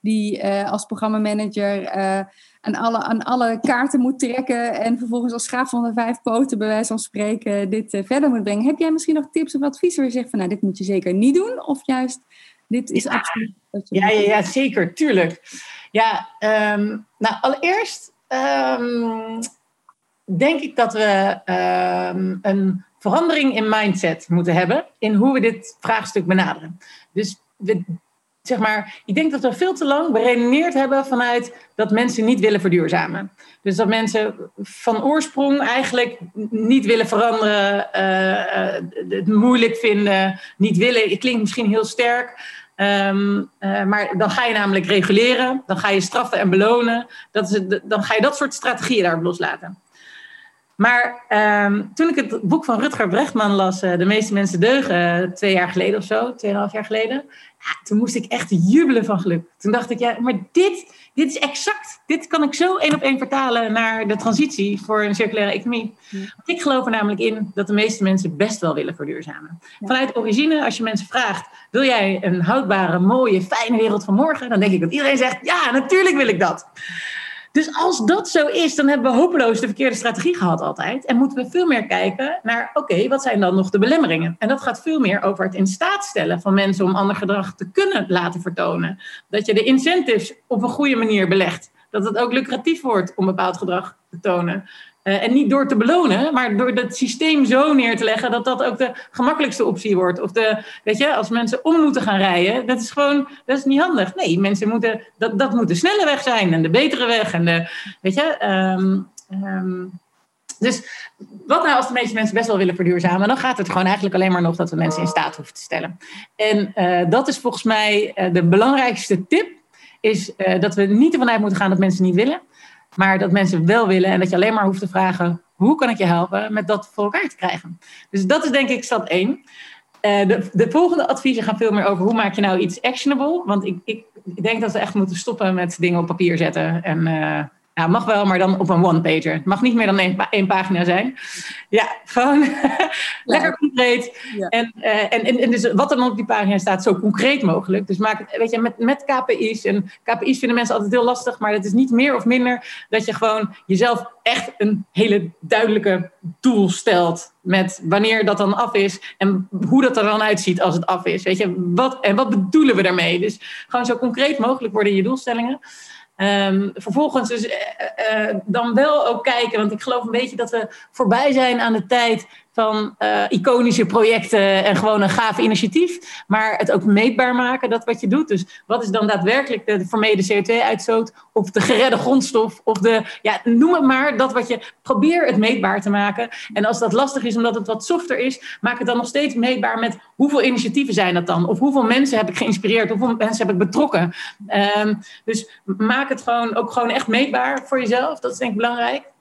die 0.00 0.42
uh, 0.42 0.70
als 0.72 0.84
programmamanager 0.84 1.96
uh, 1.96 2.20
aan, 2.60 2.74
alle, 2.74 2.98
aan 3.02 3.22
alle 3.22 3.60
kaarten 3.60 4.00
moet 4.00 4.18
trekken 4.18 4.80
en 4.80 4.98
vervolgens 4.98 5.32
als 5.32 5.44
schaap 5.44 5.66
van 5.66 5.82
de 5.82 5.92
vijf 5.92 6.22
poten 6.22 6.58
bij 6.58 6.68
wijze 6.68 6.88
van 6.88 6.98
spreken 6.98 7.70
dit 7.70 7.94
uh, 7.94 8.04
verder 8.04 8.30
moet 8.30 8.42
brengen. 8.42 8.64
Heb 8.64 8.78
jij 8.78 8.90
misschien 8.90 9.14
nog 9.14 9.30
tips 9.30 9.56
of 9.56 9.62
advies 9.62 9.96
waar 9.96 10.04
je 10.04 10.12
zegt 10.12 10.30
van 10.30 10.38
nou 10.38 10.50
dit 10.50 10.62
moet 10.62 10.78
je 10.78 10.84
zeker 10.84 11.14
niet 11.14 11.34
doen 11.34 11.66
of 11.66 11.80
juist 11.86 12.20
dit 12.68 12.90
is 12.90 13.02
ja. 13.02 13.10
absoluut. 13.10 13.52
Ja, 13.70 14.08
ja, 14.08 14.20
ja, 14.20 14.42
zeker, 14.42 14.94
tuurlijk. 14.94 15.42
Ja, 15.90 16.28
um, 16.74 17.06
nou 17.18 17.34
allereerst. 17.40 18.12
Um, 18.28 19.40
denk 20.26 20.60
ik 20.60 20.76
dat 20.76 20.92
we 20.92 21.40
um, 22.14 22.38
een 22.42 22.84
verandering 22.98 23.56
in 23.56 23.68
mindset 23.68 24.26
moeten 24.28 24.54
hebben 24.54 24.84
in 24.98 25.14
hoe 25.14 25.32
we 25.32 25.40
dit 25.40 25.76
vraagstuk 25.80 26.26
benaderen. 26.26 26.78
Dus 27.12 27.40
we, 27.56 27.84
zeg 28.42 28.58
maar, 28.58 29.02
ik 29.04 29.14
denk 29.14 29.30
dat 29.30 29.40
we 29.40 29.52
veel 29.52 29.74
te 29.74 29.84
lang 29.84 30.12
beredeneerd 30.12 30.74
hebben 30.74 31.06
vanuit 31.06 31.54
dat 31.74 31.90
mensen 31.90 32.24
niet 32.24 32.40
willen 32.40 32.60
verduurzamen. 32.60 33.30
Dus 33.62 33.76
dat 33.76 33.88
mensen 33.88 34.34
van 34.62 35.02
oorsprong 35.02 35.60
eigenlijk 35.60 36.18
niet 36.50 36.86
willen 36.86 37.06
veranderen, 37.06 37.88
uh, 37.96 39.08
het 39.08 39.26
moeilijk 39.26 39.76
vinden, 39.76 40.40
niet 40.56 40.76
willen. 40.76 41.10
Het 41.10 41.18
klinkt 41.18 41.40
misschien 41.40 41.68
heel 41.68 41.84
sterk. 41.84 42.54
Um, 42.76 43.50
uh, 43.60 43.84
maar 43.84 44.14
dan 44.16 44.30
ga 44.30 44.44
je 44.44 44.54
namelijk 44.54 44.86
reguleren, 44.86 45.62
dan 45.66 45.78
ga 45.78 45.88
je 45.88 46.00
straffen 46.00 46.38
en 46.38 46.50
belonen. 46.50 47.06
Dat 47.30 47.50
is 47.50 47.50
het, 47.50 47.80
dan 47.84 48.02
ga 48.02 48.14
je 48.14 48.20
dat 48.20 48.36
soort 48.36 48.54
strategieën 48.54 49.02
daarop 49.02 49.22
loslaten. 49.22 49.78
Maar 50.76 51.24
um, 51.64 51.90
toen 51.94 52.08
ik 52.08 52.16
het 52.16 52.42
boek 52.42 52.64
van 52.64 52.80
Rutger 52.80 53.08
Brechtman 53.08 53.50
las, 53.50 53.82
uh, 53.82 53.98
De 53.98 54.04
meeste 54.04 54.32
mensen 54.32 54.60
deugen, 54.60 55.34
twee 55.34 55.52
jaar 55.52 55.68
geleden 55.68 55.98
of 55.98 56.04
zo, 56.04 56.34
tweeënhalf 56.34 56.72
jaar 56.72 56.84
geleden, 56.84 57.24
ja, 57.58 57.80
toen 57.82 57.98
moest 57.98 58.14
ik 58.14 58.24
echt 58.24 58.48
jubelen 58.50 59.04
van 59.04 59.20
geluk. 59.20 59.44
Toen 59.58 59.72
dacht 59.72 59.90
ik, 59.90 59.98
ja, 59.98 60.16
maar 60.20 60.38
dit, 60.52 60.94
dit 61.14 61.28
is 61.28 61.38
exact, 61.38 62.00
dit 62.06 62.26
kan 62.26 62.42
ik 62.42 62.54
zo 62.54 62.76
één 62.76 62.94
op 62.94 63.02
één 63.02 63.18
vertalen 63.18 63.72
naar 63.72 64.08
de 64.08 64.16
transitie 64.16 64.80
voor 64.80 65.04
een 65.04 65.14
circulaire 65.14 65.52
economie. 65.52 65.94
Ja. 66.08 66.18
Want 66.18 66.48
ik 66.48 66.62
geloof 66.62 66.84
er 66.84 66.90
namelijk 66.90 67.20
in 67.20 67.50
dat 67.54 67.66
de 67.66 67.72
meeste 67.72 68.02
mensen 68.02 68.36
best 68.36 68.60
wel 68.60 68.74
willen 68.74 68.96
verduurzamen. 68.96 69.58
Ja. 69.60 69.86
Vanuit 69.86 70.16
origine, 70.16 70.64
als 70.64 70.76
je 70.76 70.82
mensen 70.82 71.06
vraagt, 71.06 71.48
wil 71.70 71.84
jij 71.84 72.18
een 72.22 72.42
houdbare, 72.42 72.98
mooie, 72.98 73.42
fijne 73.42 73.76
wereld 73.76 74.04
van 74.04 74.14
morgen? 74.14 74.48
Dan 74.48 74.60
denk 74.60 74.72
ik 74.72 74.80
dat 74.80 74.92
iedereen 74.92 75.16
zegt, 75.16 75.38
ja, 75.42 75.70
natuurlijk 75.70 76.16
wil 76.16 76.28
ik 76.28 76.40
dat. 76.40 76.68
Dus 77.56 77.74
als 77.74 78.04
dat 78.04 78.28
zo 78.28 78.46
is, 78.46 78.74
dan 78.74 78.88
hebben 78.88 79.12
we 79.12 79.18
hopeloos 79.18 79.60
de 79.60 79.66
verkeerde 79.66 79.96
strategie 79.96 80.36
gehad 80.36 80.60
altijd. 80.60 81.04
En 81.04 81.16
moeten 81.16 81.44
we 81.44 81.50
veel 81.50 81.66
meer 81.66 81.86
kijken 81.86 82.40
naar, 82.42 82.70
oké, 82.74 83.08
wat 83.08 83.22
zijn 83.22 83.40
dan 83.40 83.54
nog 83.54 83.70
de 83.70 83.78
belemmeringen? 83.78 84.36
En 84.38 84.48
dat 84.48 84.60
gaat 84.60 84.82
veel 84.82 85.00
meer 85.00 85.22
over 85.22 85.44
het 85.44 85.54
in 85.54 85.66
staat 85.66 86.04
stellen 86.04 86.40
van 86.40 86.54
mensen 86.54 86.84
om 86.84 86.94
ander 86.94 87.16
gedrag 87.16 87.54
te 87.54 87.70
kunnen 87.70 88.04
laten 88.08 88.40
vertonen. 88.40 88.98
Dat 89.28 89.46
je 89.46 89.54
de 89.54 89.62
incentives 89.62 90.34
op 90.46 90.62
een 90.62 90.68
goede 90.68 90.96
manier 90.96 91.28
belegt. 91.28 91.70
Dat 91.90 92.04
het 92.04 92.16
ook 92.16 92.32
lucratief 92.32 92.82
wordt 92.82 93.12
om 93.14 93.26
bepaald 93.26 93.56
gedrag 93.56 93.96
te 94.10 94.20
tonen. 94.20 94.68
Uh, 95.06 95.22
en 95.22 95.32
niet 95.32 95.50
door 95.50 95.68
te 95.68 95.76
belonen, 95.76 96.34
maar 96.34 96.56
door 96.56 96.68
het 96.68 96.96
systeem 96.96 97.44
zo 97.44 97.72
neer 97.72 97.96
te 97.96 98.04
leggen 98.04 98.30
dat 98.30 98.44
dat 98.44 98.62
ook 98.62 98.78
de 98.78 98.90
gemakkelijkste 99.10 99.64
optie 99.64 99.96
wordt. 99.96 100.20
Of 100.20 100.32
de, 100.32 100.62
weet 100.84 100.98
je, 100.98 101.14
als 101.14 101.28
mensen 101.28 101.64
om 101.64 101.80
moeten 101.80 102.02
gaan 102.02 102.18
rijden, 102.18 102.66
dat 102.66 102.80
is 102.80 102.90
gewoon, 102.90 103.28
dat 103.44 103.58
is 103.58 103.64
niet 103.64 103.80
handig. 103.80 104.14
Nee, 104.14 104.38
mensen 104.38 104.68
moeten, 104.68 105.00
dat, 105.18 105.38
dat 105.38 105.52
moet 105.52 105.68
de 105.68 105.74
snelle 105.74 106.04
weg 106.04 106.22
zijn 106.22 106.52
en 106.52 106.62
de 106.62 106.70
betere 106.70 107.06
weg. 107.06 107.32
En 107.32 107.44
de, 107.44 107.68
weet 108.00 108.14
je, 108.14 108.46
um, 108.78 109.08
um, 109.44 109.90
dus 110.58 110.82
wat 111.46 111.62
nou 111.62 111.76
als 111.76 111.86
de 111.86 111.92
meeste 111.92 112.14
mensen 112.14 112.34
best 112.34 112.46
wel 112.46 112.58
willen 112.58 112.74
verduurzamen? 112.74 113.28
Dan 113.28 113.36
gaat 113.36 113.58
het 113.58 113.68
gewoon 113.68 113.84
eigenlijk 113.84 114.14
alleen 114.14 114.32
maar 114.32 114.42
nog 114.42 114.56
dat 114.56 114.70
we 114.70 114.76
mensen 114.76 115.02
in 115.02 115.08
staat 115.08 115.36
hoeven 115.36 115.54
te 115.54 115.60
stellen. 115.60 115.98
En 116.36 116.72
uh, 116.76 117.10
dat 117.10 117.28
is 117.28 117.38
volgens 117.38 117.62
mij 117.62 118.12
uh, 118.14 118.32
de 118.32 118.44
belangrijkste 118.44 119.26
tip. 119.26 119.54
Is 120.00 120.32
dat 120.60 120.74
we 120.74 120.82
niet 120.82 121.12
ervan 121.12 121.30
uit 121.30 121.40
moeten 121.40 121.58
gaan 121.58 121.70
dat 121.70 121.78
mensen 121.78 122.04
niet 122.04 122.14
willen. 122.14 122.40
Maar 122.96 123.18
dat 123.18 123.30
mensen 123.30 123.66
wel 123.66 123.86
willen 123.86 124.10
en 124.10 124.18
dat 124.18 124.30
je 124.30 124.36
alleen 124.36 124.54
maar 124.54 124.64
hoeft 124.64 124.80
te 124.80 124.88
vragen: 124.88 125.42
hoe 125.54 125.74
kan 125.74 125.90
ik 125.90 125.98
je 125.98 126.04
helpen 126.04 126.52
met 126.52 126.66
dat 126.66 126.90
voor 126.92 127.04
elkaar 127.04 127.28
te 127.28 127.36
krijgen? 127.36 127.78
Dus 128.10 128.26
dat 128.26 128.44
is 128.44 128.50
denk 128.50 128.68
ik 128.68 128.84
stap 128.84 129.06
1. 129.06 129.28
Uh, 129.30 130.26
de, 130.26 130.48
de, 130.52 130.70
volgende 130.70 131.08
adviezen 131.08 131.42
gaan 131.42 131.56
veel 131.56 131.70
meer 131.70 131.84
over 131.84 132.04
hoe 132.04 132.14
maak 132.14 132.34
je 132.34 132.40
nou 132.40 132.58
iets 132.58 132.82
actionable. 132.82 133.42
Want 133.46 133.64
ik, 133.64 133.78
ik, 133.84 134.04
ik 134.24 134.42
denk 134.42 134.60
dat 134.60 134.72
we 134.72 134.78
echt 134.78 134.94
moeten 134.94 135.16
stoppen 135.16 135.54
met 135.54 135.76
dingen 135.78 136.00
op 136.00 136.06
papier 136.06 136.36
zetten. 136.36 136.82
En 136.82 137.06
uh, 137.06 137.42
ja, 137.78 137.86
mag 137.86 138.04
wel, 138.04 138.24
maar 138.24 138.38
dan 138.38 138.60
op 138.60 138.68
een 138.68 138.84
one-pager. 138.84 139.32
Het 139.32 139.44
mag 139.44 139.62
niet 139.62 139.74
meer 139.74 139.86
dan 139.86 139.98
één, 139.98 140.16
één 140.30 140.46
pagina 140.46 140.84
zijn. 140.84 141.18
Ja, 141.68 141.96
gewoon 142.04 142.48
lekker 143.24 143.56
concreet. 143.56 144.18
Ja. 144.36 144.48
En, 144.48 144.72
uh, 144.76 145.02
en, 145.02 145.24
en, 145.24 145.38
en, 145.38 145.50
dus 145.50 145.72
wat 145.72 145.90
er 145.90 145.96
dan 145.96 146.10
op 146.10 146.16
die 146.16 146.24
pagina 146.24 146.58
staat, 146.58 146.82
zo 146.82 146.98
concreet 146.98 147.42
mogelijk. 147.42 147.86
Dus 147.86 147.96
maak 147.96 148.18
het, 148.18 148.36
weet 148.38 148.50
je, 148.50 148.60
met, 148.60 148.78
met 148.78 149.04
KPI's. 149.04 149.64
En 149.64 149.90
KPI's 150.02 150.38
vinden 150.38 150.56
mensen 150.56 150.74
altijd 150.74 150.92
heel 150.92 151.04
lastig, 151.04 151.38
maar 151.38 151.52
het 151.52 151.64
is 151.64 151.72
niet 151.72 151.90
meer 151.90 152.16
of 152.16 152.24
minder 152.24 152.86
dat 152.88 153.04
je 153.04 153.14
gewoon 153.14 153.54
jezelf 153.66 154.10
echt 154.22 154.52
een 154.58 154.86
hele 154.92 155.30
duidelijke 155.40 156.10
doel 156.40 156.68
stelt. 156.68 157.34
Met 157.40 157.80
wanneer 157.84 158.24
dat 158.24 158.38
dan 158.38 158.56
af 158.56 158.74
is 158.74 159.14
en 159.18 159.48
hoe 159.68 159.82
dat 159.82 159.96
er 159.96 160.04
dan 160.04 160.22
uitziet 160.22 160.62
als 160.62 160.74
het 160.74 160.86
af 160.86 161.04
is. 161.04 161.22
Weet 161.22 161.38
je, 161.38 161.54
wat, 161.56 162.00
en 162.00 162.16
wat 162.16 162.30
bedoelen 162.30 162.76
we 162.76 162.82
daarmee? 162.82 163.20
Dus 163.20 163.64
gewoon 163.68 163.86
zo 163.86 163.98
concreet 163.98 164.38
mogelijk 164.38 164.74
worden 164.74 164.94
je 164.94 165.02
doelstellingen. 165.02 165.60
Um, 166.16 166.70
vervolgens 166.74 167.28
dus 167.28 167.44
uh, 167.44 167.52
uh, 168.12 168.34
dan 168.44 168.74
wel 168.74 169.06
ook 169.06 169.24
kijken, 169.24 169.58
want 169.58 169.72
ik 169.72 169.82
geloof 169.82 170.04
een 170.04 170.10
beetje 170.10 170.36
dat 170.36 170.50
we 170.50 170.68
voorbij 170.90 171.32
zijn 171.32 171.60
aan 171.60 171.72
de 171.72 171.86
tijd 171.86 172.26
van 172.56 172.94
uh, 172.98 173.22
iconische 173.28 173.86
projecten 173.86 174.64
en 174.64 174.76
gewoon 174.76 175.02
een 175.02 175.08
gaaf 175.08 175.38
initiatief, 175.38 176.22
maar 176.26 176.54
het 176.56 176.72
ook 176.72 176.84
meetbaar 176.84 177.34
maken, 177.34 177.70
dat 177.70 177.84
wat 177.84 178.00
je 178.00 178.08
doet. 178.08 178.28
Dus 178.28 178.62
wat 178.66 178.82
is 178.82 178.88
dan 178.88 179.06
daadwerkelijk 179.06 179.66
de 179.66 179.86
vermeden 179.86 180.24
CO2-uitstoot 180.32 181.12
of 181.32 181.50
de 181.50 181.60
geredde 181.60 181.96
grondstof 181.96 182.60
of 182.64 182.78
de, 182.78 183.02
ja, 183.22 183.40
noem 183.44 183.74
het 183.74 183.82
maar, 183.82 184.16
dat 184.16 184.32
wat 184.32 184.48
je, 184.48 184.60
probeer 184.82 185.26
het 185.26 185.36
meetbaar 185.36 185.80
te 185.80 185.90
maken. 185.90 186.28
En 186.52 186.64
als 186.64 186.78
dat 186.78 186.92
lastig 186.92 187.24
is 187.24 187.36
omdat 187.36 187.54
het 187.54 187.66
wat 187.66 187.84
softer 187.84 188.18
is, 188.18 188.58
maak 188.60 188.78
het 188.78 188.86
dan 188.86 188.96
nog 188.96 189.06
steeds 189.06 189.34
meetbaar 189.34 189.78
met 189.78 189.98
hoeveel 190.14 190.42
initiatieven 190.42 190.94
zijn 190.94 191.14
dat 191.14 191.26
dan? 191.26 191.48
Of 191.48 191.58
hoeveel 191.58 191.84
mensen 191.84 192.18
heb 192.18 192.28
ik 192.28 192.36
geïnspireerd? 192.36 192.90
Hoeveel 192.90 193.16
mensen 193.16 193.46
heb 193.46 193.54
ik 193.54 193.58
betrokken? 193.58 194.14
Um, 194.76 194.98
dus 195.24 195.60
maak 195.64 196.08
het 196.08 196.22
gewoon 196.22 196.54
ook 196.54 196.70
gewoon 196.72 196.90
echt 196.90 197.06
meetbaar 197.06 197.62
voor 197.66 197.80
jezelf. 197.80 198.20
Dat 198.20 198.32
is 198.32 198.38
denk 198.38 198.50
ik 198.50 198.56
belangrijk. 198.56 199.14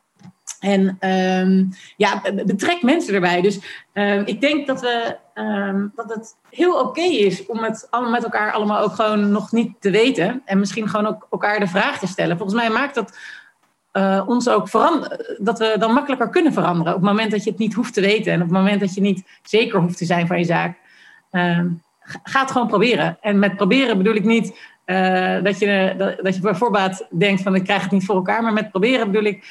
En 0.66 0.98
um, 1.10 1.70
ja, 1.98 2.22
betrek 2.46 2.82
mensen 2.82 3.14
erbij. 3.14 3.42
Dus 3.42 3.60
um, 3.94 4.22
ik 4.26 4.42
denk 4.42 4.68
dat, 4.68 4.82
we, 4.82 5.18
um, 5.36 5.92
dat 5.96 6.14
het 6.14 6.36
heel 6.50 6.80
oké 6.80 7.02
is 7.02 7.46
om 7.46 7.64
het 7.64 7.88
allemaal 7.90 8.12
met 8.12 8.24
elkaar 8.24 8.52
allemaal 8.52 8.82
ook 8.82 8.94
gewoon 8.94 9.32
nog 9.32 9.52
niet 9.52 9.72
te 9.80 9.90
weten. 9.90 10.42
En 10.46 10.60
misschien 10.60 10.90
gewoon 10.90 11.08
ook 11.08 11.28
elkaar 11.32 11.60
de 11.60 11.68
vraag 11.68 12.00
te 12.00 12.08
stellen. 12.08 12.38
Volgens 12.38 12.60
mij 12.62 12.70
maakt 12.70 12.96
dat 12.96 13.18
uh, 13.94 14.24
ons 14.28 14.50
ook 14.50 14.70
veranderen. 14.70 15.38
Dat 15.38 15.60
we 15.60 15.76
dan 15.80 15.94
makkelijker 15.94 16.30
kunnen 16.30 16.54
veranderen. 16.54 16.94
Op 16.94 17.02
het 17.02 17.10
moment 17.10 17.32
dat 17.32 17.44
je 17.44 17.50
het 17.50 17.60
niet 17.60 17.74
hoeft 17.74 17.94
te 17.94 18.02
weten. 18.02 18.34
En 18.34 18.42
op 18.42 18.48
het 18.48 18.58
moment 18.58 18.80
dat 18.80 18.94
je 18.94 19.02
niet 19.02 19.24
zeker 19.44 19.80
hoeft 19.80 19.98
te 19.98 20.06
zijn 20.06 20.28
van 20.28 20.38
je 20.38 20.46
zaak. 20.46 20.78
ga 22.24 22.42
het 22.42 22.52
gewoon 22.52 22.68
proberen. 22.68 23.18
En 23.22 23.40
met 23.40 23.56
proberen 23.56 23.98
bedoel 23.98 24.16
ik 24.16 24.26
niet 24.26 24.58
uh, 24.86 25.44
dat, 25.44 25.60
je, 25.60 25.96
dat, 25.98 26.18
dat 26.22 26.36
je 26.36 26.42
bij 26.42 26.56
voorbaat 26.56 27.08
denkt 27.10 27.42
van 27.42 27.56
ik 27.56 27.64
krijg 27.64 27.82
het 27.82 27.92
niet 27.92 28.06
voor 28.06 28.16
elkaar. 28.16 28.44
Maar 28.44 28.54
met 28.54 28.72
proberen 28.72 29.12
bedoel 29.12 29.28
ik 29.28 29.44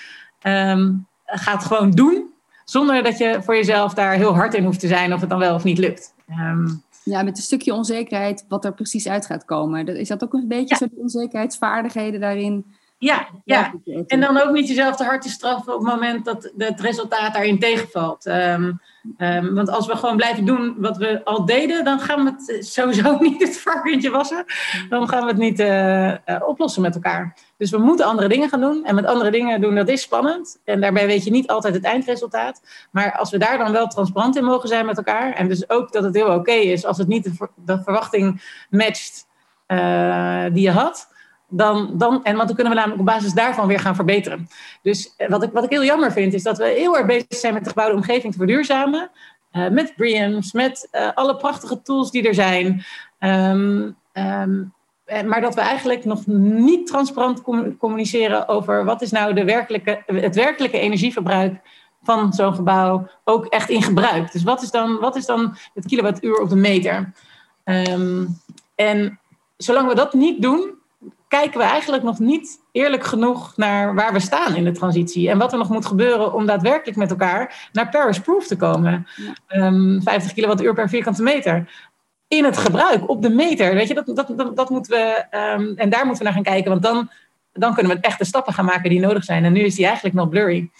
um, 0.46 1.06
ga 1.24 1.52
het 1.52 1.64
gewoon 1.64 1.90
doen. 1.90 2.32
Zonder 2.64 3.02
dat 3.02 3.18
je 3.18 3.42
voor 3.42 3.54
jezelf 3.54 3.94
daar 3.94 4.12
heel 4.12 4.34
hard 4.34 4.54
in 4.54 4.64
hoeft 4.64 4.80
te 4.80 4.86
zijn 4.86 5.12
of 5.12 5.20
het 5.20 5.30
dan 5.30 5.38
wel 5.38 5.54
of 5.54 5.64
niet 5.64 5.78
lukt. 5.78 6.14
Um, 6.28 6.82
ja, 7.04 7.22
met 7.22 7.36
een 7.36 7.42
stukje 7.42 7.74
onzekerheid 7.74 8.44
wat 8.48 8.64
er 8.64 8.74
precies 8.74 9.08
uit 9.08 9.26
gaat 9.26 9.44
komen. 9.44 9.86
Is 9.86 10.08
dat 10.08 10.24
ook 10.24 10.32
een 10.32 10.48
beetje 10.48 10.76
ja. 10.78 10.88
zo 10.88 11.00
onzekerheidsvaardigheden 11.00 12.20
daarin? 12.20 12.74
Ja, 12.98 13.28
ja. 13.44 13.72
En 14.06 14.20
dan 14.20 14.40
ook 14.40 14.50
niet 14.50 14.68
jezelf 14.68 14.96
te 14.96 15.04
hard 15.04 15.22
te 15.22 15.28
straffen 15.28 15.74
op 15.74 15.80
het 15.80 15.88
moment 15.88 16.24
dat 16.24 16.52
het 16.56 16.80
resultaat 16.80 17.32
daarin 17.32 17.58
tegenvalt. 17.58 18.26
Um, 18.26 18.80
um, 19.18 19.54
want 19.54 19.68
als 19.68 19.86
we 19.86 19.96
gewoon 19.96 20.16
blijven 20.16 20.44
doen 20.44 20.74
wat 20.78 20.96
we 20.96 21.24
al 21.24 21.44
deden, 21.44 21.84
dan 21.84 22.00
gaan 22.00 22.24
we 22.24 22.30
het 22.30 22.66
sowieso 22.66 23.18
niet 23.20 23.42
het 23.42 23.58
varkentje 23.58 24.10
wassen. 24.10 24.44
Dan 24.88 25.08
gaan 25.08 25.20
we 25.20 25.26
het 25.26 25.36
niet 25.36 25.60
uh, 25.60 26.08
uh, 26.08 26.16
oplossen 26.46 26.82
met 26.82 26.94
elkaar. 26.94 27.36
Dus 27.56 27.70
we 27.70 27.78
moeten 27.78 28.06
andere 28.06 28.28
dingen 28.28 28.48
gaan 28.48 28.60
doen. 28.60 28.84
En 28.84 28.94
met 28.94 29.06
andere 29.06 29.30
dingen 29.30 29.60
doen, 29.60 29.74
dat 29.74 29.88
is 29.88 30.02
spannend. 30.02 30.60
En 30.64 30.80
daarbij 30.80 31.06
weet 31.06 31.24
je 31.24 31.30
niet 31.30 31.48
altijd 31.48 31.74
het 31.74 31.84
eindresultaat. 31.84 32.62
Maar 32.90 33.18
als 33.18 33.30
we 33.30 33.38
daar 33.38 33.58
dan 33.58 33.72
wel 33.72 33.86
transparant 33.86 34.36
in 34.36 34.44
mogen 34.44 34.68
zijn 34.68 34.86
met 34.86 34.96
elkaar. 34.96 35.32
En 35.32 35.48
dus 35.48 35.70
ook 35.70 35.92
dat 35.92 36.04
het 36.04 36.14
heel 36.14 36.26
oké 36.26 36.34
okay 36.34 36.60
is 36.60 36.84
als 36.84 36.98
het 36.98 37.08
niet 37.08 37.24
de, 37.24 37.34
ver, 37.34 37.50
de 37.64 37.82
verwachting 37.82 38.42
matcht 38.70 39.26
uh, 39.68 40.44
die 40.52 40.62
je 40.62 40.70
had 40.70 41.12
dan, 41.56 41.90
dan, 41.92 42.24
en 42.24 42.36
want 42.36 42.46
dan 42.46 42.56
kunnen 42.56 42.72
we 42.72 42.78
namelijk 42.78 43.00
op 43.00 43.06
basis 43.06 43.32
daarvan 43.32 43.66
weer 43.66 43.80
gaan 43.80 43.94
verbeteren. 43.94 44.48
Dus 44.82 45.14
wat 45.28 45.42
ik, 45.42 45.50
wat 45.52 45.64
ik 45.64 45.70
heel 45.70 45.84
jammer 45.84 46.12
vind, 46.12 46.34
is 46.34 46.42
dat 46.42 46.58
we 46.58 46.64
heel 46.64 46.96
erg 46.96 47.06
bezig 47.06 47.26
zijn 47.28 47.54
met 47.54 47.62
de 47.62 47.68
gebouwde 47.68 47.96
omgeving 47.96 48.32
te 48.32 48.38
verduurzamen. 48.38 49.10
Uh, 49.52 49.68
met 49.68 49.92
BREEAMS, 49.96 50.52
met 50.52 50.88
uh, 50.92 51.08
alle 51.14 51.36
prachtige 51.36 51.82
tools 51.82 52.10
die 52.10 52.28
er 52.28 52.34
zijn. 52.34 52.84
Um, 53.18 53.96
um, 54.12 54.72
maar 55.26 55.40
dat 55.40 55.54
we 55.54 55.60
eigenlijk 55.60 56.04
nog 56.04 56.26
niet 56.26 56.86
transparant 56.86 57.42
communiceren 57.78 58.48
over 58.48 58.84
wat 58.84 59.02
is 59.02 59.10
nou 59.10 59.34
de 59.34 59.44
werkelijke, 59.44 60.02
het 60.06 60.34
werkelijke 60.34 60.78
energieverbruik 60.78 61.60
van 62.02 62.32
zo'n 62.32 62.54
gebouw 62.54 63.06
ook 63.24 63.46
echt 63.46 63.68
in 63.68 63.82
gebruik. 63.82 64.32
Dus 64.32 64.42
wat 64.42 64.62
is 64.62 64.70
dan, 64.70 64.98
wat 64.98 65.16
is 65.16 65.26
dan 65.26 65.56
het 65.74 65.86
kilowattuur 65.86 66.40
op 66.40 66.48
de 66.48 66.56
meter? 66.56 67.12
Um, 67.64 68.40
en 68.74 69.20
zolang 69.56 69.88
we 69.88 69.94
dat 69.94 70.12
niet 70.12 70.42
doen, 70.42 70.74
kijken 71.28 71.58
we 71.58 71.64
eigenlijk 71.64 72.02
nog 72.02 72.18
niet 72.18 72.60
eerlijk 72.72 73.04
genoeg 73.04 73.56
naar 73.56 73.94
waar 73.94 74.12
we 74.12 74.20
staan 74.20 74.54
in 74.54 74.64
de 74.64 74.72
transitie. 74.72 75.30
En 75.30 75.38
wat 75.38 75.52
er 75.52 75.58
nog 75.58 75.68
moet 75.68 75.86
gebeuren 75.86 76.32
om 76.32 76.46
daadwerkelijk 76.46 76.96
met 76.96 77.10
elkaar 77.10 77.68
naar 77.72 77.88
Paris 77.88 78.20
Proof 78.20 78.46
te 78.46 78.56
komen. 78.56 79.06
Ja. 79.48 79.66
Um, 79.66 80.02
50 80.02 80.32
kilowattuur 80.32 80.74
per 80.74 80.88
vierkante 80.88 81.22
meter. 81.22 81.70
In 82.28 82.44
het 82.44 82.56
gebruik, 82.56 83.08
op 83.08 83.22
de 83.22 83.30
meter. 83.30 83.74
Weet 83.74 83.88
je, 83.88 83.94
dat, 83.94 84.06
dat, 84.06 84.32
dat, 84.36 84.56
dat 84.56 84.70
moeten 84.70 84.92
we. 84.92 85.24
Um, 85.30 85.76
en 85.76 85.90
daar 85.90 86.06
moeten 86.06 86.18
we 86.18 86.24
naar 86.24 86.32
gaan 86.32 86.52
kijken. 86.52 86.70
Want 86.70 86.82
dan, 86.82 87.10
dan 87.52 87.74
kunnen 87.74 87.96
we 87.96 88.02
echte 88.02 88.24
stappen 88.24 88.52
gaan 88.52 88.64
maken 88.64 88.90
die 88.90 89.00
nodig 89.00 89.24
zijn. 89.24 89.44
En 89.44 89.52
nu 89.52 89.60
is 89.60 89.74
die 89.74 89.86
eigenlijk 89.86 90.14
nog 90.14 90.28
blurry. 90.28 90.70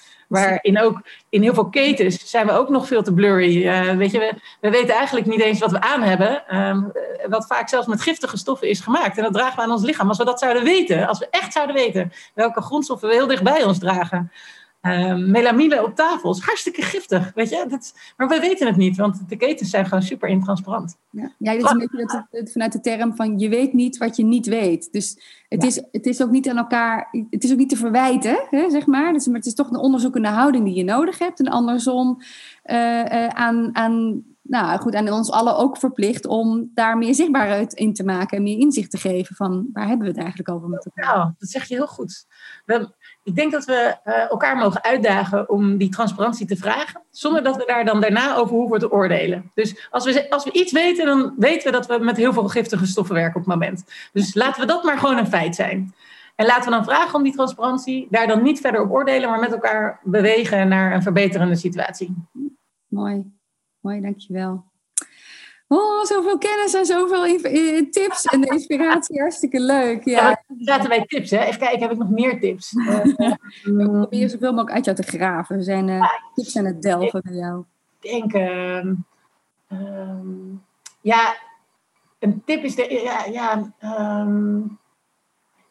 Waarin 0.41 0.81
ook 0.81 1.01
in 1.29 1.43
heel 1.43 1.55
veel 1.55 1.69
ketens 1.69 2.31
zijn 2.31 2.47
we 2.47 2.53
ook 2.53 2.69
nog 2.69 2.87
veel 2.87 3.03
te 3.03 3.13
blurry. 3.13 3.67
Uh, 3.67 3.97
weet 3.97 4.11
je, 4.11 4.19
we, 4.19 4.35
we, 4.61 4.71
weten 4.71 4.95
eigenlijk 4.95 5.27
niet 5.27 5.41
eens 5.41 5.59
wat 5.59 5.71
we 5.71 5.81
aan 5.81 6.03
hebben. 6.03 6.57
Um, 6.59 6.93
wat 7.29 7.47
vaak 7.47 7.69
zelfs 7.69 7.87
met 7.87 8.01
giftige 8.01 8.37
stoffen 8.37 8.69
is 8.69 8.81
gemaakt. 8.81 9.17
En 9.17 9.23
dat 9.23 9.33
dragen 9.33 9.57
we 9.57 9.63
aan 9.63 9.71
ons 9.71 9.85
lichaam. 9.85 10.09
Als 10.09 10.19
we 10.19 10.25
dat 10.25 10.39
zouden 10.39 10.65
weten, 10.65 11.07
als 11.07 11.19
we 11.19 11.27
echt 11.31 11.53
zouden 11.53 11.75
weten 11.75 12.13
welke 12.35 12.61
grondstoffen 12.61 13.09
we 13.09 13.15
heel 13.15 13.27
dicht 13.27 13.43
bij 13.43 13.65
ons 13.65 13.79
dragen. 13.79 14.33
Um, 14.87 15.31
melamine 15.31 15.85
op 15.85 15.95
tafel 15.95 16.31
is 16.31 16.41
hartstikke 16.41 16.83
giftig, 16.83 17.33
weet 17.35 17.49
je. 17.49 17.65
Dat, 17.69 17.95
maar 18.17 18.29
we 18.29 18.41
weten 18.41 18.67
het 18.67 18.77
niet, 18.77 18.97
want 18.97 19.29
de 19.29 19.37
ketens 19.37 19.71
zijn 19.71 19.85
gewoon 19.85 20.03
super 20.03 20.29
intransparant. 20.29 20.97
Ja, 21.11 21.33
ja 21.39 21.53
dat 21.53 21.65
is 21.65 21.71
een 21.71 21.79
beetje 21.79 22.27
dat, 22.31 22.51
vanuit 22.53 22.73
de 22.73 22.81
term 22.81 23.17
van 23.17 23.39
je 23.39 23.49
weet 23.49 23.73
niet 23.73 23.97
wat 23.97 24.17
je 24.17 24.25
niet 24.25 24.47
weet. 24.47 24.93
Dus 24.93 25.19
het, 25.49 25.63
ja. 25.63 25.69
is, 25.69 25.83
het 25.93 26.07
is 26.07 26.23
ook 26.23 26.31
niet 26.31 26.49
aan 26.49 26.57
elkaar, 26.57 27.09
het 27.31 27.45
is 27.45 27.53
ook 27.53 27.59
niet 27.59 27.69
te 27.69 27.77
verwijten, 27.77 28.47
hè, 28.51 28.71
zeg 28.71 28.87
maar. 28.87 29.13
Dus, 29.13 29.27
maar 29.27 29.37
het 29.37 29.47
is 29.47 29.55
toch 29.55 29.71
een 29.71 29.79
onderzoekende 29.79 30.29
houding 30.29 30.65
die 30.65 30.75
je 30.75 30.85
nodig 30.85 31.19
hebt. 31.19 31.41
En 31.41 31.49
andersom 31.49 32.19
uh, 32.65 33.05
uh, 33.05 33.29
aan, 33.29 33.77
aan, 33.77 34.25
nou 34.43 34.79
goed, 34.79 34.95
aan 34.95 35.13
ons 35.13 35.31
allen 35.31 35.57
ook 35.57 35.77
verplicht 35.77 36.27
om 36.27 36.71
daar 36.75 36.99
meer 36.99 37.15
zichtbaarheid 37.15 37.73
in 37.73 37.95
te 37.95 38.05
maken 38.05 38.37
en 38.37 38.43
meer 38.43 38.59
inzicht 38.59 38.91
te 38.91 38.99
geven 38.99 39.37
van 39.37 39.67
waar 39.73 39.87
hebben 39.87 40.07
we 40.07 40.13
het 40.13 40.21
eigenlijk 40.21 40.49
over 40.49 40.69
met 40.69 40.85
elkaar. 40.85 41.17
Nou, 41.17 41.33
dat 41.39 41.49
zeg 41.49 41.65
je 41.65 41.75
heel 41.75 41.87
goed. 41.87 42.27
We, 42.65 42.89
ik 43.25 43.35
denk 43.35 43.53
dat 43.53 43.65
we 43.65 43.97
uh, 44.07 44.31
elkaar 44.31 44.57
mogen 44.57 44.83
uitdagen 44.83 45.49
om 45.49 45.77
die 45.77 45.89
transparantie 45.89 46.47
te 46.47 46.57
vragen, 46.57 47.03
zonder 47.11 47.43
dat 47.43 47.57
we 47.57 47.65
daar 47.67 47.85
dan 47.85 48.01
daarna 48.01 48.37
over 48.37 48.55
hoeven 48.55 48.79
te 48.79 48.93
oordelen. 48.93 49.51
Dus 49.55 49.89
als 49.91 50.05
we, 50.05 50.31
als 50.31 50.45
we 50.45 50.53
iets 50.53 50.73
weten, 50.73 51.07
dan 51.07 51.35
weten 51.39 51.73
we 51.73 51.79
dat 51.79 51.87
we 51.87 52.05
met 52.05 52.17
heel 52.17 52.33
veel 52.33 52.49
giftige 52.49 52.87
stoffen 52.87 53.15
werken 53.15 53.41
op 53.41 53.47
het 53.47 53.55
moment. 53.55 53.85
Dus 54.13 54.35
laten 54.35 54.61
we 54.61 54.67
dat 54.67 54.85
maar 54.85 54.99
gewoon 54.99 55.19
een 55.19 55.27
feit 55.27 55.55
zijn. 55.55 55.95
En 56.35 56.47
laten 56.47 56.65
we 56.65 56.71
dan 56.71 56.85
vragen 56.85 57.15
om 57.15 57.23
die 57.23 57.33
transparantie, 57.33 58.07
daar 58.11 58.27
dan 58.27 58.43
niet 58.43 58.61
verder 58.61 58.81
op 58.81 58.91
oordelen, 58.91 59.31
maar 59.31 59.41
met 59.41 59.53
elkaar 59.53 60.01
bewegen 60.03 60.69
naar 60.69 60.95
een 60.95 61.03
verbeterende 61.03 61.57
situatie. 61.57 62.15
Mooi, 62.89 63.33
mooi, 63.81 64.01
dankjewel. 64.01 64.65
Oh, 65.69 66.05
zoveel 66.05 66.39
kennis 66.39 66.75
en 66.75 66.87
zoveel 66.87 67.41
tips 67.91 68.25
en 68.25 68.43
inspiratie. 68.43 69.21
Hartstikke 69.21 69.61
leuk. 69.61 70.05
Ja. 70.05 70.29
ja 70.29 70.43
zaten 70.59 70.89
bij 70.89 71.05
tips, 71.05 71.31
hè? 71.31 71.39
Even 71.39 71.59
kijken, 71.59 71.81
heb 71.81 71.91
ik 71.91 71.99
nog 71.99 72.11
meer 72.11 72.41
tips? 72.41 72.73
We 73.63 73.89
proberen 73.91 74.31
zoveel 74.31 74.51
mogelijk 74.51 74.75
uit 74.75 74.85
jou 74.85 74.97
te 74.97 75.03
graven. 75.03 75.57
We 75.57 75.63
zijn 75.63 75.89
uh, 75.89 76.03
tips 76.35 76.57
aan 76.57 76.65
het 76.65 76.83
delven 76.83 77.23
bij 77.23 77.35
jou. 77.35 77.65
Ik 78.01 78.11
denk, 78.11 78.35
uh, 78.35 78.87
um, 79.73 80.63
ja, 81.01 81.37
een 82.19 82.43
tip 82.45 82.63
is 82.63 82.75
de, 82.75 83.01
ja, 83.05 83.25
ja 83.25 83.73
um, 84.21 84.79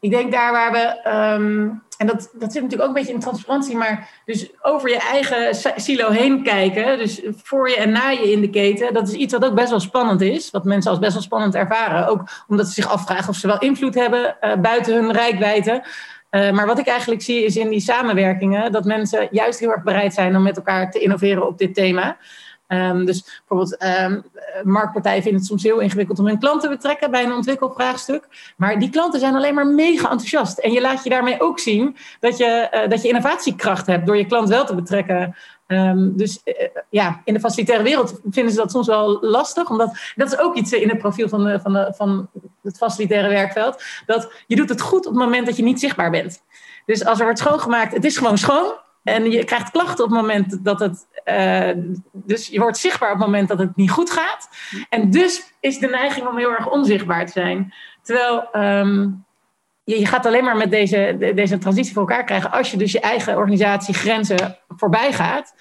ik 0.03 0.09
denk 0.09 0.31
daar 0.31 0.51
waar 0.51 0.71
we, 0.71 1.09
um, 1.09 1.83
en 1.97 2.07
dat, 2.07 2.31
dat 2.33 2.51
zit 2.51 2.61
natuurlijk 2.61 2.81
ook 2.81 2.87
een 2.87 3.01
beetje 3.01 3.13
in 3.13 3.19
transparantie, 3.19 3.77
maar 3.77 4.09
dus 4.25 4.49
over 4.61 4.89
je 4.89 4.99
eigen 4.99 5.55
silo 5.75 6.09
heen 6.09 6.43
kijken, 6.43 6.97
dus 6.97 7.21
voor 7.43 7.69
je 7.69 7.75
en 7.75 7.91
na 7.91 8.09
je 8.09 8.31
in 8.31 8.41
de 8.41 8.49
keten, 8.49 8.93
dat 8.93 9.07
is 9.07 9.13
iets 9.13 9.33
wat 9.33 9.45
ook 9.45 9.55
best 9.55 9.69
wel 9.69 9.79
spannend 9.79 10.21
is, 10.21 10.51
wat 10.51 10.63
mensen 10.63 10.91
als 10.91 10.99
best 10.99 11.13
wel 11.13 11.21
spannend 11.21 11.55
ervaren. 11.55 12.07
Ook 12.07 12.23
omdat 12.47 12.67
ze 12.67 12.73
zich 12.73 12.87
afvragen 12.87 13.29
of 13.29 13.35
ze 13.35 13.47
wel 13.47 13.59
invloed 13.59 13.95
hebben 13.95 14.35
uh, 14.41 14.55
buiten 14.55 14.93
hun 14.93 15.11
rijkwijde. 15.11 15.83
Uh, 16.31 16.51
maar 16.51 16.65
wat 16.65 16.79
ik 16.79 16.87
eigenlijk 16.87 17.21
zie 17.21 17.45
is 17.45 17.57
in 17.57 17.69
die 17.69 17.79
samenwerkingen 17.79 18.71
dat 18.71 18.85
mensen 18.85 19.27
juist 19.31 19.59
heel 19.59 19.71
erg 19.71 19.83
bereid 19.83 20.13
zijn 20.13 20.35
om 20.35 20.43
met 20.43 20.57
elkaar 20.57 20.91
te 20.91 20.99
innoveren 20.99 21.47
op 21.47 21.57
dit 21.57 21.73
thema. 21.73 22.17
Um, 22.73 23.05
dus 23.05 23.41
bijvoorbeeld, 23.47 23.83
um, 24.01 24.23
marktpartijen 24.63 25.21
vinden 25.21 25.39
het 25.39 25.49
soms 25.49 25.63
heel 25.63 25.79
ingewikkeld 25.79 26.19
om 26.19 26.27
hun 26.27 26.39
klanten 26.39 26.69
te 26.69 26.75
betrekken 26.75 27.11
bij 27.11 27.23
een 27.23 27.33
ontwikkelvraagstuk. 27.33 28.53
Maar 28.57 28.79
die 28.79 28.89
klanten 28.89 29.19
zijn 29.19 29.35
alleen 29.35 29.53
maar 29.53 29.67
mega 29.67 30.09
enthousiast. 30.09 30.57
En 30.57 30.71
je 30.71 30.81
laat 30.81 31.03
je 31.03 31.09
daarmee 31.09 31.41
ook 31.41 31.59
zien 31.59 31.97
dat 32.19 32.37
je, 32.37 32.69
uh, 32.73 32.89
dat 32.89 33.01
je 33.01 33.07
innovatiekracht 33.07 33.87
hebt 33.87 34.05
door 34.05 34.17
je 34.17 34.25
klant 34.25 34.49
wel 34.49 34.65
te 34.65 34.75
betrekken. 34.75 35.35
Um, 35.67 36.17
dus 36.17 36.41
uh, 36.45 36.53
ja, 36.89 37.21
in 37.23 37.33
de 37.33 37.39
facilitaire 37.39 37.83
wereld 37.83 38.19
vinden 38.29 38.53
ze 38.53 38.59
dat 38.59 38.71
soms 38.71 38.87
wel 38.87 39.17
lastig. 39.21 39.69
Omdat 39.69 39.97
dat 40.15 40.31
is 40.31 40.37
ook 40.37 40.55
iets 40.55 40.71
in 40.71 40.89
het 40.89 40.97
profiel 40.97 41.29
van, 41.29 41.59
van, 41.61 41.93
van 41.95 42.29
het 42.61 42.77
facilitaire 42.77 43.29
werkveld. 43.29 43.83
Dat 44.05 44.31
je 44.47 44.55
doet 44.55 44.69
het 44.69 44.81
goed 44.81 45.05
op 45.05 45.13
het 45.13 45.23
moment 45.23 45.45
dat 45.45 45.57
je 45.57 45.63
niet 45.63 45.79
zichtbaar 45.79 46.11
bent. 46.11 46.43
Dus 46.85 47.05
als 47.05 47.17
er 47.19 47.23
wordt 47.23 47.39
schoongemaakt, 47.39 47.93
het 47.93 48.05
is 48.05 48.17
gewoon 48.17 48.37
schoon. 48.37 48.81
En 49.03 49.31
je 49.31 49.43
krijgt 49.43 49.71
klachten 49.71 50.03
op 50.03 50.11
het 50.11 50.19
moment 50.19 50.65
dat 50.65 50.79
het. 50.79 51.07
Uh, 51.25 51.69
dus 52.11 52.47
je 52.47 52.59
wordt 52.59 52.77
zichtbaar 52.77 53.11
op 53.11 53.17
het 53.17 53.25
moment 53.25 53.47
dat 53.47 53.59
het 53.59 53.75
niet 53.75 53.91
goed 53.91 54.11
gaat. 54.11 54.49
En 54.89 55.09
dus 55.09 55.53
is 55.59 55.79
de 55.79 55.87
neiging 55.87 56.27
om 56.27 56.37
heel 56.37 56.51
erg 56.51 56.69
onzichtbaar 56.69 57.25
te 57.25 57.31
zijn. 57.31 57.73
Terwijl 58.01 58.49
je, 59.83 59.99
je, 59.99 60.05
gaat 60.05 60.25
alleen 60.25 60.43
maar 60.43 60.57
met 60.57 60.71
deze, 60.71 61.31
deze 61.35 61.57
transitie 61.57 61.93
voor 61.93 62.09
elkaar 62.09 62.23
krijgen. 62.23 62.51
als 62.51 62.71
je 62.71 62.77
dus 62.77 62.91
je 62.91 62.99
eigen 62.99 63.37
organisatiegrenzen 63.37 64.57
voorbij 64.67 65.13
gaat. 65.13 65.53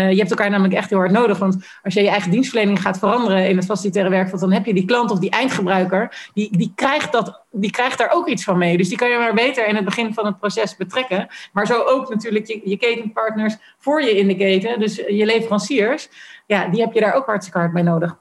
Je 0.00 0.16
hebt 0.16 0.30
elkaar 0.30 0.50
namelijk 0.50 0.74
echt 0.74 0.90
heel 0.90 0.98
hard 0.98 1.10
nodig. 1.10 1.38
Want 1.38 1.56
als 1.82 1.94
je 1.94 2.02
je 2.02 2.08
eigen 2.08 2.30
dienstverlening 2.30 2.80
gaat 2.80 2.98
veranderen 2.98 3.48
in 3.48 3.56
het 3.56 3.64
facilitaire 3.64 4.10
werkveld, 4.10 4.40
dan 4.40 4.52
heb 4.52 4.66
je 4.66 4.74
die 4.74 4.84
klant 4.84 5.10
of 5.10 5.18
die 5.18 5.30
eindgebruiker, 5.30 6.30
die, 6.34 6.56
die, 6.56 6.72
krijgt 6.74 7.12
dat, 7.12 7.42
die 7.50 7.70
krijgt 7.70 7.98
daar 7.98 8.10
ook 8.10 8.28
iets 8.28 8.44
van 8.44 8.58
mee. 8.58 8.76
Dus 8.76 8.88
die 8.88 8.98
kan 8.98 9.10
je 9.10 9.18
maar 9.18 9.34
beter 9.34 9.66
in 9.66 9.76
het 9.76 9.84
begin 9.84 10.14
van 10.14 10.26
het 10.26 10.38
proces 10.38 10.76
betrekken. 10.76 11.28
Maar 11.52 11.66
zo 11.66 11.82
ook 11.82 12.08
natuurlijk 12.08 12.46
je, 12.46 12.60
je 12.64 12.76
ketenpartners 12.76 13.56
voor 13.78 14.02
je 14.02 14.18
in 14.18 14.26
de 14.26 14.36
keten, 14.36 14.80
dus 14.80 14.96
je 14.96 15.26
leveranciers, 15.26 16.08
ja, 16.46 16.68
die 16.68 16.80
heb 16.80 16.92
je 16.92 17.00
daar 17.00 17.14
ook 17.14 17.26
hartstikke 17.26 17.58
hard 17.58 17.72
bij 17.72 17.82
nodig 17.82 18.16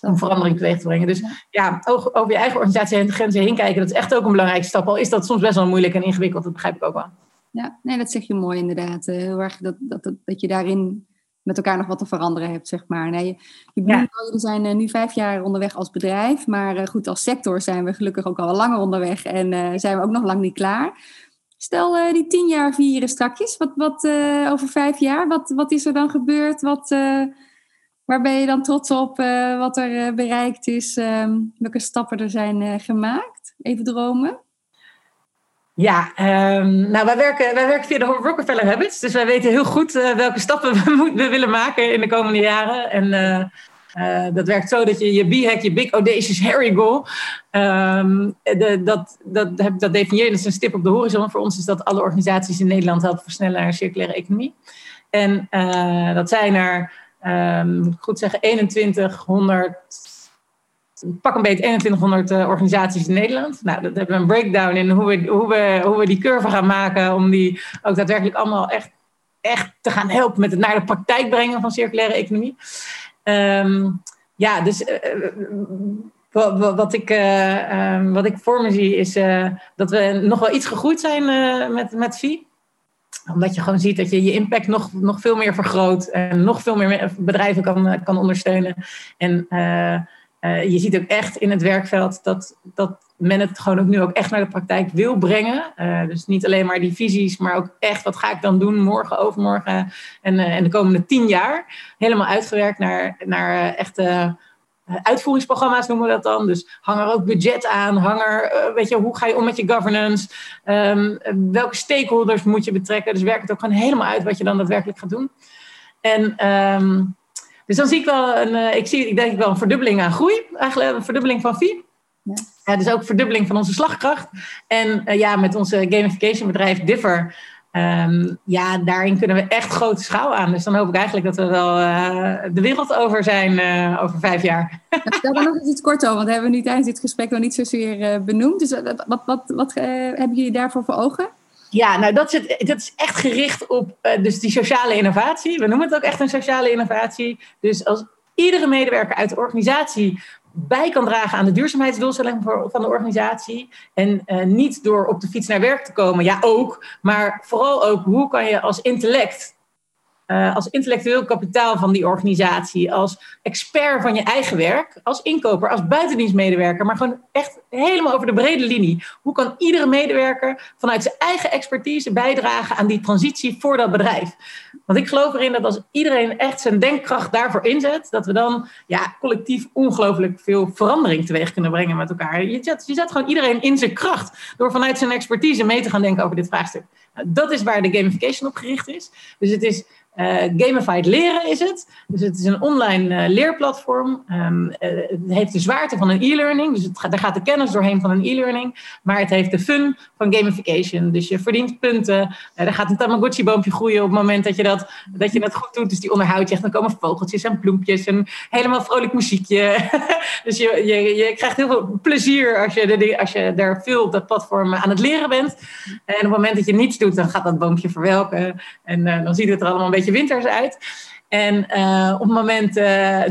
om 0.00 0.18
verandering 0.18 0.56
teweeg 0.56 0.78
te 0.78 0.86
brengen. 0.86 1.06
Dus 1.06 1.22
ja, 1.50 1.80
over 1.84 2.30
je 2.30 2.36
eigen 2.36 2.56
organisatie 2.56 2.98
en 2.98 3.06
de 3.06 3.12
grenzen 3.12 3.42
heen 3.42 3.54
kijken, 3.54 3.80
dat 3.80 3.90
is 3.90 3.96
echt 3.96 4.14
ook 4.14 4.24
een 4.24 4.30
belangrijke 4.30 4.66
stap. 4.66 4.88
Al 4.88 4.96
is 4.96 5.10
dat 5.10 5.26
soms 5.26 5.40
best 5.40 5.54
wel 5.54 5.66
moeilijk 5.66 5.94
en 5.94 6.02
ingewikkeld, 6.02 6.44
dat 6.44 6.52
begrijp 6.52 6.76
ik 6.76 6.84
ook 6.84 6.94
wel. 6.94 7.06
Ja, 7.50 7.78
nee, 7.82 7.98
dat 7.98 8.10
zeg 8.10 8.26
je 8.26 8.34
mooi 8.34 8.58
inderdaad. 8.58 9.06
Eh, 9.06 9.16
heel 9.16 9.40
erg 9.40 9.56
dat, 9.56 9.76
dat, 9.78 10.02
dat, 10.02 10.14
dat 10.24 10.40
je 10.40 10.48
daarin 10.48 11.06
met 11.42 11.56
elkaar 11.56 11.76
nog 11.76 11.86
wat 11.86 11.98
te 11.98 12.06
veranderen 12.06 12.50
hebt, 12.50 12.68
zeg 12.68 12.84
maar. 12.86 13.10
Nee, 13.10 13.26
je, 13.26 13.36
je 13.74 13.82
ja. 13.86 14.08
jullie 14.24 14.40
zijn 14.40 14.64
uh, 14.64 14.74
nu 14.74 14.88
vijf 14.88 15.12
jaar 15.12 15.42
onderweg 15.42 15.74
als 15.74 15.90
bedrijf, 15.90 16.46
maar 16.46 16.76
uh, 16.76 16.86
goed, 16.86 17.06
als 17.06 17.22
sector 17.22 17.60
zijn 17.60 17.84
we 17.84 17.92
gelukkig 17.92 18.26
ook 18.26 18.38
al 18.38 18.56
langer 18.56 18.78
onderweg 18.78 19.24
en 19.24 19.80
zijn 19.80 19.96
we 19.96 20.02
ook 20.02 20.10
nog 20.10 20.24
lang 20.24 20.40
niet 20.40 20.54
klaar. 20.54 21.16
Stel, 21.56 22.12
die 22.12 22.26
tien 22.26 22.48
jaar 22.48 22.74
vieren 22.74 23.08
strakjes, 23.08 23.56
wat, 23.56 23.72
wat 23.74 24.08
over 24.50 24.68
vijf 24.68 24.98
jaar, 24.98 25.28
wat, 25.28 25.52
wat 25.54 25.72
is 25.72 25.86
er 25.86 25.92
dan 25.92 26.10
gebeurd? 26.10 26.60
Wat, 26.60 26.88
Waar 28.04 28.22
ben 28.22 28.32
je 28.32 28.46
dan 28.46 28.62
trots 28.62 28.90
op 28.90 29.16
wat 29.58 29.76
er 29.76 30.14
bereikt 30.14 30.66
is? 30.66 30.96
Um, 30.96 31.52
welke 31.58 31.78
stappen 31.78 32.18
er 32.18 32.30
zijn 32.30 32.80
gemaakt? 32.80 33.54
Even 33.58 33.84
dromen. 33.84 34.40
Ja, 35.80 36.12
um, 36.58 36.90
nou 36.90 37.06
wij 37.06 37.16
werken, 37.16 37.54
wij 37.54 37.66
werken 37.66 37.86
via 37.86 37.98
de 37.98 38.04
Rockefeller 38.04 38.66
Habits. 38.66 39.00
Dus 39.00 39.12
wij 39.12 39.26
weten 39.26 39.50
heel 39.50 39.64
goed 39.64 39.92
welke 39.92 40.40
stappen 40.40 40.72
we, 40.84 41.12
we, 41.14 41.28
willen 41.28 41.50
maken 41.50 41.92
in 41.92 42.00
de 42.00 42.08
komende 42.08 42.38
jaren. 42.38 42.90
En 42.90 43.52
dat 44.34 44.46
werkt 44.46 44.68
zo 44.68 44.84
dat 44.84 44.98
je 44.98 45.12
je 45.12 45.26
B-hack, 45.26 45.62
je 45.62 45.72
Big 45.72 45.90
Audacious 45.90 46.42
Harry 46.42 46.74
Goal, 46.74 47.06
um, 47.50 48.34
de, 48.42 48.80
dat, 48.84 49.18
dat, 49.24 49.56
dat 49.56 49.92
definieert, 49.92 50.30
dat 50.30 50.38
is 50.38 50.44
een 50.44 50.52
stip 50.52 50.74
op 50.74 50.82
de 50.82 50.88
horizon. 50.88 51.30
Voor 51.30 51.40
ons 51.40 51.58
is 51.58 51.64
dat 51.64 51.84
alle 51.84 52.00
organisaties 52.00 52.60
in 52.60 52.66
Nederland 52.66 53.02
helpen 53.02 53.22
versnellen 53.22 53.58
naar 53.58 53.66
een 53.66 53.72
circulaire 53.72 54.14
economie. 54.14 54.54
En 55.10 55.48
dat 56.14 56.28
zijn 56.28 56.54
er 56.54 56.92
um, 57.26 57.96
goed 58.00 58.18
zeggen, 58.18 58.40
2100, 58.40 59.76
pak 61.20 61.34
een 61.34 61.42
beetje 61.42 61.62
2100 61.62 62.30
uh, 62.30 62.48
organisaties 62.48 63.08
in 63.08 63.14
Nederland. 63.14 63.60
Nou, 63.62 63.82
dat 63.82 63.96
hebben 63.96 64.16
we 64.16 64.22
een 64.22 64.26
breakdown 64.26 64.76
in 64.76 64.90
hoe 64.90 65.06
we, 65.06 65.28
hoe, 65.28 65.48
we, 65.48 65.80
hoe 65.84 65.96
we 65.96 66.06
die 66.06 66.18
curve 66.18 66.50
gaan 66.50 66.66
maken 66.66 67.14
om 67.14 67.30
die 67.30 67.60
ook 67.82 67.96
daadwerkelijk 67.96 68.36
allemaal 68.36 68.68
echt, 68.68 68.90
echt 69.40 69.72
te 69.80 69.90
gaan 69.90 70.10
helpen 70.10 70.40
met 70.40 70.50
het 70.50 70.60
naar 70.60 70.74
de 70.74 70.84
praktijk 70.84 71.30
brengen 71.30 71.60
van 71.60 71.70
circulaire 71.70 72.14
economie. 72.14 72.56
Um, 73.22 74.02
ja, 74.36 74.60
dus 74.60 74.80
uh, 74.82 74.88
wat, 76.32 76.74
wat, 76.74 76.92
ik, 76.92 77.10
um, 77.10 78.12
wat 78.12 78.26
ik 78.26 78.38
voor 78.38 78.62
me 78.62 78.70
zie 78.70 78.96
is 78.96 79.12
dat 79.76 79.90
we 79.90 80.20
nog 80.22 80.38
wel 80.38 80.54
iets 80.54 80.66
gegroeid 80.66 81.00
zijn 81.00 81.24
met, 81.74 81.92
met 81.92 82.18
VI 82.18 82.46
omdat 83.32 83.54
je 83.54 83.60
gewoon 83.60 83.78
ziet 83.78 83.96
dat 83.96 84.10
je 84.10 84.22
je 84.22 84.32
impact 84.32 84.66
nog, 84.66 84.92
nog 84.92 85.20
veel 85.20 85.36
meer 85.36 85.54
vergroot 85.54 86.06
en 86.06 86.44
nog 86.44 86.62
veel 86.62 86.76
meer 86.76 87.10
bedrijven 87.18 87.62
kan, 87.62 88.02
kan 88.04 88.18
ondersteunen. 88.18 88.74
En 89.16 89.46
uh, 90.40 90.70
je 90.70 90.78
ziet 90.78 90.96
ook 90.96 91.06
echt 91.06 91.36
in 91.36 91.50
het 91.50 91.62
werkveld 91.62 92.24
dat, 92.24 92.58
dat 92.62 92.98
men 93.16 93.40
het 93.40 93.58
gewoon 93.58 93.78
ook 93.78 93.86
nu 93.86 94.00
ook 94.00 94.10
echt 94.10 94.30
naar 94.30 94.40
de 94.40 94.48
praktijk 94.48 94.90
wil 94.92 95.16
brengen. 95.16 95.72
Uh, 95.76 96.06
dus 96.06 96.26
niet 96.26 96.46
alleen 96.46 96.66
maar 96.66 96.80
die 96.80 96.94
visies, 96.94 97.36
maar 97.36 97.54
ook 97.54 97.76
echt 97.78 98.02
wat 98.02 98.16
ga 98.16 98.30
ik 98.30 98.42
dan 98.42 98.58
doen 98.58 98.82
morgen, 98.82 99.18
overmorgen 99.18 99.92
en, 100.22 100.38
en 100.38 100.64
de 100.64 100.70
komende 100.70 101.04
tien 101.06 101.26
jaar. 101.28 101.94
Helemaal 101.98 102.26
uitgewerkt 102.26 102.78
naar, 102.78 103.16
naar 103.24 103.74
echte 103.74 104.36
eh, 104.88 104.96
uitvoeringsprogramma's 105.02 105.86
noemen 105.86 106.06
we 106.06 106.12
dat 106.12 106.22
dan. 106.22 106.46
Dus 106.46 106.78
hang 106.80 107.00
er 107.00 107.12
ook 107.12 107.24
budget 107.24 107.66
aan. 107.66 107.96
Hang 107.96 108.20
er, 108.20 108.42
eh, 108.42 108.74
weet 108.74 108.88
je, 108.88 108.96
hoe 108.96 109.16
ga 109.16 109.26
je 109.26 109.36
om 109.36 109.44
met 109.44 109.56
je 109.56 109.68
governance? 109.68 110.28
Um, 110.64 111.18
welke 111.52 111.76
stakeholders 111.76 112.42
moet 112.42 112.64
je 112.64 112.72
betrekken? 112.72 113.14
Dus 113.14 113.22
werk 113.22 113.40
het 113.40 113.50
ook 113.50 113.60
gewoon 113.60 113.74
helemaal 113.74 114.06
uit 114.06 114.22
wat 114.22 114.38
je 114.38 114.44
dan 114.44 114.56
daadwerkelijk 114.56 114.98
gaat 114.98 115.10
doen. 115.10 115.30
En 116.00 116.48
um, 116.48 117.16
dus 117.68 117.76
dan 117.76 117.86
zie 117.86 117.98
ik 117.98 118.04
wel 118.04 118.36
een, 118.36 118.76
ik 118.76 118.86
zie, 118.86 119.08
ik 119.08 119.16
denk 119.16 119.38
wel 119.38 119.48
een 119.48 119.56
verdubbeling 119.56 120.00
aan 120.00 120.12
groei. 120.12 120.42
Eigenlijk 120.54 120.96
een 120.96 121.04
verdubbeling 121.04 121.40
van 121.40 121.56
VIE. 121.56 121.84
Ja. 122.22 122.34
ja. 122.64 122.76
dus 122.76 122.90
ook 122.90 123.04
verdubbeling 123.04 123.46
van 123.46 123.56
onze 123.56 123.72
slagkracht. 123.72 124.28
En 124.66 125.02
uh, 125.06 125.18
ja, 125.18 125.36
met 125.36 125.54
onze 125.54 125.86
gamification 125.88 126.46
bedrijf 126.46 126.80
Differ 126.80 127.36
Um, 127.72 128.38
ja, 128.44 128.78
daarin 128.78 129.18
kunnen 129.18 129.36
we 129.36 129.42
echt 129.42 129.72
grote 129.72 130.02
schaal 130.02 130.34
aan. 130.34 130.52
Dus 130.52 130.64
dan 130.64 130.74
hoop 130.74 130.88
ik 130.88 130.94
eigenlijk 130.94 131.26
dat 131.26 131.36
we 131.36 131.46
wel 131.46 131.78
uh, 131.78 132.34
de 132.52 132.60
wereld 132.60 132.94
over 132.94 133.24
zijn 133.24 133.52
uh, 133.52 134.02
over 134.02 134.18
vijf 134.18 134.42
jaar. 134.42 134.80
Stel 135.04 135.32
dan 135.32 135.44
nog 135.44 135.54
eens 135.54 135.68
iets 135.68 135.80
kort 135.80 136.04
over, 136.04 136.16
want 136.16 136.28
hebben 136.28 136.50
we 136.50 136.56
nu 136.56 136.62
tijdens 136.62 136.86
dit 136.86 137.00
gesprek 137.00 137.30
nog 137.30 137.40
niet 137.40 137.54
zozeer 137.54 138.24
benoemd. 138.24 138.58
Dus 138.58 138.74
wat, 139.06 139.22
wat, 139.26 139.42
wat 139.46 139.74
hebben 139.74 140.34
jullie 140.34 140.52
daarvoor 140.52 140.84
voor 140.84 140.94
ogen? 140.94 141.28
Ja, 141.70 141.98
nou 141.98 142.12
dat 142.12 142.32
is, 142.32 142.56
dat 142.58 142.76
is 142.76 142.92
echt 142.96 143.16
gericht 143.16 143.66
op 143.66 143.96
dus 144.22 144.40
die 144.40 144.50
sociale 144.50 144.94
innovatie. 144.94 145.58
We 145.58 145.66
noemen 145.66 145.86
het 145.86 145.96
ook 145.96 146.02
echt 146.02 146.20
een 146.20 146.28
sociale 146.28 146.70
innovatie. 146.70 147.38
Dus 147.60 147.84
als 147.84 148.04
iedere 148.34 148.66
medewerker 148.66 149.14
uit 149.14 149.28
de 149.28 149.36
organisatie 149.36 150.22
bij 150.52 150.90
kan 150.90 151.04
dragen 151.04 151.38
aan 151.38 151.44
de 151.44 151.52
duurzaamheidsdoelstelling 151.52 152.42
van 152.42 152.80
de 152.80 152.86
organisatie. 152.86 153.68
En 153.94 154.22
uh, 154.26 154.44
niet 154.44 154.84
door 154.84 155.06
op 155.06 155.20
de 155.20 155.28
fiets 155.28 155.46
naar 155.46 155.60
werk 155.60 155.84
te 155.84 155.92
komen, 155.92 156.24
ja 156.24 156.38
ook, 156.40 156.84
maar 157.02 157.42
vooral 157.46 157.84
ook 157.84 158.04
hoe 158.04 158.28
kan 158.28 158.44
je 158.44 158.60
als 158.60 158.80
intellect 158.80 159.56
uh, 160.28 160.54
als 160.54 160.66
intellectueel 160.66 161.24
kapitaal 161.24 161.78
van 161.78 161.92
die 161.92 162.06
organisatie, 162.06 162.92
als 162.92 163.38
expert 163.42 164.02
van 164.02 164.14
je 164.14 164.22
eigen 164.22 164.56
werk, 164.56 165.00
als 165.02 165.22
inkoper, 165.22 165.70
als 165.70 165.86
buitendienstmedewerker, 165.86 166.86
maar 166.86 166.96
gewoon 166.96 167.20
echt 167.32 167.58
helemaal 167.70 168.14
over 168.14 168.26
de 168.26 168.32
brede 168.32 168.66
linie. 168.66 169.04
Hoe 169.22 169.32
kan 169.32 169.54
iedere 169.58 169.86
medewerker 169.86 170.72
vanuit 170.76 171.02
zijn 171.02 171.14
eigen 171.18 171.50
expertise 171.50 172.12
bijdragen 172.12 172.76
aan 172.76 172.86
die 172.86 173.00
transitie 173.00 173.56
voor 173.60 173.76
dat 173.76 173.90
bedrijf? 173.90 174.36
Want 174.86 174.98
ik 174.98 175.08
geloof 175.08 175.34
erin 175.34 175.52
dat 175.52 175.64
als 175.64 175.80
iedereen 175.90 176.38
echt 176.38 176.60
zijn 176.60 176.78
denkkracht 176.78 177.32
daarvoor 177.32 177.64
inzet, 177.64 178.06
dat 178.10 178.26
we 178.26 178.32
dan 178.32 178.68
ja, 178.86 179.16
collectief 179.20 179.66
ongelooflijk 179.72 180.40
veel 180.40 180.70
verandering 180.74 181.26
teweeg 181.26 181.52
kunnen 181.52 181.70
brengen 181.70 181.96
met 181.96 182.10
elkaar. 182.10 182.44
Je 182.44 182.58
zet, 182.62 182.84
je 182.86 182.94
zet 182.94 183.10
gewoon 183.10 183.28
iedereen 183.28 183.62
in 183.62 183.78
zijn 183.78 183.92
kracht 183.92 184.54
door 184.56 184.70
vanuit 184.70 184.98
zijn 184.98 185.10
expertise 185.10 185.64
mee 185.64 185.82
te 185.82 185.90
gaan 185.90 186.02
denken 186.02 186.24
over 186.24 186.36
dit 186.36 186.48
vraagstuk. 186.48 186.84
Nou, 187.14 187.26
dat 187.30 187.52
is 187.52 187.62
waar 187.62 187.82
de 187.82 187.90
gamification 187.90 188.48
op 188.48 188.56
gericht 188.56 188.88
is. 188.88 189.10
Dus 189.38 189.50
het 189.50 189.62
is 189.62 189.84
uh, 190.18 190.36
gamified 190.56 191.06
leren 191.06 191.50
is 191.50 191.58
het. 191.58 191.88
Dus 192.06 192.20
het 192.20 192.38
is 192.38 192.44
een 192.44 192.62
online 192.62 193.22
uh, 193.22 193.28
leerplatform. 193.28 194.24
Um, 194.32 194.64
uh, 194.64 194.72
het 194.80 195.20
heeft 195.28 195.52
de 195.52 195.58
zwaarte 195.58 195.96
van 195.96 196.10
een 196.10 196.22
e-learning. 196.22 196.74
Dus 196.74 196.88
gaat, 196.92 197.10
daar 197.10 197.20
gaat 197.20 197.34
de 197.34 197.42
kennis 197.42 197.70
doorheen 197.70 198.00
van 198.00 198.10
een 198.10 198.24
e-learning. 198.24 198.98
Maar 199.02 199.18
het 199.18 199.30
heeft 199.30 199.50
de 199.50 199.58
fun 199.58 199.96
van 200.16 200.34
gamification. 200.34 201.10
Dus 201.10 201.28
je 201.28 201.38
verdient 201.38 201.80
punten. 201.80 202.36
er 202.54 202.72
gaat 202.72 202.90
een 202.90 202.96
Tamagotchi-boompje 202.96 203.70
groeien 203.70 204.02
op 204.02 204.10
het 204.10 204.18
moment 204.18 204.44
dat 204.44 204.56
je, 204.56 204.62
dat, 204.62 204.90
dat 205.12 205.32
je 205.32 205.42
het 205.42 205.54
goed 205.54 205.74
doet. 205.74 205.90
Dus 205.90 206.00
die 206.00 206.12
onderhoud 206.12 206.48
je 206.48 206.54
echt. 206.54 206.62
Dan 206.62 206.70
komen 206.70 206.96
vogeltjes 207.00 207.44
en 207.44 207.60
bloempjes 207.60 208.04
en 208.04 208.26
helemaal 208.50 208.82
vrolijk 208.82 209.12
muziekje. 209.12 209.76
dus 210.44 210.56
je, 210.56 210.82
je, 210.84 211.14
je 211.14 211.34
krijgt 211.36 211.56
heel 211.56 211.68
veel 211.68 211.98
plezier 212.02 212.64
als 212.64 212.74
je, 212.74 212.86
de, 212.86 213.18
als 213.18 213.32
je 213.32 213.52
daar 213.56 213.82
veel 213.82 214.02
op 214.02 214.12
dat 214.12 214.26
platform 214.26 214.74
aan 214.74 214.90
het 214.90 214.98
leren 214.98 215.28
bent. 215.28 215.56
En 216.04 216.14
op 216.14 216.20
het 216.20 216.30
moment 216.30 216.56
dat 216.56 216.66
je 216.66 216.74
niets 216.74 216.98
doet, 216.98 217.16
dan 217.16 217.28
gaat 217.28 217.44
dat 217.44 217.58
boompje 217.58 217.88
verwelken. 217.88 218.60
En 218.84 219.04
dan 219.24 219.34
ziet 219.34 219.48
het 219.48 219.60
er 219.60 219.66
allemaal 219.66 219.84
een 219.84 219.90
beetje 219.90 220.07
winters 220.12 220.44
uit. 220.44 220.78
En 221.28 221.66
uh, 221.76 222.14
op 222.14 222.26
het 222.26 222.32
moment, 222.32 222.74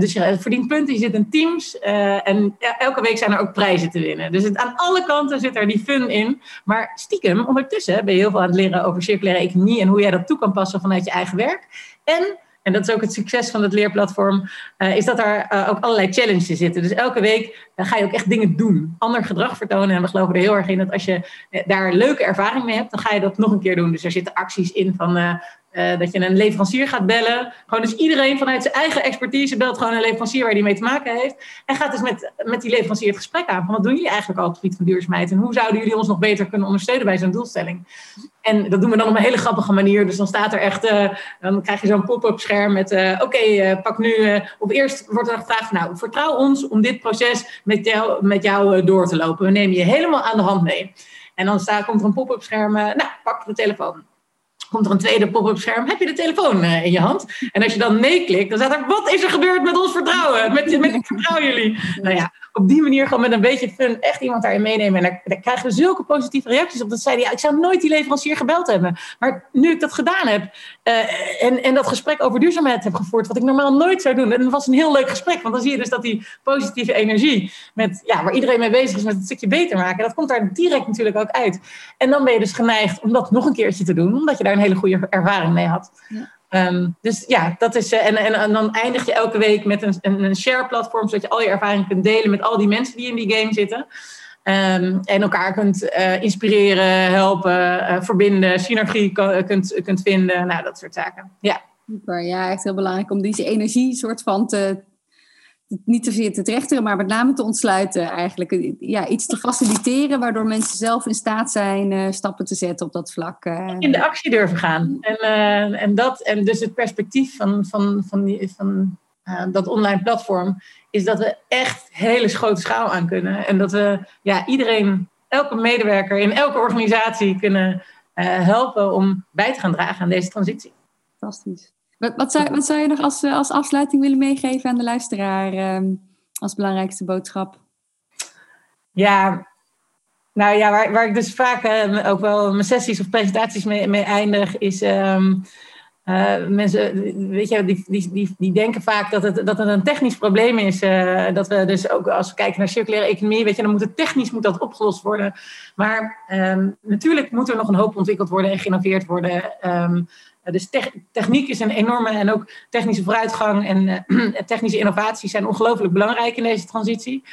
dus 0.02 0.14
je 0.14 0.38
verdient 0.40 0.68
punten, 0.68 0.94
je 0.94 1.00
zit 1.00 1.14
in 1.14 1.30
teams 1.30 1.78
uh, 1.86 2.28
en 2.28 2.58
elke 2.78 3.02
week 3.02 3.18
zijn 3.18 3.32
er 3.32 3.40
ook 3.40 3.54
prijzen 3.54 3.90
te 3.90 4.00
winnen. 4.00 4.32
Dus 4.32 4.44
het, 4.44 4.58
aan 4.58 4.74
alle 4.76 5.06
kanten 5.06 5.40
zit 5.40 5.56
er 5.56 5.68
die 5.68 5.80
fun 5.80 6.10
in. 6.10 6.42
Maar 6.66 6.92
stiekem, 6.96 7.46
ondertussen 7.46 8.06
ben 8.06 8.14
je 8.14 8.20
heel 8.20 8.32
veel 8.32 8.42
aan 8.42 8.48
het 8.48 8.56
leren 8.56 8.84
over 8.84 9.04
circulaire 9.04 9.44
economie 9.44 9.82
en 9.82 9.88
hoe 9.88 10.02
jij 10.02 10.12
dat 10.12 10.28
toe 10.28 10.40
kan 10.40 10.52
passen 10.52 10.82
vanuit 10.82 11.06
je 11.06 11.12
eigen 11.12 11.38
werk. 11.38 11.68
En 12.04 12.38
en 12.62 12.74
dat 12.74 12.88
is 12.88 12.94
ook 12.94 13.02
het 13.02 13.14
succes 13.14 13.50
van 13.50 13.64
het 13.64 13.74
leerplatform, 13.74 14.50
is 14.78 15.06
dat 15.06 15.20
er 15.20 15.48
ook 15.70 15.80
allerlei 15.80 16.14
challenges 16.14 16.58
zitten. 16.58 16.82
Dus 16.82 16.92
elke 16.92 17.22
week 17.22 17.70
ga 17.76 17.98
je 17.98 18.06
ook 18.06 18.14
echt 18.14 18.30
dingen 18.30 18.56
doen, 18.56 18.96
ander 18.98 19.24
gedrag 19.26 19.58
vertonen. 19.58 19.96
En 19.96 20.02
we 20.02 20.08
geloven 20.08 20.36
er 20.36 20.42
heel 20.42 20.56
erg 20.56 20.68
in 20.68 20.78
dat 20.78 20.92
als 20.92 21.06
je 21.06 21.22
daar 21.66 21.94
leuke 21.94 22.24
ervaring 22.24 22.66
mee 22.66 22.76
hebt, 22.76 22.92
dan 22.92 23.00
ga 23.00 23.14
je 23.14 23.20
dat 23.20 23.38
nog 23.38 23.52
een 23.52 23.60
keer 23.60 23.76
doen. 23.76 23.92
Dus 23.92 24.04
er 24.04 24.12
zitten 24.12 24.34
acties 24.34 24.72
in 24.72 24.94
van 24.98 25.40
uh, 25.78 26.00
dat 26.00 26.12
je 26.12 26.26
een 26.26 26.38
leverancier 26.38 26.88
gaat 26.88 27.06
bellen. 27.06 27.54
Gewoon 27.68 27.84
dus 27.84 27.96
iedereen 27.96 28.38
vanuit 28.38 28.62
zijn 28.62 28.74
eigen 28.74 29.04
expertise 29.04 29.58
belt 29.58 29.78
gewoon 29.78 29.94
een 29.94 30.02
leverancier 30.02 30.44
waar 30.44 30.54
die 30.54 30.64
mee 30.64 30.76
te 30.76 30.84
maken 30.84 31.16
heeft. 31.16 31.36
En 31.66 31.76
gaat 31.76 31.92
dus 31.92 32.02
met, 32.02 32.32
met 32.44 32.62
die 32.62 32.72
leverancier 32.72 33.08
het 33.08 33.18
gesprek 33.18 33.48
aan. 33.48 33.66
Van 33.66 33.76
wat 33.76 33.84
doen 33.84 33.94
jullie 33.94 34.10
eigenlijk 34.10 34.40
al 34.40 34.46
op 34.46 34.52
het 34.52 34.60
gebied 34.60 34.78
van 34.78 34.86
duurzaamheid? 34.86 35.32
En 35.32 35.38
hoe 35.38 35.54
zouden 35.54 35.78
jullie 35.78 35.96
ons 35.96 36.08
nog 36.08 36.20
beter 36.20 36.48
kunnen 36.48 36.68
ondersteunen 36.68 37.06
bij 37.06 37.18
zo'n 37.18 37.32
doelstelling? 37.32 37.88
En 38.42 38.70
dat 38.70 38.82
doen 38.82 38.90
we 38.90 38.98
dan 38.98 39.08
op 39.08 39.16
een 39.16 39.22
hele 39.22 39.38
grappige 39.38 39.74
manier. 39.74 40.06
Dus 40.06 40.18
dan 40.18 40.28
staat 40.28 40.54
er 40.54 40.60
echt, 40.60 40.86
uh, 40.86 41.10
dan 41.40 41.62
krijg 41.62 41.82
je 41.82 41.88
zo'n 41.88 42.06
pop-up 42.06 42.40
scherm 42.40 42.74
met, 42.74 42.92
uh, 42.92 43.22
oké, 43.24 43.80
pak 43.84 43.98
nu, 43.98 44.42
op 44.60 44.72
eerst 44.72 45.06
wordt 45.12 45.30
er 45.30 45.38
gevraagd, 45.38 45.72
nou, 45.72 45.98
vertrouw 45.98 46.36
ons 46.36 46.68
om 46.68 46.82
dit 46.82 47.00
proces 47.00 47.62
met 47.64 47.86
jou, 47.86 48.26
met 48.26 48.44
jou 48.44 48.84
door 48.84 49.08
te 49.08 49.16
lopen. 49.16 49.46
We 49.46 49.52
nemen 49.52 49.76
je 49.76 49.84
helemaal 49.84 50.22
aan 50.22 50.38
de 50.38 50.44
hand 50.44 50.62
mee. 50.62 50.94
En 51.36 51.46
dan 51.46 51.60
staat, 51.60 51.86
komt 51.86 52.00
er 52.00 52.06
een 52.06 52.14
pop-up 52.14 52.44
scherm, 52.44 52.74
nou, 52.74 53.10
pak 53.24 53.46
de 53.46 53.54
telefoon 53.54 54.04
komt 54.70 54.86
er 54.86 54.92
een 54.92 54.98
tweede 54.98 55.30
pop-up 55.30 55.58
scherm. 55.58 55.88
Heb 55.88 56.00
je 56.00 56.06
de 56.06 56.14
telefoon 56.14 56.64
uh, 56.64 56.86
in 56.86 56.92
je 56.92 57.00
hand? 57.00 57.26
En 57.52 57.64
als 57.64 57.74
je 57.74 57.80
dan 57.80 58.00
nee 58.00 58.26
klikt, 58.26 58.50
dan 58.50 58.60
staat 58.60 58.74
er: 58.74 58.86
Wat 58.88 59.12
is 59.12 59.24
er 59.24 59.30
gebeurd 59.30 59.64
met 59.64 59.78
ons 59.78 59.92
vertrouwen? 59.92 60.54
Met, 60.54 60.80
met 60.80 60.94
ik 60.94 61.06
vertrouw 61.06 61.44
jullie. 61.44 61.80
Nou 62.02 62.16
ja, 62.16 62.34
op 62.58 62.68
die 62.68 62.82
manier 62.82 63.08
gewoon 63.08 63.22
met 63.22 63.32
een 63.32 63.42
beetje 63.42 63.70
fun 63.70 64.02
echt 64.02 64.22
iemand 64.22 64.42
daarin 64.42 64.62
meenemen. 64.62 65.04
En 65.04 65.22
daar, 65.24 65.40
krijgen 65.40 65.66
we 65.66 65.72
zulke 65.72 66.04
positieve 66.04 66.50
reacties 66.50 66.82
op. 66.82 66.90
Dat 66.90 67.00
zeiden, 67.00 67.26
ja, 67.26 67.32
ik 67.32 67.40
zou 67.40 67.60
nooit 67.60 67.82
die 67.82 67.90
leverancier 67.90 68.38
gebeld 68.38 68.68
hebben. 68.68 68.98
Maar 69.20 69.50
nu 69.52 69.72
ik 69.72 69.80
dat 69.80 69.94
gedaan 69.94 70.28
heb 70.28 70.42
uh, 70.84 71.44
en, 71.44 71.64
en 71.64 71.74
dat 71.74 71.88
gesprek 71.88 72.24
over 72.24 72.40
duurzaamheid 72.40 72.84
heb 72.84 72.96
gevoerd, 72.96 73.28
wat 73.28 73.38
ik 73.38 73.44
normaal 73.44 73.74
nooit 73.74 74.02
zou 74.02 74.16
doen. 74.16 74.32
En 74.32 74.42
dat 74.42 74.52
was 74.52 74.68
een 74.68 74.74
heel 74.74 74.92
leuk 74.92 75.10
gesprek, 75.10 75.42
want 75.42 75.54
dan 75.54 75.64
zie 75.64 75.72
je 75.72 75.78
dus 75.78 75.90
dat 75.90 76.02
die 76.02 76.28
positieve 76.44 76.94
energie, 76.94 77.52
met, 77.74 78.02
ja, 78.06 78.24
waar 78.24 78.34
iedereen 78.34 78.60
mee 78.60 78.70
bezig 78.70 78.98
is 78.98 79.04
met 79.04 79.16
het 79.16 79.26
stukje 79.26 79.48
beter 79.48 79.78
maken, 79.78 80.04
dat 80.04 80.14
komt 80.14 80.30
daar 80.30 80.54
direct 80.54 80.88
natuurlijk 80.88 81.18
ook 81.18 81.30
uit. 81.30 81.60
En 81.98 82.10
dan 82.10 82.24
ben 82.24 82.34
je 82.34 82.40
dus 82.40 82.54
geneigd 82.54 83.00
om 83.00 83.14
dat 83.14 83.32
nog 83.32 83.46
een 83.46 83.54
keertje 83.54 83.84
te 83.84 83.94
doen, 83.94 84.14
omdat 84.14 84.38
je 84.38 84.44
daar 84.44 84.54
een 84.54 84.60
hele 84.60 84.76
goede 84.76 85.08
ervaring 85.10 85.54
mee 85.54 85.68
had. 85.68 85.92
Ja. 86.08 86.36
Um, 86.50 86.96
dus 87.02 87.26
ja, 87.28 87.56
dat 87.58 87.76
is. 87.76 87.94
Uh, 87.94 88.06
en, 88.06 88.16
en, 88.16 88.54
dan 88.54 88.74
eindig 88.74 89.06
je 89.06 89.14
elke 89.14 89.38
week 89.38 89.66
met 89.66 89.82
een, 89.82 90.24
een, 90.24 90.36
share-platform, 90.36 91.08
zodat 91.08 91.22
je 91.22 91.30
al 91.30 91.42
je 91.42 91.48
ervaring 91.48 91.88
kunt 91.88 92.04
delen 92.04 92.30
met 92.30 92.42
al 92.42 92.58
die 92.58 92.68
mensen 92.68 92.98
die 92.98 93.08
in 93.08 93.16
die 93.16 93.34
game 93.34 93.54
zitten. 93.54 93.86
Um, 94.44 95.00
en 95.04 95.22
elkaar 95.22 95.54
kunt 95.54 95.84
uh, 95.84 96.22
inspireren, 96.24 97.12
helpen, 97.12 97.80
uh, 97.80 98.02
verbinden, 98.02 98.60
synergie 98.60 99.12
kunt, 99.46 99.82
kunt 99.84 100.02
vinden. 100.02 100.48
Nou, 100.48 100.64
dat 100.64 100.78
soort 100.78 100.94
zaken. 100.94 101.32
Ja. 101.42 101.62
Super, 101.88 102.22
ja, 102.22 102.52
echt 102.52 102.64
heel 102.64 102.74
belangrijk 102.74 103.12
om 103.12 103.22
deze 103.22 103.44
energie 103.44 103.96
soort 103.96 104.22
van 104.22 104.48
te, 104.48 104.84
niet 105.86 106.06
zozeer 106.06 106.34
te 106.34 106.42
trechteren, 106.42 106.84
maar 106.84 106.96
met 106.96 107.08
name 107.08 107.34
te 107.34 107.44
ontsluiten 107.44 108.10
eigenlijk. 108.10 108.74
Ja, 108.80 109.08
iets 109.08 109.26
te 109.26 109.38
faciliteren 109.38 110.20
waardoor 110.20 110.46
mensen 110.46 110.78
zelf 110.78 111.06
in 111.06 111.14
staat 111.14 111.52
zijn 111.52 111.92
uh, 111.92 112.12
stappen 112.12 112.46
te 112.46 112.56
zetten 112.56 112.86
op 112.86 112.94
dat 112.94 113.14
vlak. 113.14 113.46
Uh. 113.46 113.76
In 113.80 113.92
de 113.92 114.04
actie 114.04 114.32
durven 114.32 114.58
gaan. 114.58 114.98
En, 115.02 115.18
uh, 115.22 115.82
en, 115.82 115.96
dat, 115.96 116.22
en 116.22 116.46
dus 116.46 116.60
het 116.60 116.74
perspectief 116.74 117.36
van, 117.36 117.66
van, 117.66 118.04
van, 118.08 118.24
die, 118.24 118.54
van 118.56 118.98
dat 119.52 119.68
online 119.68 120.04
platform 120.04 120.62
is 120.92 121.06
dat 121.06 121.18
we 121.18 121.38
echt 121.48 121.88
hele 121.92 122.28
grote 122.28 122.62
schaal 122.62 122.94
aan 122.94 123.08
kunnen. 123.08 123.48
En 123.48 123.58
dat 123.58 123.72
we 123.72 124.00
ja, 124.22 124.46
iedereen, 124.46 125.10
elke 125.28 125.56
medewerker 125.56 126.18
in 126.18 126.32
elke 126.32 126.58
organisatie 126.58 127.40
kunnen 127.40 127.84
helpen 128.24 128.94
om 128.94 129.26
bij 129.32 129.54
te 129.54 129.60
gaan 129.60 129.72
dragen 129.72 130.02
aan 130.02 130.10
deze 130.10 130.30
transitie. 130.30 130.72
Fantastisch. 131.20 131.76
Wat, 131.98 132.14
wat, 132.16 132.32
zou, 132.66 132.80
je 132.80 132.88
nog 132.88 133.00
als, 133.00 133.24
als 133.24 133.52
afsluiting 133.52 134.02
willen 134.02 134.18
meegeven 134.18 134.70
aan 134.70 134.78
de 134.78 134.84
luisteraar 134.84 135.76
um, 135.76 136.02
als 136.40 136.56
belangrijkste 136.56 137.06
boodschap? 137.06 137.58
Ja, 138.92 139.48
nou 140.34 140.58
ja, 140.58 140.72
waar, 140.72 140.92
waar 140.92 141.08
ik 141.08 141.14
dus 141.14 141.34
vaak 141.34 141.64
uh, 141.64 142.10
ook 142.10 142.20
wel 142.20 142.52
mijn 142.52 142.64
sessies 142.64 143.00
of 143.00 143.10
presentaties 143.10 143.64
mee, 143.64 143.88
mee 143.88 144.04
eindig, 144.04 144.58
is 144.58 144.82
um, 144.82 145.44
uh, 146.06 146.48
mensen, 146.48 146.94
weet 147.30 147.50
je, 147.50 147.66
die, 147.66 147.84
die, 147.88 148.36
die, 148.38 148.52
denken 148.52 148.82
vaak 148.82 149.12
dat 149.12 149.24
het, 149.24 149.46
dat 149.46 149.58
het 149.58 149.68
een 149.68 149.84
technisch 149.84 150.18
probleem 150.18 150.58
is. 150.58 150.82
Uh, 150.82 151.34
dat 151.34 151.48
we 151.48 151.66
dus 151.66 151.90
ook 151.90 152.08
als 152.08 152.30
we 152.30 152.36
kijken 152.36 152.60
naar 152.60 152.68
circulaire 152.68 153.10
economie, 153.12 153.44
weet 153.44 153.56
je, 153.56 153.62
dan 153.62 153.72
moet 153.72 153.82
het 153.82 153.96
technisch 153.96 154.32
moet 154.32 154.44
dat 154.44 154.60
opgelost 154.60 155.02
worden. 155.02 155.34
Maar 155.76 156.24
natuurlijk 156.82 157.32
moet 157.32 157.50
er 157.50 157.56
nog 157.56 157.68
een 157.68 157.76
hoop 157.76 157.96
ontwikkeld 157.96 158.30
worden 158.30 158.52
en 158.52 158.60
geïnnoveerd 158.60 159.06
worden. 159.06 159.44
Dus 160.52 160.70
techniek 161.12 161.48
is 161.48 161.60
een 161.60 161.70
enorme 161.70 162.10
en 162.10 162.34
ook 162.34 162.52
technische 162.70 163.04
vooruitgang 163.04 163.68
en 163.68 164.06
uh, 164.08 164.42
technische 164.46 164.78
innovaties 164.78 165.32
zijn 165.32 165.48
ongelooflijk 165.48 165.94
belangrijk 165.94 166.36
in 166.36 166.44
deze 166.44 166.66
transitie. 166.66 167.24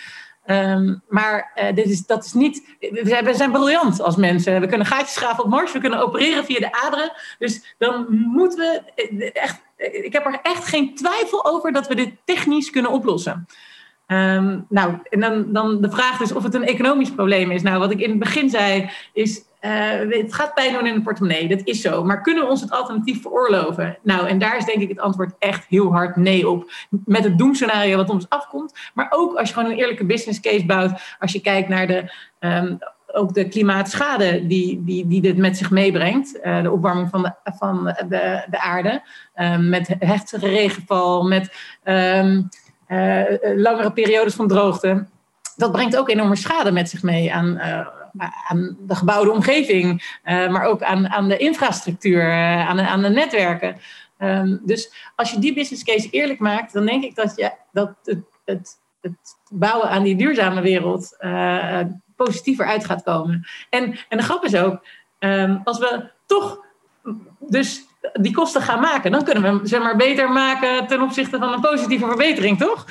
Um, 0.46 1.02
maar 1.08 1.52
uh, 1.56 1.74
dit 1.74 1.86
is, 1.86 2.06
dat 2.06 2.24
is 2.24 2.32
niet. 2.32 2.76
We 2.80 3.32
zijn 3.34 3.52
briljant 3.52 4.00
als 4.00 4.16
mensen. 4.16 4.60
We 4.60 4.66
kunnen 4.66 4.86
gaatjes 4.86 5.16
graven 5.16 5.44
op 5.44 5.50
Mars, 5.50 5.72
we 5.72 5.80
kunnen 5.80 5.98
opereren 5.98 6.44
via 6.44 6.58
de 6.58 6.72
aderen. 6.72 7.12
Dus 7.38 7.74
dan 7.78 8.06
moeten 8.08 8.58
we 8.58 9.30
echt. 9.32 9.62
Ik 9.76 10.12
heb 10.12 10.26
er 10.26 10.38
echt 10.42 10.68
geen 10.68 10.94
twijfel 10.94 11.44
over 11.44 11.72
dat 11.72 11.88
we 11.88 11.94
dit 11.94 12.10
technisch 12.24 12.70
kunnen 12.70 12.90
oplossen. 12.90 13.46
Um, 14.06 14.66
nou, 14.68 14.98
en 15.10 15.20
dan, 15.20 15.52
dan 15.52 15.80
de 15.80 15.90
vraag 15.90 16.20
is 16.20 16.32
of 16.32 16.42
het 16.42 16.54
een 16.54 16.66
economisch 16.66 17.10
probleem 17.10 17.50
is. 17.50 17.62
Nou, 17.62 17.78
wat 17.78 17.90
ik 17.90 18.00
in 18.00 18.10
het 18.10 18.18
begin 18.18 18.50
zei, 18.50 18.90
is 19.12 19.42
uh, 19.64 20.20
het 20.22 20.34
gaat 20.34 20.54
pijn 20.54 20.72
doen 20.72 20.86
in 20.86 20.94
de 20.94 21.02
portemonnee, 21.02 21.48
dat 21.48 21.60
is 21.64 21.80
zo. 21.80 22.04
Maar 22.04 22.22
kunnen 22.22 22.42
we 22.42 22.50
ons 22.50 22.60
het 22.60 22.70
alternatief 22.70 23.22
veroorloven? 23.22 23.98
Nou, 24.02 24.28
en 24.28 24.38
daar 24.38 24.56
is 24.56 24.64
denk 24.64 24.80
ik 24.80 24.88
het 24.88 25.00
antwoord 25.00 25.34
echt 25.38 25.66
heel 25.68 25.92
hard 25.92 26.16
nee 26.16 26.48
op. 26.48 26.70
Met 26.88 27.24
het 27.24 27.38
doemscenario 27.38 27.96
wat 27.96 28.10
ons 28.10 28.28
afkomt. 28.28 28.90
Maar 28.94 29.06
ook 29.10 29.36
als 29.36 29.48
je 29.48 29.54
gewoon 29.54 29.70
een 29.70 29.76
eerlijke 29.76 30.06
business 30.06 30.40
case 30.40 30.66
bouwt. 30.66 31.16
Als 31.18 31.32
je 31.32 31.40
kijkt 31.40 31.68
naar 31.68 31.86
de, 31.86 32.12
um, 32.40 32.78
ook 33.06 33.34
de 33.34 33.48
klimaatschade 33.48 34.46
die, 34.46 34.84
die, 34.84 35.06
die 35.06 35.20
dit 35.20 35.36
met 35.36 35.56
zich 35.56 35.70
meebrengt. 35.70 36.38
Uh, 36.42 36.62
de 36.62 36.70
opwarming 36.70 37.08
van 37.10 37.22
de, 37.22 37.32
van 37.44 37.84
de, 37.84 38.44
de 38.50 38.60
aarde. 38.60 39.02
Um, 39.36 39.68
met 39.68 39.94
heftige 39.98 40.48
regenval, 40.48 41.22
met 41.22 41.54
um, 41.84 42.48
uh, 42.88 43.22
langere 43.56 43.92
periodes 43.92 44.34
van 44.34 44.48
droogte. 44.48 45.06
Dat 45.56 45.72
brengt 45.72 45.96
ook 45.96 46.08
enorme 46.08 46.36
schade 46.36 46.72
met 46.72 46.88
zich 46.88 47.02
mee 47.02 47.32
aan 47.32 47.60
aan 48.48 48.76
de 48.80 48.94
gebouwde 48.94 49.30
omgeving, 49.30 50.18
uh, 50.24 50.48
maar 50.48 50.64
ook 50.64 50.82
aan, 50.82 51.08
aan 51.08 51.28
de 51.28 51.36
infrastructuur, 51.36 52.28
uh, 52.28 52.68
aan, 52.68 52.76
de, 52.76 52.86
aan 52.86 53.02
de 53.02 53.08
netwerken. 53.08 53.76
Um, 54.18 54.60
dus 54.62 54.92
als 55.16 55.30
je 55.30 55.38
die 55.38 55.54
business 55.54 55.84
case 55.84 56.10
eerlijk 56.10 56.38
maakt, 56.38 56.72
dan 56.72 56.86
denk 56.86 57.04
ik 57.04 57.14
dat, 57.14 57.36
je, 57.36 57.52
dat 57.72 57.94
het, 58.04 58.22
het, 58.44 58.78
het 59.00 59.36
bouwen 59.50 59.88
aan 59.88 60.02
die 60.02 60.16
duurzame 60.16 60.60
wereld 60.60 61.16
uh, 61.20 61.80
positiever 62.16 62.66
uit 62.66 62.84
gaat 62.84 63.02
komen. 63.02 63.46
En, 63.70 63.98
en 64.08 64.18
de 64.18 64.24
grap 64.24 64.44
is 64.44 64.54
ook, 64.54 64.86
um, 65.18 65.60
als 65.64 65.78
we 65.78 66.10
toch 66.26 66.64
dus 67.38 67.84
die 68.12 68.32
kosten 68.32 68.62
gaan 68.62 68.80
maken. 68.80 69.12
Dan 69.12 69.24
kunnen 69.24 69.42
we 69.42 69.48
hem 69.48 69.66
zeg 69.66 69.82
maar, 69.82 69.96
beter 69.96 70.30
maken 70.30 70.86
ten 70.86 71.02
opzichte 71.02 71.38
van 71.38 71.52
een 71.52 71.60
positieve 71.60 72.06
verbetering, 72.06 72.58
toch? 72.58 72.86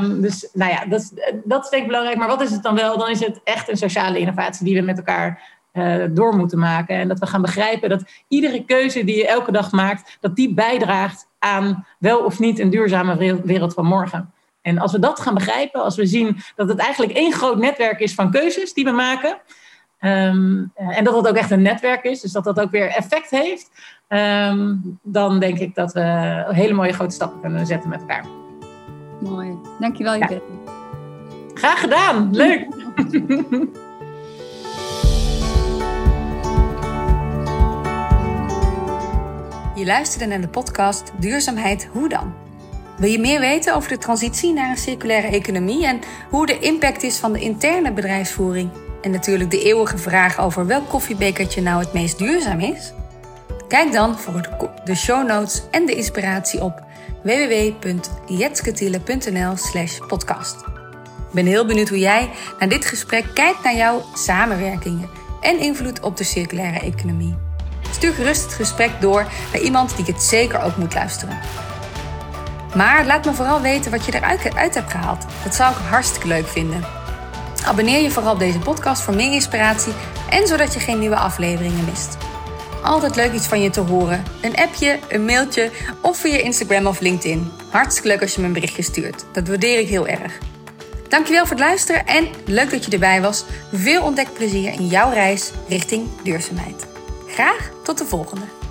Um, 0.00 0.20
dus 0.20 0.48
nou 0.52 0.70
ja, 0.70 0.84
dat, 0.84 1.12
dat 1.44 1.64
is 1.64 1.70
denk 1.70 1.82
ik 1.82 1.88
belangrijk. 1.88 2.18
Maar 2.18 2.28
wat 2.28 2.42
is 2.42 2.50
het 2.50 2.62
dan 2.62 2.74
wel? 2.74 2.98
Dan 2.98 3.10
is 3.10 3.20
het 3.20 3.40
echt 3.44 3.68
een 3.68 3.76
sociale 3.76 4.18
innovatie 4.18 4.64
die 4.64 4.74
we 4.74 4.80
met 4.80 4.96
elkaar 4.96 5.42
uh, 5.72 6.04
door 6.10 6.36
moeten 6.36 6.58
maken. 6.58 6.96
En 6.96 7.08
dat 7.08 7.18
we 7.18 7.26
gaan 7.26 7.42
begrijpen 7.42 7.88
dat 7.88 8.04
iedere 8.28 8.64
keuze 8.64 9.04
die 9.04 9.16
je 9.16 9.28
elke 9.28 9.52
dag 9.52 9.72
maakt, 9.72 10.16
dat 10.20 10.36
die 10.36 10.54
bijdraagt 10.54 11.28
aan 11.38 11.86
wel 11.98 12.18
of 12.18 12.38
niet 12.38 12.58
een 12.58 12.70
duurzame 12.70 13.40
wereld 13.44 13.74
van 13.74 13.86
morgen. 13.86 14.32
En 14.62 14.78
als 14.78 14.92
we 14.92 14.98
dat 14.98 15.20
gaan 15.20 15.34
begrijpen, 15.34 15.82
als 15.82 15.96
we 15.96 16.06
zien 16.06 16.36
dat 16.56 16.68
het 16.68 16.78
eigenlijk 16.78 17.12
één 17.12 17.32
groot 17.32 17.58
netwerk 17.58 18.00
is 18.00 18.14
van 18.14 18.30
keuzes 18.30 18.74
die 18.74 18.84
we 18.84 18.90
maken, 18.90 19.40
Um, 20.04 20.72
en 20.74 21.04
dat 21.04 21.14
dat 21.14 21.28
ook 21.28 21.36
echt 21.36 21.50
een 21.50 21.62
netwerk 21.62 22.04
is, 22.04 22.20
dus 22.20 22.32
dat 22.32 22.44
dat 22.44 22.60
ook 22.60 22.70
weer 22.70 22.88
effect 22.88 23.30
heeft. 23.30 23.70
Um, 24.08 24.98
dan 25.02 25.40
denk 25.40 25.58
ik 25.58 25.74
dat 25.74 25.92
we 25.92 26.00
hele 26.48 26.72
mooie 26.72 26.92
grote 26.92 27.14
stappen 27.14 27.40
kunnen 27.40 27.66
zetten 27.66 27.90
met 27.90 28.00
elkaar. 28.00 28.24
Mooi. 29.20 29.58
Dankjewel, 29.80 30.16
Yvette. 30.16 30.42
Ja. 30.64 30.72
Graag 31.54 31.80
gedaan. 31.80 32.34
Leuk. 32.34 32.66
Je 39.74 39.88
luisterde 39.88 40.26
naar 40.26 40.40
de 40.40 40.48
podcast 40.48 41.12
Duurzaamheid 41.18 41.88
Hoe 41.92 42.08
dan? 42.08 42.34
Wil 42.96 43.10
je 43.10 43.18
meer 43.18 43.40
weten 43.40 43.74
over 43.74 43.88
de 43.88 43.98
transitie 43.98 44.52
naar 44.52 44.70
een 44.70 44.76
circulaire 44.76 45.26
economie 45.26 45.86
en 45.86 46.00
hoe 46.30 46.46
de 46.46 46.58
impact 46.58 47.02
is 47.02 47.18
van 47.18 47.32
de 47.32 47.40
interne 47.40 47.92
bedrijfsvoering? 47.92 48.70
En 49.00 49.10
natuurlijk 49.10 49.50
de 49.50 49.62
eeuwige 49.62 49.98
vraag 49.98 50.40
over 50.40 50.66
welk 50.66 50.88
koffiebekertje 50.88 51.62
nou 51.62 51.80
het 51.80 51.92
meest 51.92 52.18
duurzaam 52.18 52.60
is? 52.60 52.92
Kijk 53.72 53.92
dan 53.92 54.18
voor 54.18 54.48
de 54.84 54.94
show 54.94 55.26
notes 55.26 55.62
en 55.70 55.86
de 55.86 55.94
inspiratie 55.94 56.62
op 56.62 56.82
www.jetsketiele.nl 57.22 59.56
slash 59.56 59.98
podcast. 60.06 60.56
Ik 61.28 61.32
ben 61.32 61.46
heel 61.46 61.66
benieuwd 61.66 61.88
hoe 61.88 61.98
jij 61.98 62.30
naar 62.58 62.68
dit 62.68 62.84
gesprek 62.84 63.24
kijkt 63.34 63.62
naar 63.62 63.76
jouw 63.76 64.02
samenwerkingen 64.14 65.08
en 65.40 65.58
invloed 65.58 66.00
op 66.00 66.16
de 66.16 66.24
circulaire 66.24 66.78
economie. 66.78 67.34
Stuur 67.90 68.12
gerust 68.12 68.42
het 68.42 68.52
gesprek 68.52 68.90
door 69.00 69.26
naar 69.52 69.62
iemand 69.62 69.96
die 69.96 70.04
het 70.04 70.22
zeker 70.22 70.62
ook 70.62 70.76
moet 70.76 70.94
luisteren. 70.94 71.38
Maar 72.74 73.06
laat 73.06 73.24
me 73.24 73.32
vooral 73.32 73.60
weten 73.60 73.90
wat 73.90 74.04
je 74.04 74.14
eruit 74.14 74.54
uit 74.54 74.74
hebt 74.74 74.90
gehaald. 74.90 75.26
Dat 75.44 75.54
zou 75.54 75.72
ik 75.72 75.78
hartstikke 75.88 76.28
leuk 76.28 76.46
vinden. 76.46 76.84
Abonneer 77.66 78.02
je 78.02 78.10
vooral 78.10 78.32
op 78.32 78.38
deze 78.38 78.58
podcast 78.58 79.02
voor 79.02 79.14
meer 79.14 79.32
inspiratie 79.32 79.92
en 80.30 80.46
zodat 80.46 80.74
je 80.74 80.80
geen 80.80 80.98
nieuwe 80.98 81.16
afleveringen 81.16 81.84
mist. 81.84 82.16
Altijd 82.82 83.16
leuk 83.16 83.32
iets 83.32 83.46
van 83.46 83.60
je 83.62 83.70
te 83.70 83.80
horen. 83.80 84.24
Een 84.40 84.56
appje, 84.56 84.98
een 85.08 85.24
mailtje 85.24 85.70
of 86.00 86.16
via 86.16 86.36
Instagram 86.36 86.86
of 86.86 87.00
LinkedIn. 87.00 87.50
Hartstikke 87.70 88.08
leuk 88.08 88.20
als 88.20 88.34
je 88.34 88.40
me 88.40 88.46
een 88.46 88.52
berichtje 88.52 88.82
stuurt. 88.82 89.24
Dat 89.32 89.48
waardeer 89.48 89.78
ik 89.78 89.88
heel 89.88 90.06
erg. 90.06 90.38
Dankjewel 91.08 91.46
voor 91.46 91.56
het 91.56 91.64
luisteren 91.64 92.06
en 92.06 92.28
leuk 92.46 92.70
dat 92.70 92.84
je 92.84 92.90
erbij 92.90 93.20
was. 93.20 93.44
Veel 93.72 94.02
ontdekplezier 94.02 94.72
in 94.72 94.86
jouw 94.86 95.10
reis 95.10 95.50
richting 95.68 96.08
duurzaamheid. 96.22 96.86
Graag 97.26 97.70
tot 97.82 97.98
de 97.98 98.04
volgende. 98.04 98.61